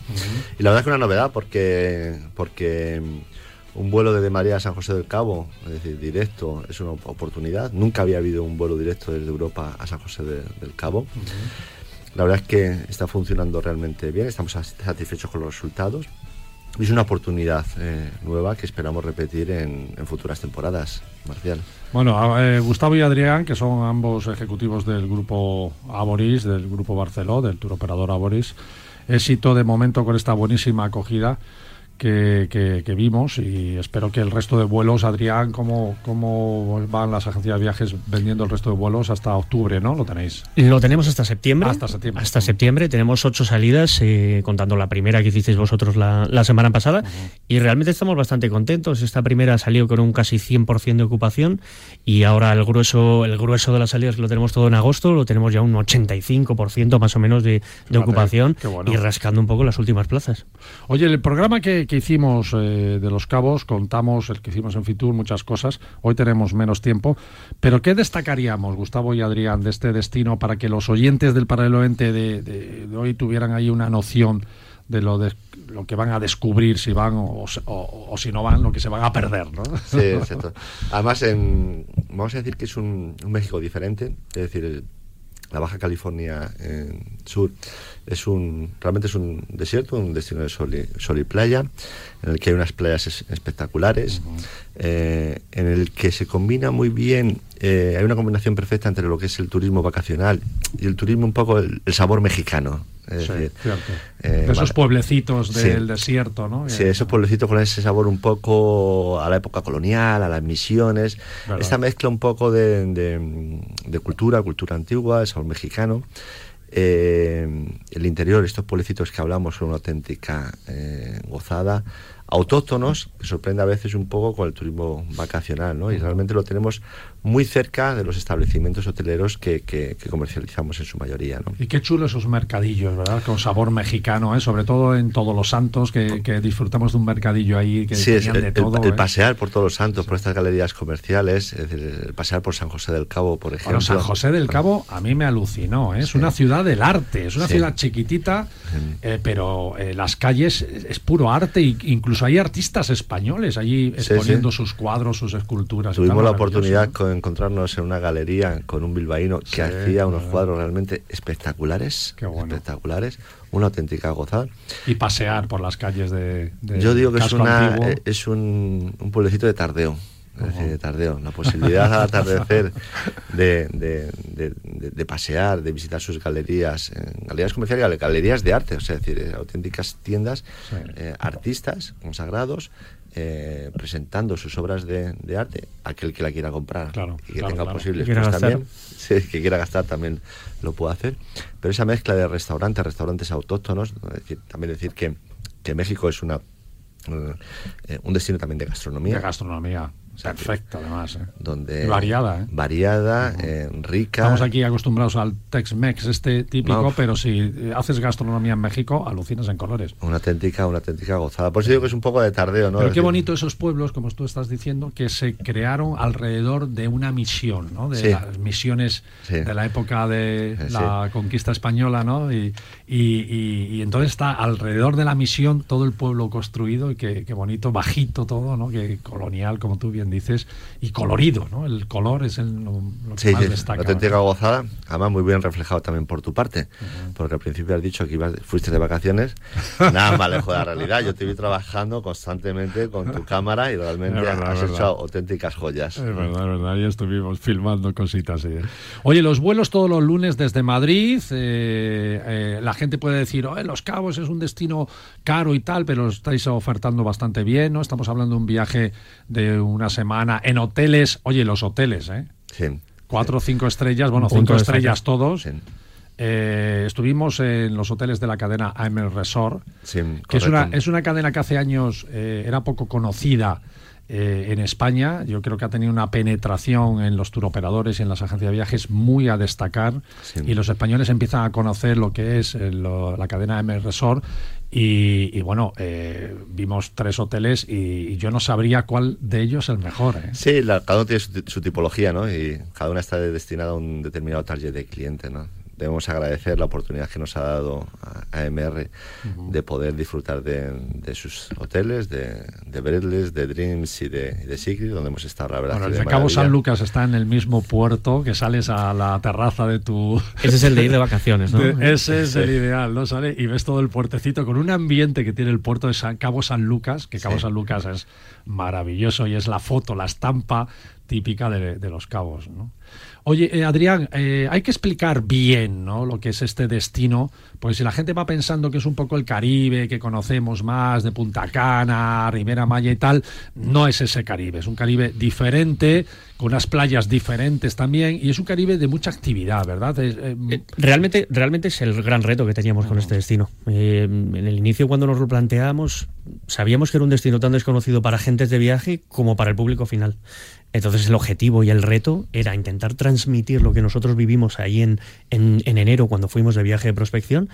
Y 0.58 0.64
la 0.64 0.70
verdad 0.70 0.80
es 0.80 0.84
que 0.86 0.90
una 0.90 0.98
novedad 0.98 1.32
porque, 1.34 2.18
porque 2.34 3.02
mm, 3.04 3.80
un 3.80 3.92
vuelo 3.92 4.14
desde 4.14 4.30
María 4.30 4.56
a 4.56 4.60
San 4.62 4.74
José 4.74 4.94
del 4.94 5.06
Cabo, 5.08 5.50
es 5.66 5.72
decir, 5.74 6.00
directo, 6.00 6.64
es 6.70 6.80
una 6.80 6.92
oportunidad. 6.92 7.74
Nunca 7.74 8.04
había 8.04 8.20
habido 8.20 8.44
un 8.44 8.58
vuelo 8.58 8.78
directo 8.78 9.12
desde 9.12 9.28
Europa 9.28 9.76
a 9.78 9.86
San 9.88 10.00
José 10.00 10.24
de- 10.24 10.44
del 10.62 10.74
Cabo. 10.76 11.06
La 12.16 12.24
verdad 12.24 12.42
es 12.42 12.48
que 12.48 12.72
está 12.90 13.08
funcionando 13.08 13.60
realmente 13.62 14.12
bien, 14.12 14.28
estamos 14.28 14.54
sat- 14.54 14.82
satisfechos 14.84 15.30
con 15.32 15.42
los 15.42 15.54
resultados. 15.56 16.06
Es 16.80 16.90
una 16.90 17.02
oportunidad 17.02 17.66
eh, 17.80 18.10
nueva 18.24 18.56
que 18.56 18.66
esperamos 18.66 19.04
repetir 19.04 19.52
en, 19.52 19.94
en 19.98 20.08
futuras 20.08 20.40
temporadas, 20.40 21.04
Marcial. 21.28 21.60
Bueno, 21.94 22.40
eh, 22.40 22.60
Gustavo 22.60 22.96
y 22.96 23.02
Adrián, 23.02 23.46
que 23.46 23.56
son 23.56 23.84
ambos 23.86 24.28
ejecutivos 24.28 24.86
del 24.86 25.08
grupo 25.08 25.74
Aboris, 25.90 26.44
del 26.44 26.70
grupo 26.70 26.96
Barceló, 26.96 27.42
del 27.42 27.58
tour 27.58 27.74
operador 27.74 28.12
Aboris, 28.12 28.56
éxito 29.08 29.54
de 29.54 29.64
momento 29.64 30.06
con 30.06 30.16
esta 30.16 30.34
buenísima 30.34 30.86
acogida 30.86 31.38
que, 32.02 32.82
que, 32.84 32.96
vimos 32.96 33.38
y 33.38 33.78
espero 33.78 34.12
que 34.12 34.22
el 34.22 34.32
resto 34.32 34.58
de 34.58 34.64
vuelos, 34.64 35.04
Adrián, 35.04 35.52
¿cómo, 35.52 35.96
¿cómo 36.04 36.84
van 36.90 37.12
las 37.12 37.28
agencias 37.28 37.60
de 37.60 37.62
viajes 37.62 37.96
vendiendo 38.08 38.44
el 38.44 38.50
resto 38.50 38.72
de 38.72 38.76
vuelos 38.76 39.12
hasta 39.12 39.36
octubre, 39.36 39.80
¿no? 39.80 39.94
¿Lo 39.94 40.04
tenéis? 40.04 40.44
Lo 40.56 40.80
tenemos 40.80 41.08
hasta 41.08 41.24
septiembre. 41.26 41.70
Hasta 41.70 41.88
septiembre. 41.88 42.24
Hasta 42.24 42.42
septiembre. 42.42 42.90
Tenemos 42.90 43.24
ocho 43.24 43.46
salidas, 43.46 44.00
eh, 44.02 44.42
contando 44.44 44.76
la 44.78 44.90
primera 44.90 45.22
que 45.22 45.30
hicisteis 45.30 45.58
vosotros 45.58 45.96
la, 45.96 46.26
la 46.28 46.44
semana 46.44 46.72
pasada. 46.72 47.04
Y 47.48 47.60
realmente 47.60 47.92
estamos 47.92 48.16
bastante 48.16 48.50
contentos. 48.50 49.04
Esta 49.04 49.22
primera 49.22 49.60
salió 49.60 49.88
con 49.88 50.00
un 50.00 50.12
casi 50.12 50.38
100% 50.38 50.96
de 50.96 51.04
ocupación 51.04 51.62
y 52.04 52.24
ahora 52.24 52.52
el 52.54 52.66
grueso, 52.66 53.26
el 53.26 53.38
grueso 53.38 53.74
de 53.74 53.80
las 53.80 53.92
salidas 53.92 54.16
que 54.16 54.24
lo 54.24 54.28
tenemos 54.28 54.54
todo 54.54 54.68
en 54.68 54.74
agosto, 54.74 55.12
lo 55.12 55.26
tenemos 55.26 55.54
ya 55.54 55.62
un 55.62 55.74
85% 55.74 57.00
más 57.00 57.16
o 57.16 57.20
menos 57.20 57.44
de, 57.44 57.62
de 57.90 57.98
ocupación 58.00 58.58
y 58.88 58.96
rascando 58.96 59.40
un 59.40 59.46
poco 59.46 59.64
las 59.64 59.78
últimas 59.78 60.08
plazas. 60.08 60.48
Oye, 60.88 61.06
el 61.06 61.22
programa 61.22 61.62
que 61.62 61.86
que 61.92 61.98
hicimos 61.98 62.54
eh, 62.54 63.00
de 63.02 63.10
Los 63.10 63.28
Cabos, 63.28 63.66
contamos 63.66 64.30
el 64.30 64.42
que 64.42 64.50
hicimos 64.50 64.76
en 64.76 64.86
Fitur, 64.86 65.14
muchas 65.14 65.44
cosas. 65.44 65.82
Hoy 66.00 66.16
tenemos 66.16 66.54
menos 66.54 66.80
tiempo. 66.80 67.18
Pero 67.60 67.82
¿qué 67.82 67.96
destacaríamos, 67.96 68.78
Gustavo 68.78 69.14
y 69.14 69.20
Adrián, 69.20 69.60
de 69.60 69.72
este 69.72 69.92
destino 69.92 70.40
para 70.40 70.56
que 70.56 70.70
los 70.70 70.88
oyentes 70.88 71.34
del 71.34 71.48
Paralelo 71.48 71.84
Ente 71.84 72.14
de, 72.14 72.88
hoy 72.96 73.14
tuvieran 73.14 73.52
ahí 73.52 73.70
una 73.70 73.90
noción 73.90 74.46
de 74.88 75.02
lo 75.02 75.18
de 75.18 75.34
lo 75.68 75.86
que 75.86 75.96
van 75.96 76.12
a 76.12 76.22
descubrir 76.22 76.80
si 76.80 76.94
van 76.94 77.12
o, 77.18 77.46
si 78.16 78.32
no 78.32 78.42
van, 78.42 78.64
lo 78.64 78.72
que 78.72 78.80
se 78.80 78.88
van 78.88 79.04
a 79.04 79.12
perder, 79.12 79.52
¿no? 79.52 79.64
Sí, 79.86 80.00
exacto. 80.00 80.54
Además, 80.94 81.22
en, 81.24 81.88
vamos 82.08 82.34
a 82.36 82.38
decir 82.38 82.56
que 82.56 82.64
es 82.64 82.78
un, 82.78 83.18
México 83.28 83.60
diferente, 83.60 84.16
es 84.30 84.44
decir, 84.44 84.86
la 85.52 85.60
Baja 85.60 85.78
California 85.78 86.50
Sur 87.26 87.52
es 88.14 88.28
un 88.28 88.72
realmente 88.80 89.08
es 89.08 89.16
un 89.16 89.44
desierto, 89.50 89.98
un 89.98 90.14
destino 90.14 90.42
de 90.42 90.50
sol 90.50 90.74
y, 90.74 90.88
sol 91.00 91.20
y 91.20 91.24
playa, 91.24 91.66
en 92.24 92.32
el 92.32 92.40
que 92.40 92.50
hay 92.50 92.56
unas 92.56 92.74
playas 92.74 93.08
espectaculares, 93.30 94.22
eh, 94.76 95.40
en 95.52 95.68
el 95.68 95.92
que 95.92 96.12
se 96.12 96.26
combina 96.26 96.72
muy 96.72 96.90
bien, 96.90 97.40
eh, 97.60 97.96
hay 97.98 98.04
una 98.04 98.16
combinación 98.16 98.56
perfecta 98.56 98.90
entre 98.90 99.08
lo 99.08 99.18
que 99.18 99.28
es 99.28 99.40
el 99.40 99.50
turismo 99.50 99.84
vacacional 99.84 100.42
y 100.80 100.88
el 100.88 100.96
turismo 100.96 101.26
un 101.26 101.34
poco 101.34 101.60
el, 101.60 101.82
sabor 101.88 102.22
mexicano. 102.22 102.86
Es 103.08 103.28
decir, 103.28 103.52
eh, 104.24 104.48
esos 104.50 104.72
pueblecitos 104.72 105.54
del 105.54 105.88
desierto, 105.88 106.48
¿no? 106.48 106.70
Sí, 106.70 106.84
esos 106.84 107.08
pueblecitos 107.08 107.50
con 107.50 107.60
ese 107.60 107.82
sabor 107.82 108.08
un 108.08 108.22
poco 108.22 109.20
a 109.20 109.30
la 109.30 109.36
época 109.36 109.62
colonial, 109.64 110.24
a 110.24 110.30
las 110.30 110.42
misiones. 110.42 111.18
Esta 111.60 111.78
mezcla 111.78 112.08
un 112.08 112.20
poco 112.20 112.52
de, 112.52 112.86
de, 113.86 114.00
cultura, 114.00 114.42
cultura 114.42 114.76
antigua, 114.76 115.22
el 115.22 115.28
sabor 115.28 115.46
mexicano. 115.46 116.04
Eh, 116.72 117.48
el 117.92 118.06
interior, 118.06 118.44
estos 118.46 118.66
pueblecitos 118.66 119.12
que 119.12 119.22
hablamos, 119.22 119.56
son 119.56 119.70
una 119.70 119.78
auténtica 119.78 120.54
eh, 120.68 121.20
gozada 121.28 121.84
autóctonos, 122.32 123.10
que 123.20 123.28
sorprende 123.28 123.62
a 123.62 123.66
veces 123.66 123.94
un 123.94 124.08
poco 124.08 124.34
con 124.34 124.48
el 124.48 124.54
turismo 124.54 125.06
vacacional, 125.16 125.78
¿no? 125.78 125.92
Y 125.92 125.98
realmente 125.98 126.34
lo 126.34 126.44
tenemos 126.44 126.82
muy 127.24 127.46
cerca 127.46 127.94
de 127.94 128.04
los 128.04 128.18
establecimientos 128.18 128.88
hoteleros 128.88 129.38
que, 129.38 129.62
que, 129.62 129.96
comercializamos 130.10 130.80
en 130.80 130.86
su 130.86 130.98
mayoría, 130.98 131.42
¿no? 131.46 131.54
Y 131.60 131.68
qué 131.68 131.82
chulo 131.82 132.06
esos 132.06 132.28
mercadillos, 132.28 132.98
¿verdad? 132.98 133.22
Con 133.24 133.38
sabor 133.38 133.70
mexicano, 133.70 134.36
¿eh? 134.36 134.40
Sobre 134.40 134.64
todo 134.64 134.96
en 134.96 135.12
Todos 135.12 135.36
los 135.36 135.50
Santos, 135.50 135.92
que, 135.92 136.22
disfrutamos 136.42 136.94
de 136.94 136.98
un 137.00 137.06
mercadillo 137.06 137.58
ahí 137.58 137.86
que 137.86 137.96
sí, 137.96 138.14
es 138.14 138.32
de 138.32 138.52
todo. 138.54 138.82
El, 138.82 138.90
¿eh? 138.90 138.94
pasear 138.94 139.36
por 139.36 139.50
Todos 139.50 139.66
los 139.66 139.76
Santos, 139.76 140.06
por 140.06 140.16
estas 140.16 140.34
galerías 140.34 140.74
comerciales, 140.74 141.52
es 141.52 141.70
decir, 141.70 142.06
el 142.08 142.14
pasear 142.14 142.42
por 142.42 142.56
San 142.56 142.70
José 142.70 142.94
del 142.94 143.08
Cabo, 143.08 143.38
por 143.38 143.54
ejemplo. 143.54 143.72
Bueno, 143.72 143.82
San 143.82 144.00
José 144.00 144.32
del 144.32 144.48
Cabo 144.48 144.86
a 144.88 145.02
mí 145.02 145.16
me 145.16 145.26
alucinó, 145.26 145.94
¿eh? 145.94 146.00
Es 146.00 146.16
una 146.16 146.32
ciudad 146.32 146.64
del 146.64 146.82
arte, 146.82 147.28
es 147.28 147.36
una 147.36 147.48
ciudad 147.48 147.76
chiquitita, 147.76 148.48
eh, 149.02 149.20
pero 149.22 149.76
las 149.94 150.16
calles 150.16 150.62
es 150.62 151.00
puro 151.00 151.30
arte, 151.30 151.62
incluso 151.62 152.21
hay 152.24 152.38
artistas 152.38 152.90
españoles 152.90 153.58
allí 153.58 153.94
exponiendo 153.96 154.52
sus 154.52 154.74
cuadros, 154.74 155.18
sus 155.18 155.34
esculturas. 155.34 155.96
Tuvimos 155.96 156.24
la 156.24 156.32
oportunidad 156.32 156.90
de 156.90 157.16
encontrarnos 157.16 157.78
en 157.78 157.84
una 157.84 158.00
galería 158.00 158.62
con 158.66 158.84
un 158.84 158.94
bilbaíno 158.94 159.40
que 159.40 159.62
hacía 159.62 160.08
unos 160.08 160.24
cuadros 160.24 160.58
realmente 160.58 161.04
espectaculares, 161.10 162.16
espectaculares, 162.18 163.20
una 163.52 163.68
auténtica 163.68 164.12
gozada. 164.12 164.48
Y 164.86 164.96
pasear 164.96 165.48
por 165.48 165.62
las 165.62 165.78
calles 165.78 166.12
de, 166.12 166.52
Yo 166.62 166.94
digo 166.94 167.12
que 167.12 167.20
es, 167.20 167.34
una, 167.34 167.78
es 168.06 168.28
un, 168.28 168.96
un 169.00 169.12
pueblecito 169.12 169.46
de 169.46 169.54
tardeo 169.54 169.98
de 170.42 170.78
tardeo. 170.78 171.20
La 171.20 171.32
posibilidad 171.32 171.94
al 171.94 172.02
atardecer 172.02 172.72
de, 173.34 173.68
de, 173.68 175.06
pasear, 175.06 175.62
de 175.62 175.72
visitar 175.72 176.02
sus 176.02 176.24
galerías, 176.24 176.92
galerías 177.26 177.54
comerciales, 177.54 178.00
galerías 178.00 178.44
de 178.44 178.54
arte, 178.54 178.76
o 178.76 178.80
sea, 178.80 178.96
es 178.96 179.02
decir, 179.02 179.20
eh, 179.20 179.34
auténticas 179.36 179.98
tiendas, 180.04 180.44
eh, 180.96 181.16
artistas 181.20 181.94
consagrados. 182.02 182.72
Eh, 183.14 183.72
presentando 183.76 184.38
sus 184.38 184.58
obras 184.58 184.86
de, 184.86 185.14
arte 185.38 185.68
aquel 185.84 186.14
que 186.14 186.24
la 186.24 186.32
quiera 186.32 186.50
comprar 186.50 186.94
y 187.28 187.34
que 187.34 187.44
tenga 187.44 187.70
posibles 187.70 188.08
que 188.08 188.16
pues 188.16 188.32
también 188.32 188.66
que 189.10 189.42
quiera 189.42 189.58
gastar 189.58 189.84
también 189.84 190.22
lo 190.62 190.72
puede 190.72 190.94
hacer 190.94 191.18
pero 191.60 191.74
esa 191.74 191.84
mezcla 191.84 192.16
de 192.16 192.26
restaurantes 192.30 192.86
restaurantes 192.86 193.30
autóctonos 193.34 193.94
decir, 194.14 194.40
también 194.48 194.72
decir 194.72 194.94
que, 194.94 195.16
que 195.62 195.76
México 195.76 196.08
es 196.08 196.24
una 196.24 196.40
un 198.04 198.14
destino 198.14 198.38
también 198.38 198.60
de 198.60 198.66
gastronomía. 198.66 199.16
De 199.16 199.22
gastronomía. 199.22 199.92
Perfecto, 200.22 200.78
además. 200.78 201.16
¿eh? 201.16 201.26
Donde 201.40 201.88
variada, 201.88 202.42
¿eh? 202.42 202.48
Variada, 202.52 203.34
eh, 203.40 203.70
rica. 203.82 204.22
Estamos 204.22 204.42
aquí 204.42 204.64
acostumbrados 204.64 205.16
al 205.16 205.34
Tex-Mex, 205.50 206.06
este 206.06 206.44
típico, 206.44 206.94
pero 206.96 207.16
si 207.16 207.72
haces 207.76 208.00
gastronomía 208.00 208.54
en 208.54 208.60
México, 208.60 209.08
alucinas 209.08 209.48
en 209.48 209.58
colores. 209.58 209.96
Una 210.02 210.16
auténtica, 210.16 210.68
una 210.68 210.78
auténtica 210.78 211.16
gozada. 211.18 211.52
Por 211.52 211.64
eso 211.64 211.72
digo 211.72 211.82
que 211.82 211.88
es 211.88 211.94
un 211.94 212.02
poco 212.02 212.22
de 212.22 212.32
tardeo, 212.32 212.72
¿no? 212.72 212.80
Pero 212.80 212.92
qué 212.92 213.02
bonito 213.02 213.34
esos 213.34 213.56
pueblos, 213.56 213.92
como 213.92 214.12
tú 214.12 214.26
estás 214.26 214.50
diciendo, 214.50 214.92
que 214.94 215.10
se 215.10 215.36
crearon 215.36 215.96
alrededor 215.98 216.68
de 216.68 216.88
una 216.88 217.12
misión, 217.12 217.74
¿no? 217.74 217.90
De 217.90 218.12
las 218.12 218.38
misiones 218.38 219.04
de 219.30 219.54
la 219.54 219.66
época 219.66 220.08
de 220.08 220.58
la 220.70 221.10
conquista 221.12 221.52
española, 221.52 222.04
¿no? 222.04 222.32
Y, 222.32 222.54
y, 222.88 223.82
entonces 223.82 224.12
está 224.12 224.32
alrededor 224.32 224.96
de 224.96 225.06
la 225.06 225.16
misión 225.16 225.64
todo 225.64 225.86
el 225.86 225.94
pueblo 225.94 226.30
construido 226.30 226.92
y 226.92 226.96
qué, 226.96 227.26
qué 227.26 227.34
bonito, 227.34 227.72
bajito 227.72 228.26
todo, 228.26 228.58
¿no? 228.58 228.70
Que 228.70 229.00
colonial, 229.02 229.58
como 229.58 229.78
tú 229.78 229.90
bien 229.90 230.11
dices, 230.12 230.48
y 230.80 230.92
colorido, 230.92 231.48
¿no? 231.50 231.66
El 231.66 231.88
color 231.88 232.24
es 232.24 232.38
el, 232.38 232.64
lo, 232.64 232.82
que 233.16 233.32
más 233.32 233.50
destaca. 233.50 233.82
La 233.82 233.90
auténtica 233.90 234.18
gozada, 234.18 234.66
además 234.88 235.12
muy 235.12 235.24
bien 235.24 235.42
reflejado 235.42 235.82
también 235.82 236.06
por 236.06 236.22
tu 236.22 236.34
parte, 236.34 236.68
porque 237.16 237.34
al 237.34 237.40
principio 237.40 237.76
has 237.76 237.82
dicho 237.82 238.08
que 238.08 238.14
ibas, 238.14 238.34
fuiste 238.44 238.72
de 238.72 238.78
vacaciones, 238.78 239.36
nada 239.80 240.18
más 240.18 240.30
lejos 240.30 240.54
de 240.54 240.60
la 240.60 240.66
realidad. 240.66 241.02
Yo 241.02 241.16
te 241.16 241.26
vi 241.26 241.34
trabajando 241.34 242.02
constantemente 242.02 242.90
con 242.90 243.12
tu 243.12 243.24
cámara 243.26 243.72
y 243.72 243.78
realmente 243.78 244.20
has 244.20 244.64
hecho 244.64 244.86
auténticas 244.86 245.56
joyas. 245.56 245.98
Es 245.98 246.04
verdad, 246.04 246.26
es 246.26 246.34
verdad, 246.34 246.74
ahí 246.74 246.84
estuvimos 246.84 247.40
filmando 247.40 247.94
cositas. 247.94 248.46
¿eh? 248.46 248.62
Oye, 249.04 249.22
los 249.22 249.40
vuelos 249.40 249.70
todos 249.70 249.90
los 249.90 250.04
lunes 250.04 250.38
desde 250.38 250.64
Madrid, 250.64 251.22
eh, 251.32 252.22
eh, 252.26 252.60
la 252.62 252.74
gente 252.74 252.98
puede 252.98 253.20
decir, 253.20 253.46
oh, 253.46 253.62
Los 253.64 253.82
Cabos 253.82 254.18
es 254.18 254.30
un 254.30 254.40
destino 254.40 254.88
caro 255.24 255.56
y 255.56 255.60
tal, 255.60 255.86
pero 255.86 256.10
estáis 256.10 256.48
ofertando 256.48 257.04
bastante 257.04 257.44
bien, 257.44 257.74
¿no? 257.74 257.82
Estamos 257.82 258.10
hablando 258.10 258.36
de 258.36 258.42
un 258.42 258.46
viaje 258.46 258.94
de 259.28 259.60
una 259.60 259.90
semana 259.92 260.42
en 260.44 260.58
hoteles. 260.58 261.20
Oye, 261.24 261.46
los 261.46 261.62
hoteles, 261.62 262.10
¿eh? 262.10 262.26
Sí. 262.52 262.80
Cuatro 263.06 263.38
o 263.38 263.42
cinco 263.42 263.68
estrellas, 263.68 264.10
bueno, 264.10 264.28
cinco 264.30 264.56
estrellas 264.56 265.04
todos. 265.04 265.46
Eh, 266.18 266.84
estuvimos 266.86 267.40
en 267.40 267.76
los 267.76 267.90
hoteles 267.90 268.20
de 268.20 268.28
la 268.28 268.38
cadena 268.38 268.74
AML 268.76 269.12
Resort, 269.12 269.64
que 270.28 270.38
es 270.38 270.46
una, 270.46 270.70
es 270.72 270.88
una 270.88 271.02
cadena 271.02 271.32
que 271.32 271.40
hace 271.40 271.58
años 271.58 272.06
eh, 272.12 272.44
era 272.46 272.64
poco 272.64 272.86
conocida 272.86 273.62
eh, 274.08 274.50
en 274.50 274.60
España. 274.60 275.24
Yo 275.24 275.42
creo 275.42 275.58
que 275.58 275.66
ha 275.66 275.70
tenido 275.70 275.92
una 275.92 276.12
penetración 276.12 277.02
en 277.02 277.18
los 277.18 277.32
turoperadores 277.32 278.00
y 278.00 278.04
en 278.04 278.10
las 278.10 278.22
agencias 278.22 278.52
de 278.52 278.56
viajes 278.56 278.90
muy 278.90 279.30
a 279.30 279.38
destacar. 279.38 279.96
Y 280.46 280.54
los 280.54 280.70
españoles 280.70 281.10
empiezan 281.10 281.44
a 281.44 281.52
conocer 281.52 281.98
lo 281.98 282.14
que 282.14 282.38
es 282.38 282.54
la 282.54 283.28
cadena 283.28 283.58
AML 283.58 283.82
Resort 283.82 284.24
y, 284.74 285.42
bueno, 285.42 285.74
eh, 285.78 286.34
vimos 286.48 286.92
tres 286.96 287.20
hoteles 287.20 287.66
y, 287.68 288.16
yo 288.18 288.32
no 288.32 288.40
sabría 288.40 288.84
cuál 288.84 289.18
de 289.20 289.42
ellos 289.42 289.68
el 289.68 289.80
mejor. 289.80 290.16
¿eh? 290.18 290.30
Sí, 290.34 290.62
cada 290.64 291.00
uno 291.00 291.06
tiene 291.06 291.20
su, 291.20 291.62
tipología, 291.62 292.14
¿no? 292.14 292.32
Y 292.32 292.62
cada 292.74 292.90
una 292.90 293.02
está 293.02 293.20
destinada 293.20 293.72
a 293.72 293.74
un 293.74 294.02
determinado 294.02 294.46
target 294.46 294.72
de 294.72 294.86
cliente, 294.86 295.30
¿no? 295.30 295.48
Debemos 295.82 296.08
agradecer 296.10 296.60
la 296.60 296.66
oportunidad 296.66 297.10
que 297.10 297.18
nos 297.18 297.36
ha 297.36 297.42
dado 297.42 297.88
a 298.04 298.44
AMR 298.44 298.92
de 299.50 299.64
poder 299.64 299.96
disfrutar 299.96 300.44
de, 300.44 301.16
sus 301.16 301.50
hoteles, 301.58 302.08
de, 302.08 302.46
de 302.68 302.82
de 303.32 303.48
Dreams 303.48 304.02
y 304.04 304.10
de, 304.10 304.32
de 304.32 304.58
Secret, 304.60 304.92
donde 304.92 305.10
hemos 305.10 305.26
estado, 305.26 305.56
la 305.56 305.62
verdad. 305.62 305.80
Bueno, 305.80 305.96
el 305.96 306.00
de 306.00 306.06
Cabo 306.06 306.30
San 306.30 306.52
Lucas 306.52 306.82
está 306.82 307.04
en 307.04 307.16
el 307.16 307.26
mismo 307.26 307.64
puerto 307.64 308.24
que 308.24 308.36
sales 308.36 308.70
a 308.70 308.94
la 308.94 309.20
terraza 309.22 309.66
de 309.66 309.80
tu... 309.80 310.22
Ese 310.44 310.58
es 310.58 310.64
el 310.64 310.76
de 310.76 310.86
ir 310.86 310.92
de 310.92 311.00
vacaciones, 311.00 311.52
¿no? 311.52 311.62
ese 311.82 312.22
es 312.22 312.36
el 312.36 312.52
ideal, 312.52 312.94
¿no? 312.94 313.08
Sale 313.08 313.36
y 313.36 313.48
ves 313.48 313.64
todo 313.64 313.80
el 313.80 313.90
puertecito 313.90 314.46
con 314.46 314.58
un 314.58 314.70
ambiente 314.70 315.26
que 315.26 315.34
tiene 315.34 315.50
el 315.50 315.62
puerto 315.62 315.88
de 315.88 315.96
Cabo 316.20 316.44
San 316.44 316.66
Lucas, 316.66 317.08
que 317.08 317.20
Cabo 317.20 317.40
San 317.40 317.54
Lucas 317.54 317.86
es 317.86 318.08
maravilloso 318.46 319.26
y 319.26 319.34
es 319.34 319.48
la 319.48 319.58
foto, 319.58 319.96
la 319.96 320.06
estampa 320.06 320.68
típica 321.08 321.50
de, 321.50 321.78
de 321.78 321.90
los 321.90 322.06
cabos. 322.06 322.48
¿no? 322.50 322.72
Oye, 323.24 323.50
eh, 323.56 323.64
Adrián, 323.64 324.10
eh, 324.14 324.48
hay 324.50 324.62
que 324.62 324.72
explicar 324.72 325.22
bien 325.22 325.86
¿no? 325.86 326.06
lo 326.06 326.20
que 326.20 326.30
es 326.30 326.42
este 326.42 326.68
destino, 326.68 327.32
pues 327.60 327.78
si 327.78 327.84
la 327.84 327.92
gente 327.92 328.14
va 328.14 328.26
pensando 328.26 328.72
que 328.72 328.80
es 328.80 328.86
un 328.86 328.96
poco 328.96 329.16
el 329.16 329.26
Caribe, 329.26 329.88
que 329.88 330.00
conocemos 330.00 330.64
más 330.64 331.04
de 331.04 331.12
Punta 331.12 331.48
Cana, 331.48 332.32
Ribera 332.32 332.66
Maya 332.66 332.92
y 332.92 332.96
tal, 332.96 333.24
no 333.54 333.88
es 333.88 334.02
ese 334.02 334.24
Caribe, 334.24 334.60
es 334.60 334.68
un 334.68 334.76
Caribe 334.76 335.14
diferente, 335.16 336.06
con 336.38 336.48
unas 336.48 336.66
playas 336.66 337.10
diferentes 337.10 337.76
también, 337.76 338.20
y 338.20 338.32
es 338.32 338.40
un 338.40 338.46
Caribe 338.46 338.80
de 338.80 338.88
mucha 338.88 339.12
actividad, 339.12 339.68
¿verdad? 339.68 339.96
Eh, 340.00 340.64
realmente, 340.78 341.28
realmente 341.30 341.68
es 341.68 341.82
el 341.82 342.02
gran 342.02 342.24
reto 342.24 342.48
que 342.48 342.56
teníamos 342.56 342.88
con 342.88 342.98
este 342.98 343.16
destino. 343.16 343.50
en 343.68 344.36
el 344.36 344.58
inicio, 344.58 344.88
cuando 344.88 345.06
nos 345.06 345.20
lo 345.20 345.28
planteamos, 345.28 346.08
sabíamos 346.48 346.90
que 346.90 346.98
era 346.98 347.04
un 347.04 347.12
destino 347.12 347.40
tan 347.40 347.52
desconocido 347.52 348.02
para 348.02 348.18
agentes 348.18 348.50
de 348.50 348.58
viaje 348.58 349.02
como 349.08 349.36
para 349.36 349.52
el 349.52 349.56
público 349.56 349.86
final. 349.86 350.18
Entonces 350.74 351.08
el 351.08 351.16
objetivo 351.16 351.64
y 351.64 351.70
el 351.70 351.82
reto 351.82 352.26
era 352.34 352.56
intentar 352.56 352.94
transmitir 352.94 353.62
lo 353.62 353.74
que 353.74 353.82
nosotros 353.82 354.16
vivimos 354.16 354.60
ahí 354.60 354.82
en, 354.82 355.00
en, 355.30 355.62
enero 355.66 356.08
cuando 356.08 356.28
fuimos 356.28 356.56
de 356.56 356.64
viaje 356.64 356.88
de 356.88 356.94
prospección 356.94 357.50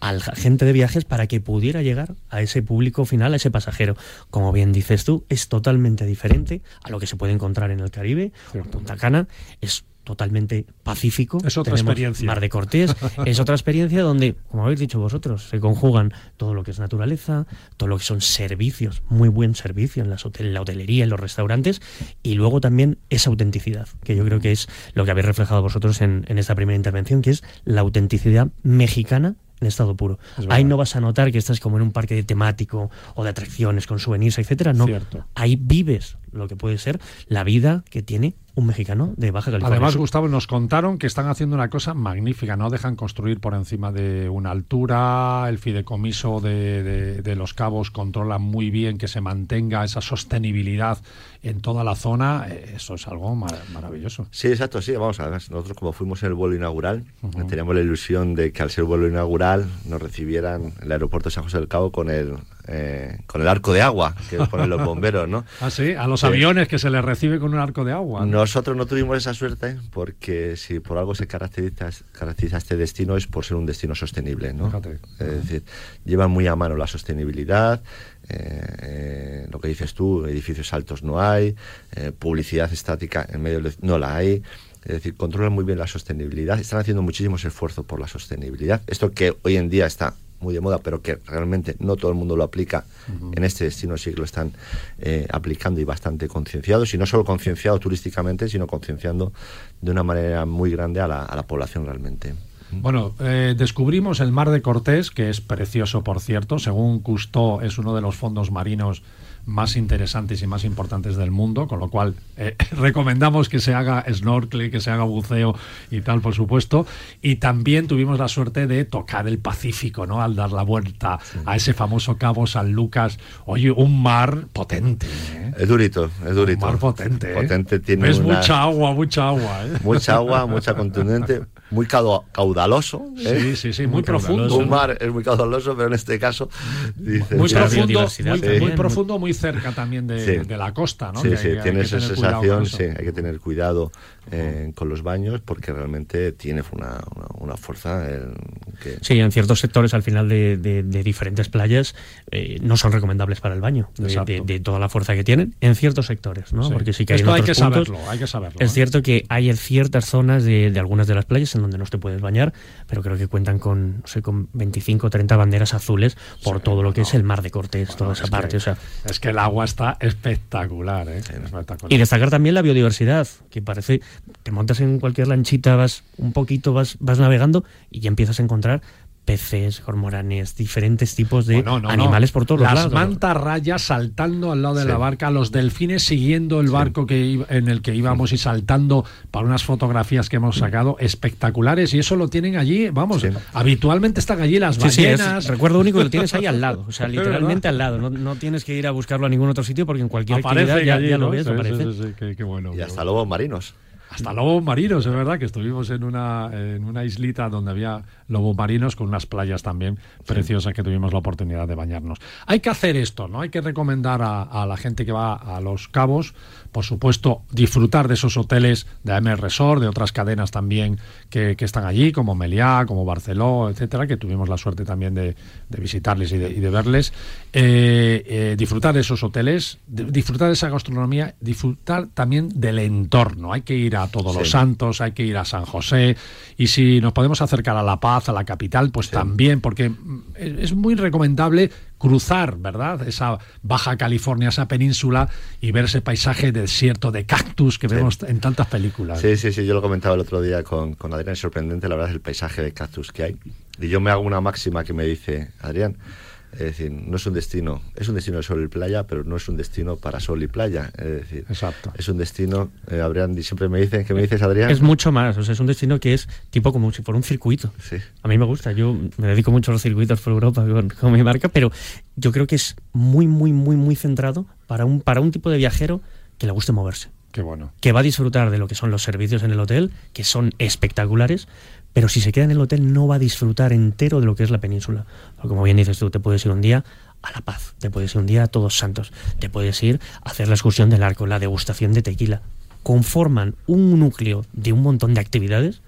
al 0.00 0.20
gente 0.20 0.64
de 0.64 0.72
viajes 0.72 1.04
para 1.04 1.28
que 1.28 1.40
pudiera 1.40 1.80
llegar 1.80 2.14
a 2.28 2.42
ese 2.42 2.60
público 2.60 3.04
final, 3.04 3.34
a 3.34 3.36
ese 3.36 3.52
pasajero. 3.52 3.96
Como 4.30 4.50
bien 4.50 4.72
dices 4.72 5.04
tú, 5.04 5.24
es 5.28 5.48
totalmente 5.48 6.04
diferente 6.06 6.60
a 6.82 6.90
lo 6.90 6.98
que 6.98 7.06
se 7.06 7.14
puede 7.14 7.32
encontrar 7.32 7.70
en 7.70 7.78
el 7.78 7.92
Caribe, 7.92 8.32
Punta 8.72 8.96
Cana. 8.96 9.28
Es 9.60 9.84
totalmente 10.04 10.66
pacífico. 10.82 11.38
Es 11.44 11.56
otra 11.56 11.74
experiencia. 11.74 12.26
Mar 12.26 12.40
de 12.40 12.48
Cortés. 12.48 12.94
es 13.26 13.40
otra 13.40 13.54
experiencia 13.54 14.02
donde, 14.02 14.34
como 14.50 14.64
habéis 14.64 14.80
dicho 14.80 14.98
vosotros, 14.98 15.48
se 15.48 15.60
conjugan 15.60 16.12
todo 16.36 16.54
lo 16.54 16.64
que 16.64 16.70
es 16.70 16.78
naturaleza, 16.78 17.46
todo 17.76 17.88
lo 17.88 17.98
que 17.98 18.04
son 18.04 18.20
servicios, 18.20 19.02
muy 19.08 19.28
buen 19.28 19.54
servicio 19.54 20.02
en, 20.02 20.10
las 20.10 20.26
la 20.38 20.60
hotelería, 20.60 21.04
en 21.04 21.10
los 21.10 21.20
restaurantes, 21.20 21.80
y 22.22 22.34
luego 22.34 22.60
también 22.60 22.98
esa 23.10 23.30
autenticidad, 23.30 23.88
que 24.04 24.16
yo 24.16 24.24
creo 24.24 24.40
que 24.40 24.52
es 24.52 24.68
lo 24.94 25.04
que 25.04 25.10
habéis 25.10 25.26
reflejado 25.26 25.62
vosotros 25.62 26.00
en, 26.00 26.24
en 26.28 26.38
esta 26.38 26.54
primera 26.54 26.76
intervención, 26.76 27.22
que 27.22 27.30
es 27.30 27.42
la 27.64 27.80
autenticidad 27.80 28.48
mexicana 28.62 29.36
en 29.62 29.68
estado 29.68 29.96
puro. 29.96 30.18
Ahí 30.48 30.64
no 30.64 30.76
vas 30.76 30.96
a 30.96 31.00
notar 31.00 31.32
que 31.32 31.38
estás 31.38 31.60
como 31.60 31.76
en 31.76 31.82
un 31.82 31.92
parque 31.92 32.14
de 32.14 32.24
temático 32.24 32.90
o 33.14 33.24
de 33.24 33.30
atracciones 33.30 33.86
con 33.86 33.98
souvenirs, 33.98 34.38
etcétera. 34.38 34.72
No. 34.72 34.86
Ahí 35.34 35.56
vives 35.56 36.16
lo 36.32 36.48
que 36.48 36.56
puede 36.56 36.78
ser 36.78 37.00
la 37.26 37.44
vida 37.44 37.84
que 37.90 38.02
tiene 38.02 38.34
un 38.54 38.66
mexicano 38.66 39.14
de 39.16 39.30
Baja 39.30 39.50
California. 39.50 39.76
Además, 39.76 39.96
Gustavo, 39.96 40.28
nos 40.28 40.46
contaron 40.46 40.98
que 40.98 41.06
están 41.06 41.26
haciendo 41.28 41.56
una 41.56 41.70
cosa 41.70 41.94
magnífica, 41.94 42.56
no 42.56 42.68
dejan 42.68 42.96
construir 42.96 43.40
por 43.40 43.54
encima 43.54 43.92
de 43.92 44.28
una 44.28 44.50
altura, 44.50 45.46
el 45.48 45.58
fideicomiso 45.58 46.40
de, 46.40 47.22
los 47.36 47.54
cabos 47.54 47.90
controla 47.90 48.38
muy 48.38 48.70
bien 48.70 48.98
que 48.98 49.08
se 49.08 49.22
mantenga 49.22 49.84
esa 49.84 50.02
sostenibilidad 50.02 50.98
en 51.42 51.60
toda 51.60 51.82
la 51.82 51.96
zona, 51.96 52.46
eso 52.46 52.94
es 52.94 53.08
algo 53.08 53.34
maravilloso. 53.34 54.26
Sí, 54.30 54.48
exacto, 54.48 54.82
sí, 54.82 54.92
vamos 54.92 55.18
a 55.20 55.28
ver, 55.28 55.32
nosotros 55.50 55.76
como 55.76 55.92
fuimos 55.92 56.22
en 56.22 56.28
el 56.28 56.34
vuelo 56.34 56.54
inaugural, 56.54 57.04
teníamos 57.48 57.74
la 57.74 57.80
ilusión 57.80 58.34
de 58.34 58.52
que 58.52 58.62
al 58.62 58.70
ser 58.70 58.84
vuelo 58.84 59.08
inaugural 59.08 59.66
nos 59.86 60.02
recibieran 60.02 60.74
el 60.82 60.92
aeropuerto 60.92 61.30
de 61.30 61.34
San 61.34 61.44
José 61.44 61.58
del 61.58 61.68
Cabo 61.68 61.90
con 61.90 62.10
el 62.10 62.36
eh, 62.68 63.18
con 63.26 63.40
el 63.40 63.48
arco 63.48 63.72
de 63.72 63.82
agua 63.82 64.14
que 64.30 64.36
ponen 64.38 64.70
los 64.70 64.84
bomberos, 64.84 65.28
¿no? 65.28 65.44
Ah, 65.60 65.68
sí, 65.68 65.94
a 65.94 66.06
los 66.06 66.22
aviones 66.22 66.68
que 66.68 66.78
se 66.78 66.90
les 66.90 67.04
recibe 67.04 67.40
con 67.40 67.52
un 67.52 67.58
arco 67.58 67.84
de 67.84 67.92
agua. 67.92 68.24
Nosotros 68.24 68.76
no 68.76 68.86
tuvimos 68.86 69.16
esa 69.16 69.34
suerte 69.34 69.78
porque 69.90 70.56
si 70.56 70.78
por 70.78 70.96
algo 70.96 71.14
se 71.14 71.26
caracteriza, 71.26 71.90
caracteriza 72.12 72.58
este 72.58 72.76
destino 72.76 73.16
es 73.16 73.26
por 73.26 73.44
ser 73.44 73.56
un 73.56 73.66
destino 73.66 73.96
sostenible, 73.96 74.52
¿no? 74.52 74.72
Es 75.18 75.26
decir, 75.26 75.64
llevan 76.04 76.30
muy 76.30 76.46
a 76.46 76.54
mano 76.54 76.76
la 76.76 76.86
sostenibilidad, 76.86 77.82
eh, 78.28 78.76
eh, 78.82 79.46
lo 79.50 79.58
que 79.60 79.66
dices 79.66 79.92
tú, 79.94 80.24
edificios 80.26 80.72
altos 80.72 81.02
no 81.02 81.20
hay, 81.20 81.56
publicidad 82.18 82.72
estática 82.72 83.26
en 83.28 83.42
medio 83.42 83.60
no 83.80 83.98
la 83.98 84.16
hay. 84.16 84.42
Es 84.84 84.94
decir, 84.94 85.14
controlan 85.14 85.52
muy 85.52 85.64
bien 85.64 85.78
la 85.78 85.86
sostenibilidad, 85.86 86.58
están 86.58 86.80
haciendo 86.80 87.02
muchísimos 87.02 87.44
esfuerzos 87.44 87.84
por 87.84 88.00
la 88.00 88.08
sostenibilidad. 88.08 88.82
Esto 88.88 89.12
que 89.12 89.36
hoy 89.42 89.56
en 89.56 89.68
día 89.68 89.86
está 89.86 90.14
muy 90.42 90.54
de 90.54 90.60
moda, 90.60 90.78
pero 90.78 91.00
que 91.00 91.18
realmente 91.26 91.76
no 91.78 91.96
todo 91.96 92.10
el 92.10 92.16
mundo 92.16 92.36
lo 92.36 92.44
aplica 92.44 92.84
en 93.34 93.44
este 93.44 93.64
destino, 93.64 93.96
sí 93.96 94.10
que 94.10 94.16
lo 94.16 94.24
están 94.24 94.52
eh, 94.98 95.26
aplicando 95.30 95.80
y 95.80 95.84
bastante 95.84 96.28
concienciados, 96.28 96.92
y 96.94 96.98
no 96.98 97.06
solo 97.06 97.24
concienciados 97.24 97.80
turísticamente, 97.80 98.48
sino 98.48 98.66
concienciando 98.66 99.32
de 99.80 99.90
una 99.90 100.02
manera 100.02 100.44
muy 100.46 100.70
grande 100.70 101.00
a 101.00 101.08
la, 101.08 101.24
a 101.24 101.36
la 101.36 101.42
población 101.44 101.86
realmente. 101.86 102.34
Bueno, 102.72 103.14
eh, 103.20 103.54
descubrimos 103.56 104.20
el 104.20 104.32
Mar 104.32 104.50
de 104.50 104.62
Cortés, 104.62 105.10
que 105.10 105.28
es 105.28 105.42
precioso, 105.42 106.02
por 106.02 106.20
cierto. 106.20 106.58
Según 106.58 107.00
Cousteau, 107.00 107.60
es 107.60 107.76
uno 107.76 107.94
de 107.94 108.00
los 108.00 108.16
fondos 108.16 108.50
marinos 108.50 109.02
más 109.46 109.76
interesantes 109.76 110.42
y 110.42 110.46
más 110.46 110.64
importantes 110.64 111.16
del 111.16 111.30
mundo, 111.30 111.66
con 111.66 111.80
lo 111.80 111.88
cual 111.88 112.14
eh, 112.36 112.56
recomendamos 112.72 113.48
que 113.48 113.58
se 113.58 113.74
haga 113.74 114.04
snorkel, 114.12 114.70
que 114.70 114.80
se 114.80 114.90
haga 114.90 115.04
buceo 115.04 115.54
y 115.90 116.00
tal, 116.00 116.20
por 116.20 116.34
supuesto. 116.34 116.86
Y 117.20 117.36
también 117.36 117.86
tuvimos 117.86 118.18
la 118.18 118.28
suerte 118.28 118.66
de 118.66 118.84
tocar 118.84 119.26
el 119.26 119.38
Pacífico, 119.38 120.06
¿no? 120.06 120.22
Al 120.22 120.36
dar 120.36 120.52
la 120.52 120.62
vuelta 120.62 121.18
a 121.44 121.56
ese 121.56 121.74
famoso 121.74 122.16
Cabo 122.16 122.46
San 122.46 122.72
Lucas. 122.72 123.18
Oye, 123.46 123.70
un 123.70 124.02
mar 124.02 124.46
potente. 124.52 125.06
¿eh? 125.06 125.52
Es 125.58 125.68
durito, 125.68 126.10
es 126.26 126.34
durito. 126.34 126.64
Un 126.64 126.72
mar 126.72 126.80
potente. 126.80 127.32
¿eh? 127.32 127.34
Potente 127.34 127.80
tiene 127.80 128.10
Es 128.10 128.20
mucha 128.20 128.62
agua, 128.62 128.92
mucha 128.92 129.28
agua. 129.28 129.60
Mucha 129.82 130.16
agua, 130.16 130.46
mucha 130.46 130.74
contundente, 130.74 131.42
muy 131.70 131.86
caudaloso. 131.86 133.04
Sí, 133.16 133.56
sí, 133.56 133.72
sí, 133.72 133.86
muy 133.86 134.02
profundo. 134.02 134.56
Un 134.56 134.68
mar 134.68 134.96
es 135.00 135.12
muy 135.12 135.22
caudaloso, 135.22 135.74
pero 135.74 135.88
en 135.88 135.94
este 135.94 136.18
caso. 136.18 136.48
muy, 136.96 137.48
profundo, 137.48 138.08
muy, 138.60 138.70
profundo, 138.72 139.18
muy 139.18 139.31
cerca 139.32 139.72
también 139.72 140.06
de, 140.06 140.44
la 140.56 140.72
costa, 140.72 141.12
¿no? 141.12 141.22
Sí, 141.22 141.36
sí, 141.36 141.50
tiene 141.62 141.82
esa 141.82 142.00
sensación, 142.00 142.66
sí, 142.66 142.84
hay 142.84 143.04
que 143.04 143.12
tener 143.12 143.40
cuidado 143.40 143.90
eh, 144.30 144.72
con 144.76 144.88
los 144.88 145.02
baños 145.02 145.40
porque 145.44 145.72
realmente 145.72 146.30
tiene 146.32 146.62
una, 146.70 147.00
una, 147.38 147.56
fuerza 147.56 148.06
que... 148.80 148.98
Sí, 149.00 149.18
en 149.18 149.32
ciertos 149.32 149.58
sectores 149.58 149.94
al 149.94 150.04
final 150.04 150.28
de, 150.28 150.82
diferentes 151.04 151.48
playas 151.48 151.94
eh, 152.30 152.58
no 152.62 152.76
son 152.76 152.92
recomendables 152.92 153.40
para 153.40 153.54
el 153.54 153.60
baño, 153.60 153.90
de, 153.96 154.60
toda 154.60 154.78
la 154.78 154.88
fuerza 154.88 155.14
que 155.14 155.24
tienen, 155.24 155.56
en 155.60 155.74
ciertos 155.74 156.06
sectores, 156.06 156.52
¿no? 156.52 156.70
Porque 156.70 156.92
sí 156.92 157.04
que 157.04 157.14
hay 157.14 157.20
Esto 157.20 157.32
hay 157.32 157.42
que 157.42 157.54
saberlo, 157.54 157.98
hay 158.08 158.18
que 158.18 158.26
saberlo. 158.26 158.58
Es 158.60 158.70
¿eh? 158.70 158.74
cierto 158.74 159.02
que 159.02 159.24
hay 159.28 159.50
en 159.50 159.56
ciertas 159.56 160.06
zonas 160.06 160.44
de, 160.44 160.72
algunas 160.78 161.06
de 161.06 161.14
las 161.14 161.24
playas 161.24 161.54
en 161.54 161.62
donde 161.62 161.78
no 161.78 161.84
te 161.84 161.98
puedes 161.98 162.20
bañar, 162.20 162.52
pero 162.86 163.02
creo 163.02 163.16
que 163.18 163.26
cuentan 163.26 163.58
con, 163.58 164.00
no 164.00 164.06
sé, 164.06 164.22
con 164.22 164.48
25 164.52 165.08
o 165.08 165.10
30 165.10 165.36
banderas 165.36 165.74
azules 165.74 166.16
por 166.42 166.60
todo 166.60 166.82
lo 166.82 166.92
que 166.92 167.02
es 167.02 167.14
el 167.14 167.24
mar 167.24 167.42
de 167.42 167.50
Cortés, 167.50 167.96
toda 167.96 168.12
esa 168.12 168.26
parte. 168.28 168.56
o 168.56 168.60
sea, 168.60 168.76
es 169.04 169.20
que 169.22 169.28
el 169.28 169.38
agua 169.38 169.64
está 169.64 169.96
espectacular, 170.00 171.08
¿eh? 171.08 171.22
Y 171.88 171.96
destacar 171.96 172.28
también 172.28 172.56
la 172.56 172.62
biodiversidad, 172.62 173.28
que 173.50 173.62
parece, 173.62 174.00
te 174.42 174.50
montas 174.50 174.80
en 174.80 174.98
cualquier 174.98 175.28
lanchita, 175.28 175.76
vas 175.76 176.02
un 176.18 176.32
poquito, 176.32 176.72
vas, 176.72 176.96
vas 176.98 177.20
navegando 177.20 177.64
y 177.88 178.00
ya 178.00 178.08
empiezas 178.08 178.40
a 178.40 178.42
encontrar 178.42 178.82
peces, 179.24 179.80
cormoranes, 179.80 180.56
diferentes 180.56 181.14
tipos 181.14 181.46
de 181.46 181.64
animales 181.88 182.32
por 182.32 182.44
todos 182.44 182.60
Las 182.60 182.74
lados. 182.74 182.92
Las 182.92 183.00
mantarrayas 183.00 183.82
saltando 183.82 184.50
al 184.50 184.62
lado 184.62 184.74
de 184.74 184.84
la 184.84 184.98
barca, 184.98 185.30
los 185.30 185.52
delfines 185.52 186.02
siguiendo 186.02 186.60
el 186.60 186.70
barco 186.70 187.06
que 187.06 187.44
en 187.48 187.68
el 187.68 187.82
que 187.82 187.94
íbamos 187.94 188.32
y 188.32 188.38
saltando 188.38 189.04
para 189.30 189.46
unas 189.46 189.62
fotografías 189.62 190.28
que 190.28 190.36
hemos 190.36 190.56
sacado 190.56 190.96
espectaculares 190.98 191.94
y 191.94 192.00
eso 192.00 192.16
lo 192.16 192.28
tienen 192.28 192.56
allí, 192.56 192.90
vamos, 192.90 193.24
habitualmente 193.52 194.20
están 194.20 194.40
allí 194.40 194.58
las 194.58 194.78
ballenas. 194.78 195.46
recuerdo 195.46 195.80
único 195.80 195.98
que 195.98 196.04
lo 196.04 196.10
tienes 196.10 196.34
ahí 196.34 196.46
al 196.46 196.60
lado, 196.60 196.84
o 196.88 196.92
sea, 196.92 197.08
literalmente 197.12 197.68
al 197.68 197.78
lado, 197.78 198.10
no, 198.10 198.36
tienes 198.36 198.64
que 198.64 198.76
ir 198.76 198.86
a 198.86 198.90
buscarlo 198.90 199.26
a 199.26 199.28
ningún 199.28 199.48
otro 199.48 199.64
sitio 199.64 199.86
porque 199.86 200.02
en 200.02 200.08
cualquier 200.08 200.44
actividad 200.44 201.00
ya, 201.00 201.18
lo 201.18 201.30
ves, 201.30 201.46
aparece. 201.46 201.86
y 202.74 202.80
hasta 202.80 203.04
lobos 203.04 203.26
marinos. 203.26 203.74
Hasta 204.12 204.34
lobos 204.34 204.62
marinos, 204.62 205.06
es 205.06 205.12
verdad 205.12 205.38
que 205.38 205.46
estuvimos 205.46 205.88
en 205.88 206.04
una, 206.04 206.50
en 206.52 206.84
una 206.84 207.02
islita 207.02 207.48
donde 207.48 207.70
había 207.70 208.02
lobos 208.32 208.56
marinos 208.56 208.96
con 208.96 209.08
unas 209.08 209.26
playas 209.26 209.62
también 209.62 209.98
preciosas 210.26 210.74
que 210.74 210.82
tuvimos 210.82 211.12
la 211.12 211.18
oportunidad 211.18 211.66
de 211.66 211.74
bañarnos. 211.74 212.18
Hay 212.46 212.60
que 212.60 212.70
hacer 212.70 212.96
esto, 212.96 213.28
¿no? 213.28 213.40
Hay 213.40 213.50
que 213.50 213.60
recomendar 213.60 214.20
a, 214.22 214.66
la 214.66 214.76
gente 214.76 215.06
que 215.06 215.12
va 215.12 215.34
a 215.34 215.60
los 215.60 215.88
cabos, 215.88 216.34
por 216.70 216.84
supuesto, 216.84 217.42
disfrutar 217.50 218.08
de 218.08 218.14
esos 218.14 218.36
hoteles 218.36 218.86
de 219.02 219.12
AM 219.12 219.36
Resort, 219.36 219.80
de 219.80 219.88
otras 219.88 220.12
cadenas 220.12 220.50
también 220.50 220.98
que, 221.30 221.56
están 221.58 221.84
allí, 221.86 222.12
como 222.12 222.34
Meliá, 222.34 222.84
como 222.86 223.04
Barceló, 223.04 223.70
etcétera, 223.70 224.06
que 224.06 224.16
tuvimos 224.16 224.48
la 224.48 224.58
suerte 224.58 224.84
también 224.84 225.14
de, 225.14 225.36
visitarles 225.68 226.32
y 226.32 226.38
de, 226.38 226.70
verles. 226.70 227.12
Eh, 227.52 228.24
eh, 228.26 228.54
disfrutar 228.58 228.94
de 228.94 229.00
esos 229.00 229.22
hoteles, 229.22 229.78
disfrutar 229.86 230.48
de 230.48 230.54
esa 230.54 230.68
gastronomía, 230.68 231.34
disfrutar 231.40 232.08
también 232.12 232.48
del 232.60 232.78
entorno. 232.78 233.52
Hay 233.52 233.62
que 233.62 233.74
ir 233.74 233.96
a 233.96 234.02
a 234.02 234.08
Todos 234.08 234.34
los 234.36 234.50
Santos, 234.50 235.00
hay 235.00 235.12
que 235.12 235.22
ir 235.22 235.36
a 235.36 235.44
San 235.44 235.64
José 235.64 236.16
y 236.56 236.66
si 236.66 237.00
nos 237.00 237.12
podemos 237.12 237.40
acercar 237.40 237.76
a 237.76 237.82
La 237.82 238.00
Paz, 238.00 238.21
a 238.28 238.32
la 238.32 238.44
capital, 238.44 238.90
pues 238.90 239.10
también, 239.10 239.60
porque 239.60 239.90
mm, 239.90 240.22
es 240.36 240.74
muy 240.74 240.94
recomendable 240.94 241.70
cruzar, 241.98 242.58
¿verdad? 242.58 243.06
Esa 243.06 243.38
Baja 243.62 243.96
California, 243.96 244.48
esa 244.48 244.66
península 244.68 245.28
y 245.60 245.70
ver 245.70 245.84
ese 245.84 246.02
paisaje 246.02 246.52
desierto 246.52 247.12
de 247.12 247.26
cactus 247.26 247.78
que 247.78 247.86
vemos 247.86 248.18
en 248.22 248.40
tantas 248.40 248.66
películas. 248.66 249.20
Sí, 249.20 249.36
sí, 249.36 249.52
sí, 249.52 249.64
yo 249.64 249.74
lo 249.74 249.82
comentaba 249.82 250.14
el 250.14 250.20
otro 250.20 250.40
día 250.40 250.62
con, 250.62 250.94
con 250.94 251.12
Adrián, 251.14 251.34
es 251.34 251.40
sorprendente 251.40 251.88
la 251.88 251.96
verdad 251.96 252.10
el 252.10 252.20
paisaje 252.20 252.62
de 252.62 252.72
cactus 252.72 253.12
que 253.12 253.22
hay. 253.22 253.36
Y 253.80 253.88
yo 253.88 254.00
me 254.00 254.10
hago 254.10 254.22
una 254.22 254.40
máxima 254.40 254.84
que 254.84 254.92
me 254.92 255.04
dice, 255.04 255.50
Adrián, 255.60 255.96
Es 256.52 256.58
decir, 256.58 256.90
no 256.90 257.16
es 257.16 257.26
un 257.26 257.32
destino, 257.32 257.82
es 257.96 258.08
un 258.08 258.14
destino 258.14 258.36
de 258.36 258.42
sol 258.42 258.62
y 258.62 258.68
playa, 258.68 259.06
pero 259.06 259.24
no 259.24 259.36
es 259.36 259.48
un 259.48 259.56
destino 259.56 259.96
para 259.96 260.20
sol 260.20 260.42
y 260.42 260.48
playa. 260.48 260.90
Es 260.98 261.04
decir, 261.04 261.46
Exacto. 261.48 261.92
es 261.96 262.08
un 262.08 262.18
destino, 262.18 262.70
eh, 262.90 263.00
Adrián, 263.00 263.40
siempre 263.42 263.68
me 263.68 263.80
dicen, 263.80 264.04
¿qué 264.04 264.14
me 264.14 264.22
dices, 264.22 264.42
Adrián? 264.42 264.70
Es 264.70 264.82
mucho 264.82 265.12
más, 265.12 265.36
o 265.38 265.42
sea, 265.42 265.52
es 265.54 265.60
un 265.60 265.66
destino 265.66 265.98
que 265.98 266.14
es 266.14 266.28
tipo 266.50 266.72
como 266.72 266.92
si 266.92 267.02
fuera 267.02 267.16
un 267.16 267.22
circuito. 267.22 267.72
Sí. 267.82 267.96
A 268.22 268.28
mí 268.28 268.38
me 268.38 268.44
gusta, 268.44 268.72
yo 268.72 268.96
me 269.16 269.28
dedico 269.28 269.50
mucho 269.50 269.70
a 269.70 269.72
los 269.72 269.82
circuitos 269.82 270.20
por 270.20 270.32
Europa 270.32 270.66
con, 270.66 270.88
con 270.90 271.12
mi 271.12 271.22
marca, 271.22 271.48
pero 271.48 271.72
yo 272.16 272.32
creo 272.32 272.46
que 272.46 272.56
es 272.56 272.76
muy, 272.92 273.26
muy, 273.26 273.52
muy, 273.52 273.76
muy 273.76 273.96
centrado 273.96 274.46
para 274.66 274.84
un, 274.84 275.00
para 275.00 275.20
un 275.20 275.30
tipo 275.30 275.50
de 275.50 275.58
viajero 275.58 276.00
que 276.38 276.46
le 276.46 276.52
guste 276.52 276.72
moverse. 276.72 277.08
Qué 277.32 277.40
bueno. 277.40 277.72
que 277.80 277.92
va 277.92 278.00
a 278.00 278.02
disfrutar 278.02 278.50
de 278.50 278.58
lo 278.58 278.68
que 278.68 278.74
son 278.74 278.90
los 278.90 279.02
servicios 279.02 279.42
en 279.42 279.52
el 279.52 279.58
hotel, 279.58 279.90
que 280.12 280.22
son 280.22 280.52
espectaculares, 280.58 281.48
pero 281.92 282.08
si 282.08 282.20
se 282.20 282.32
queda 282.32 282.44
en 282.44 282.50
el 282.50 282.60
hotel 282.60 282.92
no 282.92 283.06
va 283.06 283.16
a 283.16 283.18
disfrutar 283.18 283.72
entero 283.72 284.20
de 284.20 284.26
lo 284.26 284.34
que 284.34 284.42
es 284.42 284.50
la 284.50 284.58
península. 284.58 285.04
Porque 285.36 285.48
como 285.48 285.62
bien 285.62 285.76
dices 285.76 285.98
tú, 285.98 286.10
te 286.10 286.20
puedes 286.20 286.44
ir 286.44 286.52
un 286.52 286.60
día 286.60 286.84
a 287.22 287.32
La 287.32 287.40
Paz, 287.40 287.74
te 287.78 287.90
puedes 287.90 288.14
ir 288.14 288.20
un 288.20 288.26
día 288.26 288.44
a 288.44 288.46
Todos 288.48 288.76
Santos, 288.76 289.12
te 289.38 289.48
puedes 289.48 289.82
ir 289.82 290.00
a 290.22 290.30
hacer 290.30 290.48
la 290.48 290.54
excursión 290.54 290.90
del 290.90 291.02
arco, 291.02 291.26
la 291.26 291.38
degustación 291.38 291.92
de 291.92 292.02
tequila. 292.02 292.42
Conforman 292.82 293.54
un 293.66 293.98
núcleo 293.98 294.44
de 294.52 294.72
un 294.72 294.82
montón 294.82 295.14
de 295.14 295.20
actividades 295.20 295.82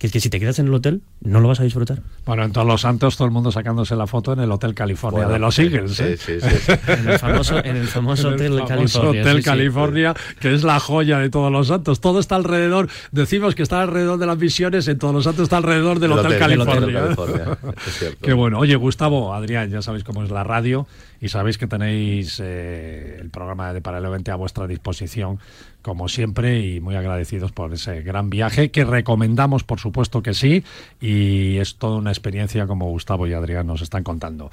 que 0.00 0.06
es 0.06 0.14
que 0.14 0.18
si 0.20 0.30
te 0.30 0.40
quedas 0.40 0.58
en 0.58 0.66
el 0.68 0.72
hotel 0.72 1.02
no 1.20 1.40
lo 1.40 1.48
vas 1.48 1.60
a 1.60 1.62
disfrutar. 1.62 2.00
Bueno, 2.24 2.42
en 2.42 2.52
Todos 2.52 2.66
los 2.66 2.80
Santos 2.80 3.18
todo 3.18 3.26
el 3.26 3.32
mundo 3.32 3.52
sacándose 3.52 3.94
la 3.96 4.06
foto 4.06 4.32
en 4.32 4.40
el 4.40 4.50
Hotel 4.50 4.74
California 4.74 5.18
Bueno, 5.26 5.32
de 5.34 5.38
los 5.38 5.58
Eagles. 5.58 5.92
sí, 5.94 6.02
¿eh? 6.04 6.16
sí, 6.16 6.40
sí, 6.40 6.56
sí. 6.58 6.72
En 6.88 7.06
el 7.10 7.18
famoso, 7.18 7.62
en 7.62 7.76
el 7.76 7.86
famoso 7.86 8.32
En 8.32 8.40
el 8.40 8.52
hotel 8.54 8.66
famoso 8.76 9.00
California. 9.00 9.20
Hotel 9.20 9.36
sí, 9.36 9.42
sí. 9.42 9.44
California, 9.44 10.14
que 10.40 10.54
es 10.54 10.64
la 10.64 10.80
joya 10.80 11.18
de 11.18 11.28
Todos 11.28 11.52
los 11.52 11.66
Santos. 11.68 12.00
Todo 12.00 12.18
está 12.18 12.36
alrededor, 12.36 12.88
decimos 13.12 13.54
que 13.54 13.62
está 13.62 13.82
alrededor 13.82 14.18
de 14.18 14.24
las 14.24 14.38
misiones, 14.38 14.88
en 14.88 14.98
Todos 14.98 15.12
los 15.12 15.24
Santos 15.24 15.42
está 15.42 15.58
alrededor 15.58 15.98
del 15.98 16.12
El 16.12 16.18
Hotel, 16.18 16.32
hotel, 16.32 16.52
el 16.52 16.60
hotel 16.62 16.74
California. 16.78 17.44
California, 17.44 17.58
es 17.86 17.98
cierto. 17.98 18.18
Qué 18.22 18.32
bueno. 18.32 18.58
Oye, 18.58 18.76
Gustavo, 18.76 19.34
Adrián, 19.34 19.68
ya 19.68 19.82
sabéis 19.82 20.04
cómo 20.04 20.24
es 20.24 20.30
la 20.30 20.44
radio 20.44 20.86
y 21.20 21.28
sabéis 21.28 21.58
que 21.58 21.66
tenéis 21.66 22.40
eh, 22.42 23.18
el 23.20 23.28
programa 23.28 23.74
de 23.74 23.82
Paralelo 23.82 24.10
20 24.12 24.30
a 24.30 24.36
vuestra 24.36 24.66
disposición, 24.66 25.38
como 25.82 26.08
siempre, 26.08 26.60
y 26.60 26.80
muy 26.80 26.94
agradecidos 26.94 27.52
por 27.52 27.72
ese 27.72 28.02
gran 28.02 28.30
viaje 28.30 28.70
que 28.70 28.84
recomendamos, 28.84 29.64
por 29.64 29.80
supuesto 29.80 30.22
que 30.22 30.34
sí, 30.34 30.62
y 31.00 31.56
es 31.58 31.76
toda 31.76 31.96
una 31.96 32.10
experiencia 32.10 32.66
como 32.66 32.86
Gustavo 32.90 33.26
y 33.26 33.32
Adrián 33.32 33.66
nos 33.66 33.82
están 33.82 34.02
contando. 34.02 34.50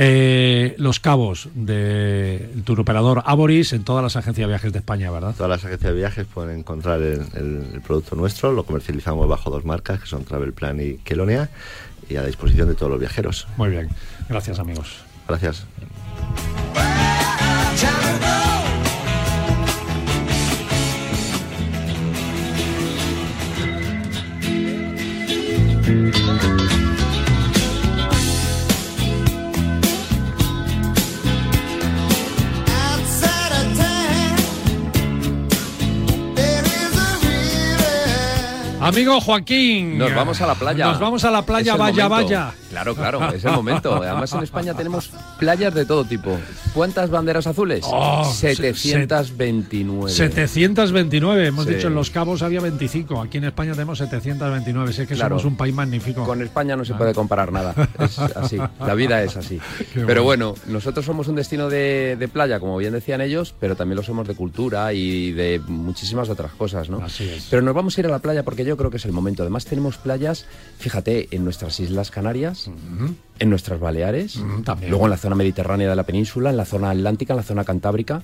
Eh, 0.00 0.76
los 0.78 1.00
cabos 1.00 1.48
del 1.54 2.62
tour 2.64 2.78
operador 2.80 3.22
Aboris 3.26 3.72
en 3.72 3.82
todas 3.82 4.02
las 4.04 4.14
agencias 4.14 4.46
de 4.46 4.52
viajes 4.52 4.72
de 4.72 4.78
España, 4.78 5.10
¿verdad? 5.10 5.34
Todas 5.36 5.50
las 5.50 5.64
agencias 5.64 5.92
de 5.92 5.98
viajes 5.98 6.26
pueden 6.32 6.58
encontrar 6.60 7.02
el, 7.02 7.22
el- 7.34 7.66
el 7.74 7.80
producto 7.80 8.14
nuestro, 8.14 8.52
lo 8.52 8.62
comercializamos 8.64 9.26
bajo 9.28 9.50
dos 9.50 9.64
marcas, 9.64 9.98
que 10.00 10.06
son 10.06 10.24
Travel 10.24 10.52
Plan 10.52 10.78
y 10.80 10.98
Kelonia, 10.98 11.50
y 12.08 12.14
a 12.16 12.22
disposición 12.24 12.68
de 12.68 12.74
todos 12.76 12.90
los 12.92 13.00
viajeros. 13.00 13.48
Muy 13.56 13.70
bien. 13.70 13.88
Gracias, 14.28 14.58
amigos. 14.60 14.98
Gracias. 15.26 15.66
Amigo 38.88 39.20
Joaquín. 39.20 39.98
Nos 39.98 40.14
vamos 40.14 40.40
a 40.40 40.46
la 40.46 40.54
playa. 40.54 40.86
Nos 40.86 40.98
vamos 40.98 41.24
a 41.24 41.30
la 41.30 41.42
playa, 41.42 41.76
vaya, 41.76 42.08
momento. 42.08 42.26
vaya. 42.26 42.54
Claro, 42.70 42.94
claro, 42.94 43.32
es 43.32 43.44
el 43.44 43.52
momento. 43.52 43.94
Además, 44.02 44.32
en 44.32 44.42
España 44.42 44.74
tenemos 44.74 45.10
playas 45.38 45.74
de 45.74 45.84
todo 45.86 46.04
tipo. 46.04 46.36
¿Cuántas 46.74 47.10
banderas 47.10 47.46
azules? 47.46 47.84
Oh, 47.86 48.30
729. 48.32 50.10
729, 50.12 51.46
hemos 51.46 51.64
Sí. 51.66 51.74
dicho 51.74 51.88
en 51.88 51.94
Los 51.94 52.10
Cabos 52.10 52.42
había 52.42 52.60
25, 52.60 53.20
aquí 53.20 53.38
en 53.38 53.44
España 53.44 53.72
tenemos 53.72 53.98
729, 53.98 54.92
sé 54.92 55.06
que 55.06 55.14
Claro. 55.14 55.38
somos 55.38 55.44
un 55.52 55.56
país 55.56 55.74
magnífico. 55.74 56.24
Con 56.24 56.42
España 56.42 56.76
no 56.76 56.84
se 56.84 56.94
puede 56.94 57.14
comparar 57.14 57.52
nada. 57.52 57.74
Es 57.98 58.18
así. 58.18 58.58
La 58.80 58.94
vida 58.94 59.22
es 59.22 59.36
así. 59.36 59.60
Qué 59.94 60.00
Pero 60.06 60.22
bueno, 60.22 60.54
nosotros 60.66 61.04
somos 61.04 61.28
un 61.28 61.36
destino 61.36 61.68
de, 61.68 62.16
de 62.18 62.28
playa, 62.28 62.60
como 62.60 62.76
bien 62.76 62.92
decían 62.92 63.20
ellos, 63.20 63.54
pero 63.58 63.76
también 63.76 63.96
lo 63.96 64.02
somos 64.02 64.26
de 64.28 64.34
cultura 64.34 64.92
y 64.92 65.32
de 65.32 65.60
muchísimas 65.66 66.28
otras 66.28 66.52
cosas, 66.52 66.88
¿no? 66.90 66.98
Así 67.02 67.28
es. 67.28 67.46
Pero 67.50 67.62
nos 67.62 67.74
vamos 67.74 67.96
a 67.96 68.00
ir 68.00 68.06
a 68.06 68.10
la 68.10 68.18
playa 68.18 68.42
porque 68.42 68.64
yo 68.64 68.76
creo 68.76 68.90
que 68.90 68.96
es 68.98 69.04
el 69.04 69.12
momento. 69.12 69.42
Además, 69.42 69.64
tenemos 69.64 69.96
playas, 69.96 70.46
fíjate, 70.78 71.28
en 71.30 71.44
nuestras 71.44 71.78
Islas 71.80 72.10
Canarias, 72.10 72.57
en 72.66 73.50
nuestras 73.50 73.78
Baleares, 73.80 74.40
también. 74.64 74.90
luego 74.90 75.06
en 75.06 75.10
la 75.10 75.16
zona 75.16 75.36
mediterránea 75.36 75.88
de 75.88 75.96
la 75.96 76.04
península, 76.04 76.50
en 76.50 76.56
la 76.56 76.64
zona 76.64 76.90
atlántica, 76.90 77.32
en 77.34 77.36
la 77.38 77.42
zona 77.42 77.64
cantábrica. 77.64 78.22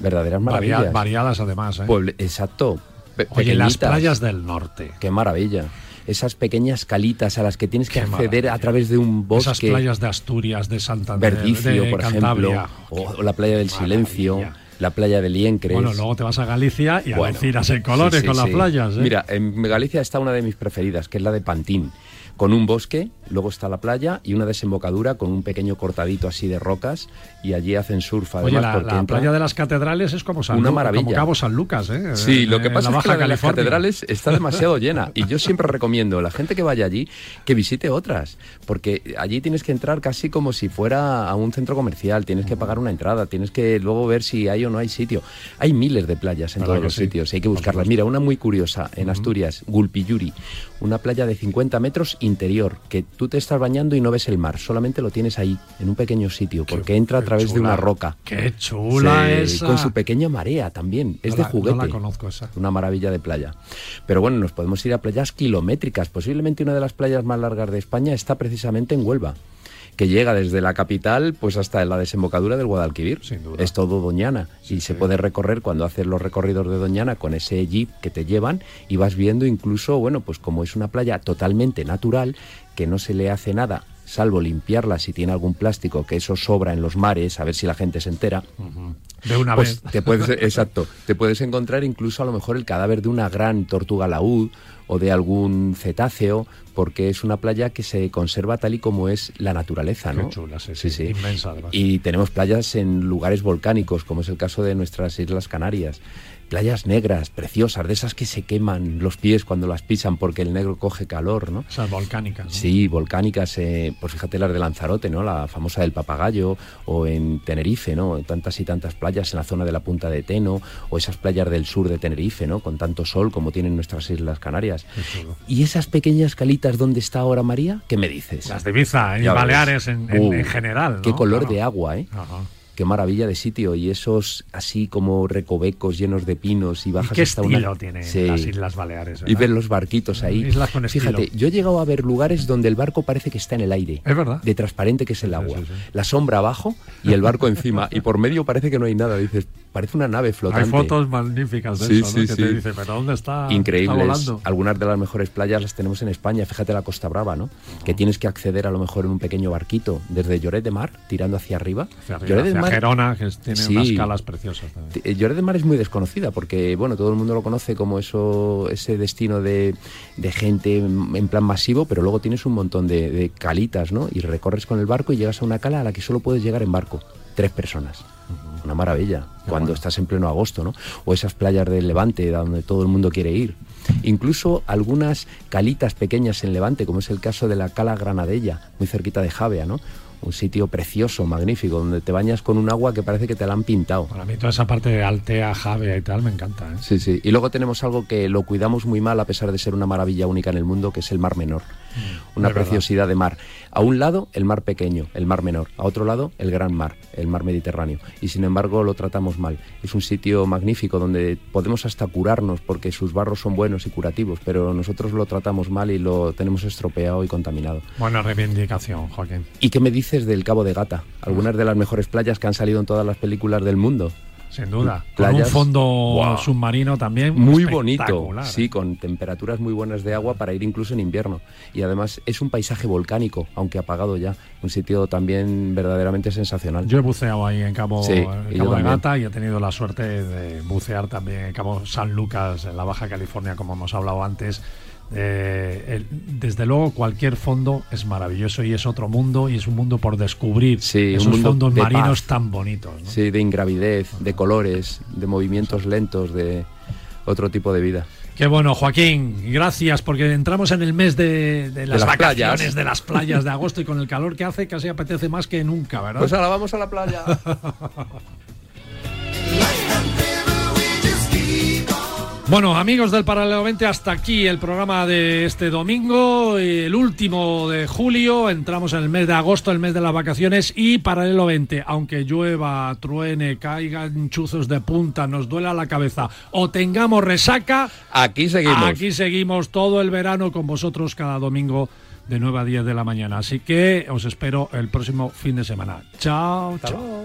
Verdaderas 0.00 0.40
maravillas. 0.40 0.92
variadas 0.92 1.40
además, 1.40 1.80
¿eh? 1.80 2.14
Exacto. 2.18 2.78
Pe- 3.16 3.28
Oye, 3.30 3.54
las 3.54 3.78
playas 3.78 4.18
del 4.20 4.44
norte. 4.44 4.90
Qué 4.98 5.10
maravilla. 5.10 5.66
Esas 6.06 6.34
pequeñas 6.34 6.84
calitas 6.84 7.38
a 7.38 7.42
las 7.44 7.56
que 7.56 7.68
tienes 7.68 7.88
que 7.88 7.94
Qué 7.94 8.00
acceder 8.00 8.20
maravilla. 8.44 8.54
a 8.54 8.58
través 8.58 8.88
de 8.88 8.98
un 8.98 9.26
bosque. 9.28 9.50
Esas 9.50 9.60
playas 9.60 10.00
de 10.00 10.06
Asturias, 10.08 10.68
de 10.68 10.80
Santander, 10.80 11.34
Verdicio, 11.34 11.82
de 11.84 11.90
por 11.90 12.00
Cantabria. 12.00 12.64
ejemplo. 12.64 13.16
O 13.18 13.22
la 13.22 13.32
playa 13.32 13.56
del 13.56 13.70
Silencio, 13.70 14.40
la 14.80 14.90
playa 14.90 15.22
de 15.22 15.28
Liencres. 15.30 15.72
Bueno, 15.74 15.94
luego 15.94 16.16
te 16.16 16.24
vas 16.24 16.38
a 16.40 16.44
Galicia 16.44 17.00
y 17.06 17.12
a 17.12 17.16
Bueno, 17.16 17.36
Algeciras 17.36 17.70
en 17.70 17.82
colores 17.82 18.20
sí, 18.20 18.20
sí, 18.22 18.26
con 18.26 18.36
las 18.36 18.48
playas. 18.50 18.94
¿eh? 18.96 19.00
Mira, 19.00 19.24
en 19.28 19.62
Galicia 19.62 20.00
está 20.00 20.18
una 20.18 20.32
de 20.32 20.42
mis 20.42 20.56
preferidas, 20.56 21.08
que 21.08 21.18
es 21.18 21.22
la 21.24 21.30
de 21.32 21.40
Pantín. 21.40 21.92
Con 22.36 22.52
un 22.52 22.66
bosque, 22.66 23.10
luego 23.30 23.48
está 23.48 23.68
la 23.68 23.80
playa 23.80 24.20
y 24.24 24.34
una 24.34 24.44
desembocadura 24.44 25.14
con 25.14 25.30
un 25.30 25.44
pequeño 25.44 25.76
cortadito 25.76 26.26
así 26.26 26.48
de 26.48 26.58
rocas 26.58 27.08
y 27.44 27.52
allí 27.52 27.76
hacen 27.76 28.00
surf 28.00 28.34
además 28.34 28.52
Oye, 28.52 28.60
la, 28.60 28.72
porque 28.74 28.86
la 28.92 28.98
entra- 29.00 29.16
playa 29.18 29.32
de 29.32 29.38
las 29.38 29.54
catedrales 29.54 30.12
es 30.14 30.24
como 30.24 30.42
San 30.42 30.58
Una 30.58 30.70
Lu- 30.70 30.74
maravilla. 30.74 31.04
como 31.04 31.14
Cabo 31.14 31.34
San 31.36 31.52
Lucas, 31.54 31.90
¿eh? 31.90 32.16
Sí, 32.16 32.46
lo 32.46 32.60
que 32.60 32.66
En 32.68 32.74
pasa 32.74 32.90
la 32.90 32.98
es 32.98 33.02
que 33.04 33.08
la 33.08 33.14
de 33.14 33.20
las 33.20 33.40
California. 33.40 33.56
catedrales 33.62 34.02
está 34.08 34.30
demasiado 34.32 34.78
llena 34.78 35.12
y 35.14 35.26
yo 35.26 35.38
siempre 35.38 35.68
recomiendo 35.68 36.18
a 36.18 36.22
la 36.22 36.32
gente 36.32 36.56
que 36.56 36.64
vaya 36.64 36.86
allí 36.86 37.08
que 37.44 37.54
visite 37.54 37.88
otras, 37.88 38.36
porque 38.66 39.14
allí 39.16 39.40
tienes 39.40 39.62
que 39.62 39.70
entrar 39.72 40.00
casi 40.00 40.28
como 40.28 40.52
si 40.52 40.68
fuera 40.68 41.28
a 41.28 41.34
un 41.36 41.52
centro 41.52 41.76
comercial, 41.76 42.24
tienes 42.26 42.46
que 42.46 42.56
pagar 42.56 42.80
una 42.80 42.90
entrada, 42.90 43.26
tienes 43.26 43.52
que 43.52 43.78
luego 43.78 44.06
ver 44.08 44.24
si 44.24 44.48
hay 44.48 44.64
o 44.64 44.70
no 44.70 44.78
hay 44.78 44.88
sitio. 44.88 45.22
Hay 45.60 45.72
miles 45.72 46.08
de 46.08 46.16
playas 46.16 46.56
en 46.56 46.62
¿Verdad 46.62 46.74
todos 46.74 46.84
los 46.84 46.94
sí? 46.94 47.04
sitios 47.04 47.32
y 47.32 47.36
hay 47.36 47.42
que 47.42 47.48
buscarlas. 47.48 47.86
Mira, 47.86 48.04
una 48.04 48.18
muy 48.18 48.36
curiosa 48.36 48.90
en 48.96 49.08
Asturias, 49.08 49.62
Gulpiyuri, 49.68 50.32
una 50.80 50.98
playa 50.98 51.26
de 51.26 51.36
50 51.36 51.78
metros 51.80 52.16
interior, 52.24 52.78
que 52.88 53.02
tú 53.02 53.28
te 53.28 53.38
estás 53.38 53.58
bañando 53.60 53.94
y 53.96 54.00
no 54.00 54.10
ves 54.10 54.28
el 54.28 54.38
mar, 54.38 54.58
solamente 54.58 55.02
lo 55.02 55.10
tienes 55.10 55.38
ahí, 55.38 55.58
en 55.80 55.88
un 55.88 55.94
pequeño 55.94 56.30
sitio, 56.30 56.64
porque 56.64 56.96
entra 56.96 57.18
a 57.18 57.22
través 57.22 57.52
de 57.54 57.60
una 57.60 57.76
roca. 57.76 58.16
Qué 58.24 58.54
chula 58.56 59.26
Sí, 59.26 59.54
esa. 59.54 59.66
Con 59.66 59.78
su 59.78 59.92
pequeña 59.92 60.28
marea 60.28 60.70
también, 60.70 61.18
es 61.22 61.32
No 61.32 61.36
de 61.36 61.42
la- 61.42 61.48
no 61.48 61.52
juguete. 61.52 61.76
la 61.76 61.88
conozco 61.88 62.28
esa. 62.28 62.50
Una 62.56 62.70
maravilla 62.70 63.10
de 63.10 63.18
playa. 63.18 63.54
Pero 64.06 64.20
bueno, 64.20 64.38
nos 64.38 64.52
podemos 64.52 64.84
ir 64.86 64.92
a 64.94 64.98
playas 64.98 65.32
kilométricas. 65.32 66.08
Posiblemente 66.08 66.62
una 66.62 66.74
de 66.74 66.80
las 66.80 66.92
playas 66.92 67.24
más 67.24 67.38
largas 67.38 67.70
de 67.70 67.78
España 67.78 68.12
está 68.14 68.34
precisamente 68.36 68.94
en 68.94 69.06
Huelva, 69.06 69.34
que 69.96 70.08
llega 70.08 70.34
desde 70.34 70.60
la 70.60 70.74
capital 70.74 71.34
pues 71.34 71.56
hasta 71.56 71.84
la 71.84 71.98
desembocadura 71.98 72.56
del 72.56 72.66
Guadalquivir. 72.66 73.20
Es 73.58 73.72
todo 73.72 74.00
Doñana 74.00 74.48
y 74.68 74.80
se 74.80 74.94
puede 74.94 75.16
recorrer 75.16 75.62
cuando 75.62 75.84
haces 75.84 76.06
los 76.06 76.20
recorridos 76.20 76.68
de 76.68 76.76
Doñana 76.76 77.16
con 77.16 77.34
ese 77.34 77.66
jeep 77.66 77.90
que 78.00 78.10
te 78.10 78.24
llevan 78.24 78.62
y 78.88 78.96
vas 78.96 79.14
viendo 79.14 79.46
incluso, 79.46 79.98
bueno, 79.98 80.20
pues 80.20 80.38
como 80.38 80.62
es 80.64 80.76
una 80.76 80.88
playa 80.88 81.18
totalmente 81.20 81.84
natural, 81.84 82.36
que 82.74 82.86
no 82.86 82.98
se 82.98 83.14
le 83.14 83.30
hace 83.30 83.54
nada 83.54 83.84
salvo 84.04 84.40
limpiarla 84.40 84.98
si 84.98 85.12
tiene 85.12 85.32
algún 85.32 85.54
plástico, 85.54 86.04
que 86.06 86.16
eso 86.16 86.36
sobra 86.36 86.72
en 86.72 86.82
los 86.82 86.96
mares, 86.96 87.40
a 87.40 87.44
ver 87.44 87.54
si 87.54 87.66
la 87.66 87.74
gente 87.74 88.00
se 88.00 88.10
entera. 88.10 88.42
De 89.24 89.36
una 89.36 89.54
Pues 89.54 89.82
vez. 89.82 89.92
te 89.92 90.02
puedes, 90.02 90.28
exacto, 90.42 90.86
te 91.06 91.14
puedes 91.14 91.40
encontrar 91.40 91.84
incluso 91.84 92.22
a 92.22 92.26
lo 92.26 92.32
mejor 92.32 92.56
el 92.56 92.64
cadáver 92.64 93.00
de 93.02 93.08
una 93.08 93.28
gran 93.28 93.64
tortuga 93.66 94.06
laúd 94.06 94.50
o 94.86 94.98
de 94.98 95.10
algún 95.10 95.74
cetáceo, 95.74 96.46
porque 96.74 97.08
es 97.08 97.24
una 97.24 97.38
playa 97.38 97.70
que 97.70 97.82
se 97.82 98.10
conserva 98.10 98.58
tal 98.58 98.74
y 98.74 98.78
como 98.78 99.08
es 99.08 99.32
la 99.38 99.54
naturaleza, 99.54 100.10
Qué 100.10 100.16
¿no? 100.16 100.58
sí, 100.58 100.90
sí, 100.90 101.04
inmensa 101.04 101.50
además. 101.50 101.70
Y 101.72 102.00
tenemos 102.00 102.30
playas 102.30 102.74
en 102.74 103.00
lugares 103.00 103.42
volcánicos, 103.42 104.04
como 104.04 104.22
es 104.22 104.28
el 104.28 104.36
caso 104.36 104.62
de 104.62 104.74
nuestras 104.74 105.18
Islas 105.18 105.48
Canarias. 105.48 106.00
Playas 106.48 106.86
negras, 106.86 107.30
preciosas, 107.30 107.86
de 107.86 107.92
esas 107.92 108.14
que 108.14 108.26
se 108.26 108.42
queman 108.42 108.98
los 109.00 109.16
pies 109.16 109.44
cuando 109.44 109.66
las 109.66 109.82
pisan 109.82 110.16
porque 110.16 110.42
el 110.42 110.52
negro 110.52 110.76
coge 110.78 111.06
calor, 111.06 111.50
¿no? 111.50 111.64
Esas 111.68 111.90
volcánicas. 111.90 112.46
¿no? 112.46 112.50
Sí, 112.52 112.86
volcánicas, 112.88 113.58
eh, 113.58 113.94
pues 114.00 114.12
fíjate 114.12 114.38
las 114.38 114.52
de 114.52 114.58
Lanzarote, 114.58 115.10
¿no? 115.10 115.22
La 115.22 115.48
famosa 115.48 115.80
del 115.80 115.92
Papagayo, 115.92 116.56
o 116.86 117.06
en 117.06 117.40
Tenerife, 117.40 117.96
¿no? 117.96 118.18
Tantas 118.22 118.60
y 118.60 118.64
tantas 118.64 118.94
playas 118.94 119.32
en 119.32 119.38
la 119.38 119.44
zona 119.44 119.64
de 119.64 119.72
la 119.72 119.80
Punta 119.80 120.10
de 120.10 120.22
Teno, 120.22 120.60
o 120.90 120.98
esas 120.98 121.16
playas 121.16 121.50
del 121.50 121.66
sur 121.66 121.88
de 121.88 121.98
Tenerife, 121.98 122.46
¿no? 122.46 122.60
Con 122.60 122.78
tanto 122.78 123.04
sol 123.04 123.32
como 123.32 123.50
tienen 123.50 123.74
nuestras 123.74 124.08
Islas 124.10 124.38
Canarias. 124.38 124.86
¿Y 125.48 125.62
esas 125.62 125.86
pequeñas 125.86 126.34
calitas 126.36 126.78
donde 126.78 127.00
está 127.00 127.20
ahora 127.20 127.42
María? 127.42 127.80
¿Qué 127.88 127.96
me 127.96 128.08
dices? 128.08 128.48
Las 128.48 128.64
de 128.64 128.70
Ibiza 128.70 129.14
ves. 129.14 129.24
Baleares 129.26 129.88
en, 129.88 130.08
en- 130.10 130.22
Uh, 130.24 130.32
en 130.32 130.44
general. 130.44 131.00
Qué 131.02 131.12
color 131.12 131.40
Claro. 131.40 131.54
de 131.54 131.62
agua, 131.62 131.98
¿eh? 131.98 132.06
Ajá. 132.12 132.40
Qué 132.74 132.84
maravilla 132.84 133.26
de 133.26 133.34
sitio. 133.34 133.74
Y 133.74 133.90
esos 133.90 134.44
así 134.52 134.88
como 134.88 135.26
recovecos 135.28 135.98
llenos 135.98 136.26
de 136.26 136.36
pinos 136.36 136.86
y 136.86 136.92
bajas 136.92 137.12
¿Qué 137.12 137.22
hasta 137.22 137.42
estilo 137.42 137.70
una... 137.70 137.78
tiene 137.78 138.02
Sí. 138.02 138.26
las 138.26 138.40
Islas 138.46 138.76
Baleares? 138.76 139.24
Y 139.26 139.34
ver 139.34 139.50
los 139.50 139.68
barquitos 139.68 140.22
ahí. 140.22 140.44
Islas 140.44 140.70
con 140.70 140.88
Fíjate, 140.88 141.30
yo 141.34 141.48
he 141.48 141.50
llegado 141.50 141.80
a 141.80 141.84
ver 141.84 142.04
lugares 142.04 142.46
donde 142.46 142.68
el 142.68 142.74
barco 142.74 143.02
parece 143.02 143.30
que 143.30 143.38
está 143.38 143.54
en 143.54 143.62
el 143.62 143.72
aire. 143.72 144.02
Es 144.04 144.16
verdad. 144.16 144.42
De 144.42 144.54
transparente 144.54 145.04
que 145.04 145.14
es 145.14 145.24
el 145.24 145.34
agua. 145.34 145.58
La 145.92 146.04
sombra 146.04 146.38
abajo 146.38 146.74
y 147.02 147.12
el 147.12 147.22
barco 147.22 147.48
encima. 147.48 147.88
Y 147.90 148.00
por 148.00 148.18
medio 148.18 148.44
parece 148.44 148.70
que 148.70 148.78
no 148.78 148.86
hay 148.86 148.94
nada. 148.94 149.16
Dices, 149.16 149.46
parece 149.72 149.96
una 149.96 150.08
nave 150.08 150.32
flotante. 150.32 150.64
Hay 150.64 150.70
fotos 150.70 151.08
magníficas 151.08 151.80
de 151.80 151.98
eso, 151.98 152.06
¿no? 152.06 152.22
sí, 152.22 152.26
que 152.28 152.36
te 152.36 152.52
dice, 152.54 152.72
pero 152.74 152.94
¿dónde 152.94 153.14
está? 153.14 153.48
Increíbles. 153.50 154.20
Está. 154.20 154.36
Algunas 154.44 154.78
de 154.78 154.86
las 154.86 154.98
mejores 154.98 155.30
playas 155.30 155.62
las 155.62 155.74
tenemos 155.74 156.00
en 156.02 156.08
España. 156.08 156.46
Fíjate 156.46 156.72
la 156.72 156.82
Costa 156.82 157.08
Brava, 157.08 157.36
¿no? 157.36 157.50
Que 157.84 157.94
tienes 157.94 158.18
que 158.18 158.28
acceder 158.28 158.66
a 158.66 158.70
lo 158.70 158.78
mejor 158.78 159.04
en 159.04 159.12
un 159.12 159.18
pequeño 159.18 159.50
barquito 159.50 160.00
desde 160.08 160.38
Lloret 160.40 160.62
de 160.64 160.70
Mar, 160.70 160.92
tirando 161.08 161.36
hacia 161.36 161.56
arriba. 161.56 161.88
Hacia 162.02 162.16
arriba, 162.16 162.28
Lloret 162.28 162.44
de 162.44 162.50
hacia 162.50 162.60
Mar- 162.64 162.72
Gerona, 162.72 163.16
que 163.18 163.28
tiene 163.30 163.56
Sí. 163.60 163.76
unas 163.76 163.92
calas 163.92 164.22
preciosas 164.22 164.70
también. 164.72 165.02
T- 165.02 165.10
eh, 165.10 165.14
Lloret 165.14 165.36
de 165.36 165.42
Mar 165.42 165.56
es 165.56 165.64
muy 165.64 165.76
desconocida 165.76 166.30
porque, 166.30 166.76
bueno, 166.76 166.96
todo 166.96 167.10
el 167.10 167.16
mundo 167.16 167.34
lo 167.34 167.42
conoce 167.42 167.74
como 167.74 167.98
eso, 167.98 168.68
ese 168.70 168.96
destino 168.98 169.40
de, 169.40 169.74
de 170.16 170.32
gente 170.32 170.78
en 170.78 171.14
en 171.14 171.28
plan 171.28 171.44
masivo, 171.44 171.84
pero 171.84 172.02
luego 172.02 172.20
tienes 172.20 172.44
un 172.46 172.52
montón 172.54 172.86
de, 172.86 173.10
de 173.10 173.28
calitas, 173.30 173.92
¿no? 173.92 174.08
Y 174.12 174.20
recorres 174.20 174.66
con 174.66 174.78
el 174.80 174.86
barco 174.86 175.12
y 175.12 175.16
llegas 175.16 175.40
a 175.42 175.44
una 175.44 175.58
cala 175.58 175.80
a 175.80 175.84
la 175.84 175.92
que 175.92 176.00
solo 176.02 176.20
puedes 176.20 176.42
llegar 176.42 176.62
en 176.62 176.72
barco. 176.72 177.00
Tres 177.34 177.50
personas. 177.50 178.04
Una 178.64 178.74
maravilla. 178.74 179.26
cuando 179.46 179.74
estás 179.74 179.98
en 179.98 180.06
pleno 180.06 180.26
agosto, 180.26 180.64
¿no? 180.64 180.72
O 181.04 181.12
esas 181.12 181.34
playas 181.34 181.66
del 181.68 181.86
Levante, 181.86 182.30
donde 182.30 182.62
todo 182.62 182.80
el 182.80 182.88
mundo 182.88 183.10
quiere 183.10 183.30
ir. 183.30 183.54
Incluso 184.02 184.62
algunas 184.66 185.26
calitas 185.50 185.92
pequeñas 185.92 186.42
en 186.44 186.54
Levante, 186.54 186.86
como 186.86 187.00
es 187.00 187.10
el 187.10 187.20
caso 187.20 187.46
de 187.46 187.56
la 187.56 187.68
Cala 187.68 187.94
Granadella, 187.94 188.70
muy 188.78 188.86
cerquita 188.86 189.20
de 189.20 189.30
Javea, 189.30 189.66
¿no? 189.66 189.80
Un 190.24 190.32
sitio 190.32 190.66
precioso, 190.68 191.26
magnífico, 191.26 191.78
donde 191.78 192.00
te 192.00 192.10
bañas 192.10 192.40
con 192.40 192.56
un 192.56 192.70
agua 192.70 192.94
que 192.94 193.02
parece 193.02 193.26
que 193.26 193.34
te 193.34 193.46
la 193.46 193.52
han 193.52 193.62
pintado. 193.62 194.06
Para 194.06 194.24
mí 194.24 194.36
toda 194.36 194.48
esa 194.48 194.66
parte 194.66 194.88
de 194.88 195.04
Altea, 195.04 195.54
Javea 195.54 195.96
y 195.96 196.02
tal 196.02 196.22
me 196.22 196.30
encanta. 196.30 196.66
¿eh? 196.72 196.76
Sí, 196.80 196.98
sí. 196.98 197.20
Y 197.22 197.30
luego 197.30 197.50
tenemos 197.50 197.84
algo 197.84 198.06
que 198.08 198.28
lo 198.28 198.42
cuidamos 198.42 198.86
muy 198.86 199.00
mal 199.00 199.20
a 199.20 199.26
pesar 199.26 199.52
de 199.52 199.58
ser 199.58 199.74
una 199.74 199.86
maravilla 199.86 200.26
única 200.26 200.50
en 200.50 200.56
el 200.56 200.64
mundo, 200.64 200.92
que 200.92 201.00
es 201.00 201.12
el 201.12 201.18
Mar 201.18 201.36
Menor. 201.36 201.62
Una 202.36 202.48
es 202.48 202.54
verdad. 202.54 202.68
preciosidad 202.68 203.08
de 203.08 203.14
mar. 203.14 203.36
A 203.70 203.80
un 203.80 203.98
lado, 203.98 204.28
el 204.32 204.44
mar 204.44 204.62
pequeño, 204.62 205.06
el 205.14 205.26
mar 205.26 205.42
menor. 205.42 205.68
A 205.76 205.84
otro 205.84 206.04
lado, 206.04 206.32
el 206.38 206.50
gran 206.50 206.72
mar, 206.72 206.94
el 207.12 207.26
mar 207.26 207.42
Mediterráneo. 207.44 207.98
Y 208.20 208.28
sin 208.28 208.44
embargo, 208.44 208.84
lo 208.84 208.94
tratamos 208.94 209.38
mal. 209.38 209.58
Es 209.82 209.94
un 209.94 210.00
sitio 210.00 210.46
magnífico 210.46 210.98
donde 210.98 211.36
podemos 211.52 211.84
hasta 211.84 212.06
curarnos 212.06 212.60
porque 212.60 212.92
sus 212.92 213.12
barros 213.12 213.40
son 213.40 213.56
buenos 213.56 213.86
y 213.86 213.90
curativos, 213.90 214.38
pero 214.44 214.72
nosotros 214.74 215.12
lo 215.12 215.26
tratamos 215.26 215.70
mal 215.70 215.90
y 215.90 215.98
lo 215.98 216.32
tenemos 216.32 216.64
estropeado 216.64 217.24
y 217.24 217.28
contaminado. 217.28 217.82
Buena 217.98 218.22
reivindicación, 218.22 219.08
Joaquín. 219.08 219.46
¿Y 219.60 219.70
qué 219.70 219.80
me 219.80 219.90
dices 219.90 220.26
del 220.26 220.44
Cabo 220.44 220.64
de 220.64 220.72
Gata? 220.72 221.04
Algunas 221.22 221.56
de 221.56 221.64
las 221.64 221.76
mejores 221.76 222.06
playas 222.06 222.38
que 222.38 222.46
han 222.46 222.54
salido 222.54 222.80
en 222.80 222.86
todas 222.86 223.04
las 223.04 223.16
películas 223.16 223.64
del 223.64 223.76
mundo. 223.76 224.12
Sin 224.54 224.70
duda. 224.70 225.04
Con 225.16 225.34
un 225.34 225.44
fondo 225.46 225.80
Wow. 225.80 226.38
submarino 226.38 226.96
también 226.96 227.34
Muy 227.34 227.64
bonito, 227.64 228.28
sí, 228.42 228.68
con 228.68 228.96
temperaturas 228.96 229.58
muy 229.58 229.72
buenas 229.72 230.04
de 230.04 230.14
agua 230.14 230.34
para 230.34 230.52
ir 230.52 230.62
incluso 230.62 230.94
en 230.94 231.00
invierno. 231.00 231.40
Y 231.72 231.82
además 231.82 232.20
es 232.24 232.40
un 232.40 232.50
paisaje 232.50 232.86
volcánico, 232.86 233.48
aunque 233.56 233.78
apagado 233.78 234.16
ya. 234.16 234.36
Un 234.62 234.70
sitio 234.70 235.08
también 235.08 235.74
verdaderamente 235.74 236.30
sensacional. 236.30 236.86
Yo 236.86 236.98
he 236.98 237.00
buceado 237.00 237.44
ahí 237.44 237.62
en 237.62 237.74
Cabo, 237.74 238.02
Sí, 238.04 238.12
en 238.12 238.58
Cabo 238.58 238.76
de. 238.76 238.82
Gata 238.82 239.18
y 239.18 239.24
he 239.24 239.30
tenido 239.30 239.58
la 239.58 239.72
suerte 239.72 240.22
de 240.22 240.60
bucear 240.62 241.08
también 241.08 241.46
en 241.46 241.52
Cabo 241.52 241.84
San 241.84 242.12
Lucas, 242.12 242.64
en 242.64 242.76
la 242.76 242.84
Baja 242.84 243.08
California, 243.08 243.56
como 243.56 243.72
hemos 243.72 243.92
hablado 243.92 244.22
antes. 244.22 244.62
Eh, 245.12 245.84
el- 245.88 246.06
desde 246.40 246.66
luego, 246.66 246.90
cualquier 246.92 247.36
fondo 247.36 247.82
es 247.90 248.04
maravilloso 248.06 248.62
y 248.64 248.72
es 248.72 248.86
otro 248.86 249.08
mundo 249.08 249.48
y 249.48 249.56
es 249.56 249.66
un 249.66 249.76
mundo 249.76 249.98
por 249.98 250.16
descubrir. 250.16 250.80
Sí, 250.80 251.10
un 251.10 251.14
Esos 251.16 251.28
mundo 251.28 251.48
fondos 251.50 251.74
de 251.74 251.82
marinos 251.82 252.20
paz. 252.22 252.28
tan 252.28 252.50
bonitos. 252.50 253.02
¿no? 253.02 253.08
Sí, 253.10 253.30
de 253.30 253.40
ingravidez, 253.40 254.10
de 254.20 254.34
colores, 254.34 255.00
de 255.14 255.26
movimientos 255.26 255.86
lentos, 255.86 256.32
de 256.34 256.64
otro 257.26 257.50
tipo 257.50 257.72
de 257.72 257.80
vida. 257.80 258.06
Qué 258.36 258.48
bueno, 258.48 258.74
Joaquín, 258.74 259.52
gracias, 259.52 260.02
porque 260.02 260.32
entramos 260.32 260.72
en 260.72 260.82
el 260.82 260.92
mes 260.92 261.16
de, 261.16 261.70
de 261.70 261.86
las, 261.86 262.00
las 262.00 262.08
vacaciones, 262.08 262.56
playas. 262.58 262.74
de 262.74 262.84
las 262.84 263.00
playas 263.00 263.44
de 263.44 263.50
agosto 263.50 263.80
y 263.80 263.84
con 263.84 264.00
el 264.00 264.08
calor 264.08 264.34
que 264.34 264.42
hace 264.42 264.66
casi 264.66 264.88
apetece 264.88 265.28
más 265.28 265.46
que 265.46 265.62
nunca, 265.62 266.00
¿verdad? 266.00 266.18
Pues 266.20 266.32
ahora 266.32 266.48
vamos 266.48 266.74
a 266.74 266.78
la 266.78 266.90
playa. 266.90 267.22
Bueno, 272.54 272.76
amigos 272.76 273.10
del 273.10 273.24
Paralelo 273.24 273.64
20, 273.64 273.84
hasta 273.84 274.12
aquí 274.12 274.46
el 274.46 274.60
programa 274.60 275.08
de 275.08 275.44
este 275.44 275.70
domingo, 275.70 276.56
el 276.56 276.94
último 276.94 277.68
de 277.68 277.88
julio. 277.88 278.48
Entramos 278.48 278.92
en 278.92 279.00
el 279.00 279.08
mes 279.08 279.26
de 279.26 279.32
agosto, 279.32 279.72
el 279.72 279.80
mes 279.80 279.92
de 279.92 280.00
las 280.00 280.12
vacaciones 280.12 280.72
y 280.76 280.98
Paralelo 280.98 281.46
20. 281.46 281.82
Aunque 281.84 282.22
llueva, 282.22 282.96
truene, 283.00 283.58
caigan 283.58 284.30
chuzos 284.30 284.68
de 284.68 284.80
punta, 284.80 285.26
nos 285.26 285.48
duela 285.48 285.74
la 285.74 285.88
cabeza 285.88 286.30
o 286.52 286.70
tengamos 286.70 287.24
resaca, 287.24 287.90
Aquí 288.12 288.48
seguimos. 288.48 288.84
aquí 288.84 289.10
seguimos 289.10 289.70
todo 289.70 290.00
el 290.00 290.10
verano 290.10 290.52
con 290.52 290.64
vosotros 290.68 291.16
cada 291.16 291.40
domingo 291.40 291.88
de 292.28 292.38
9 292.38 292.60
a 292.60 292.64
10 292.64 292.84
de 292.84 292.94
la 292.94 293.02
mañana. 293.02 293.38
Así 293.38 293.58
que 293.58 294.06
os 294.08 294.26
espero 294.26 294.70
el 294.72 294.86
próximo 294.90 295.30
fin 295.30 295.56
de 295.56 295.64
semana. 295.64 296.04
Chao, 296.20 296.78
chao. 296.78 297.24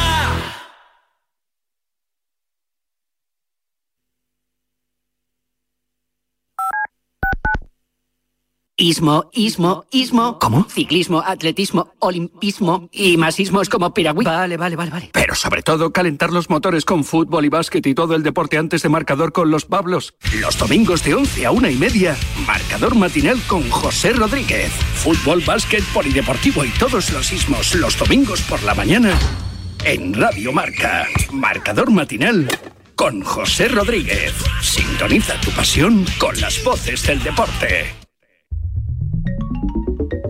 Ismo, 8.81 9.29
ismo, 9.31 9.85
ismo. 9.91 10.39
¿Cómo? 10.39 10.65
Ciclismo, 10.67 11.21
atletismo, 11.23 11.93
olimpismo 11.99 12.89
y 12.91 13.15
más 13.15 13.39
ismos 13.39 13.69
como 13.69 13.93
piragüí. 13.93 14.25
Vale, 14.25 14.57
vale, 14.57 14.75
vale, 14.75 14.89
vale. 14.89 15.09
Pero 15.13 15.35
sobre 15.35 15.61
todo 15.61 15.93
calentar 15.93 16.31
los 16.31 16.49
motores 16.49 16.83
con 16.83 17.03
fútbol 17.03 17.45
y 17.45 17.49
básquet 17.49 17.85
y 17.85 17.93
todo 17.93 18.15
el 18.15 18.23
deporte 18.23 18.57
antes 18.57 18.81
de 18.81 18.89
marcador 18.89 19.33
con 19.33 19.51
los 19.51 19.65
Pablos. 19.65 20.15
Los 20.39 20.57
domingos 20.57 21.03
de 21.03 21.13
11 21.13 21.45
a 21.45 21.51
una 21.51 21.69
y 21.69 21.75
media, 21.75 22.17
marcador 22.47 22.95
matinal 22.95 23.39
con 23.45 23.69
José 23.69 24.13
Rodríguez. 24.13 24.71
Fútbol, 24.95 25.43
básquet, 25.45 25.83
polideportivo 25.93 26.65
y 26.65 26.69
todos 26.69 27.11
los 27.11 27.31
ismos 27.31 27.75
los 27.75 27.95
domingos 27.99 28.41
por 28.41 28.63
la 28.63 28.73
mañana 28.73 29.15
en 29.85 30.11
Radio 30.15 30.51
Marca. 30.51 31.05
Marcador 31.31 31.91
matinal 31.91 32.47
con 32.95 33.21
José 33.21 33.67
Rodríguez. 33.67 34.33
Sintoniza 34.63 35.39
tu 35.39 35.51
pasión 35.51 36.03
con 36.17 36.41
las 36.41 36.63
voces 36.63 37.05
del 37.05 37.21
deporte. 37.21 38.00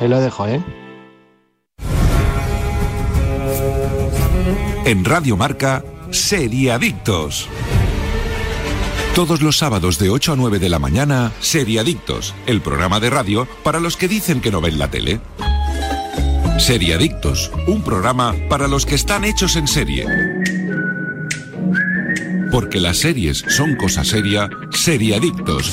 ahí 0.00 0.08
lo 0.08 0.20
dejo, 0.20 0.46
¿eh? 0.46 0.62
En 4.84 5.04
Radio 5.04 5.36
Marca, 5.36 5.82
Seriadictos. 6.10 7.48
Todos 9.14 9.42
los 9.42 9.56
sábados 9.56 9.98
de 9.98 10.10
8 10.10 10.32
a 10.32 10.36
9 10.36 10.58
de 10.58 10.68
la 10.68 10.78
mañana, 10.78 11.32
Seriadictos, 11.40 12.34
el 12.46 12.60
programa 12.60 13.00
de 13.00 13.10
radio 13.10 13.48
para 13.62 13.80
los 13.80 13.96
que 13.96 14.08
dicen 14.08 14.40
que 14.40 14.50
no 14.50 14.60
ven 14.60 14.78
la 14.78 14.90
tele. 14.90 15.20
Seriadictos, 16.58 17.50
un 17.66 17.82
programa 17.82 18.34
para 18.48 18.68
los 18.68 18.86
que 18.86 18.94
están 18.94 19.24
hechos 19.24 19.56
en 19.56 19.68
serie. 19.68 20.06
Porque 22.50 22.80
las 22.80 22.98
series 22.98 23.44
son 23.48 23.76
cosa 23.76 24.04
seria, 24.04 24.50
Seriadictos. 24.70 25.72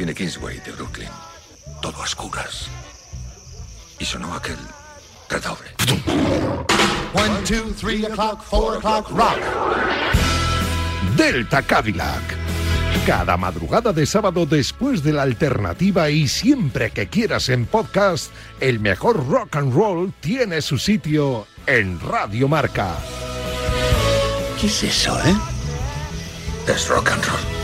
Cine 0.00 0.14
Kingsway 0.14 0.58
de 0.60 0.72
Brooklyn. 0.72 1.10
Todo 1.82 2.00
a 2.00 2.04
oscuras. 2.04 2.68
Y 3.98 4.06
sonó 4.06 4.32
aquel 4.32 4.56
redoble. 5.28 5.68
One, 7.12 7.44
two, 7.44 7.70
three 7.78 8.06
o'clock, 8.06 8.42
four 8.42 8.78
o'clock, 8.78 9.10
rock. 9.10 9.38
Delta 11.18 11.60
Cadillac. 11.60 12.22
Cada 13.04 13.36
madrugada 13.36 13.92
de 13.92 14.06
sábado 14.06 14.46
después 14.46 15.02
de 15.02 15.12
la 15.12 15.20
alternativa 15.20 16.08
y 16.08 16.28
siempre 16.28 16.92
que 16.92 17.08
quieras 17.08 17.50
en 17.50 17.66
podcast, 17.66 18.32
el 18.60 18.80
mejor 18.80 19.28
rock 19.28 19.56
and 19.56 19.74
roll 19.74 20.14
tiene 20.20 20.62
su 20.62 20.78
sitio 20.78 21.46
en 21.66 22.00
Radio 22.00 22.48
Marca. 22.48 22.96
¿Qué 24.58 24.66
es 24.66 24.82
eso, 24.82 25.20
eh? 25.26 25.36
Es 26.66 26.88
rock 26.88 27.10
and 27.10 27.22
roll. 27.26 27.59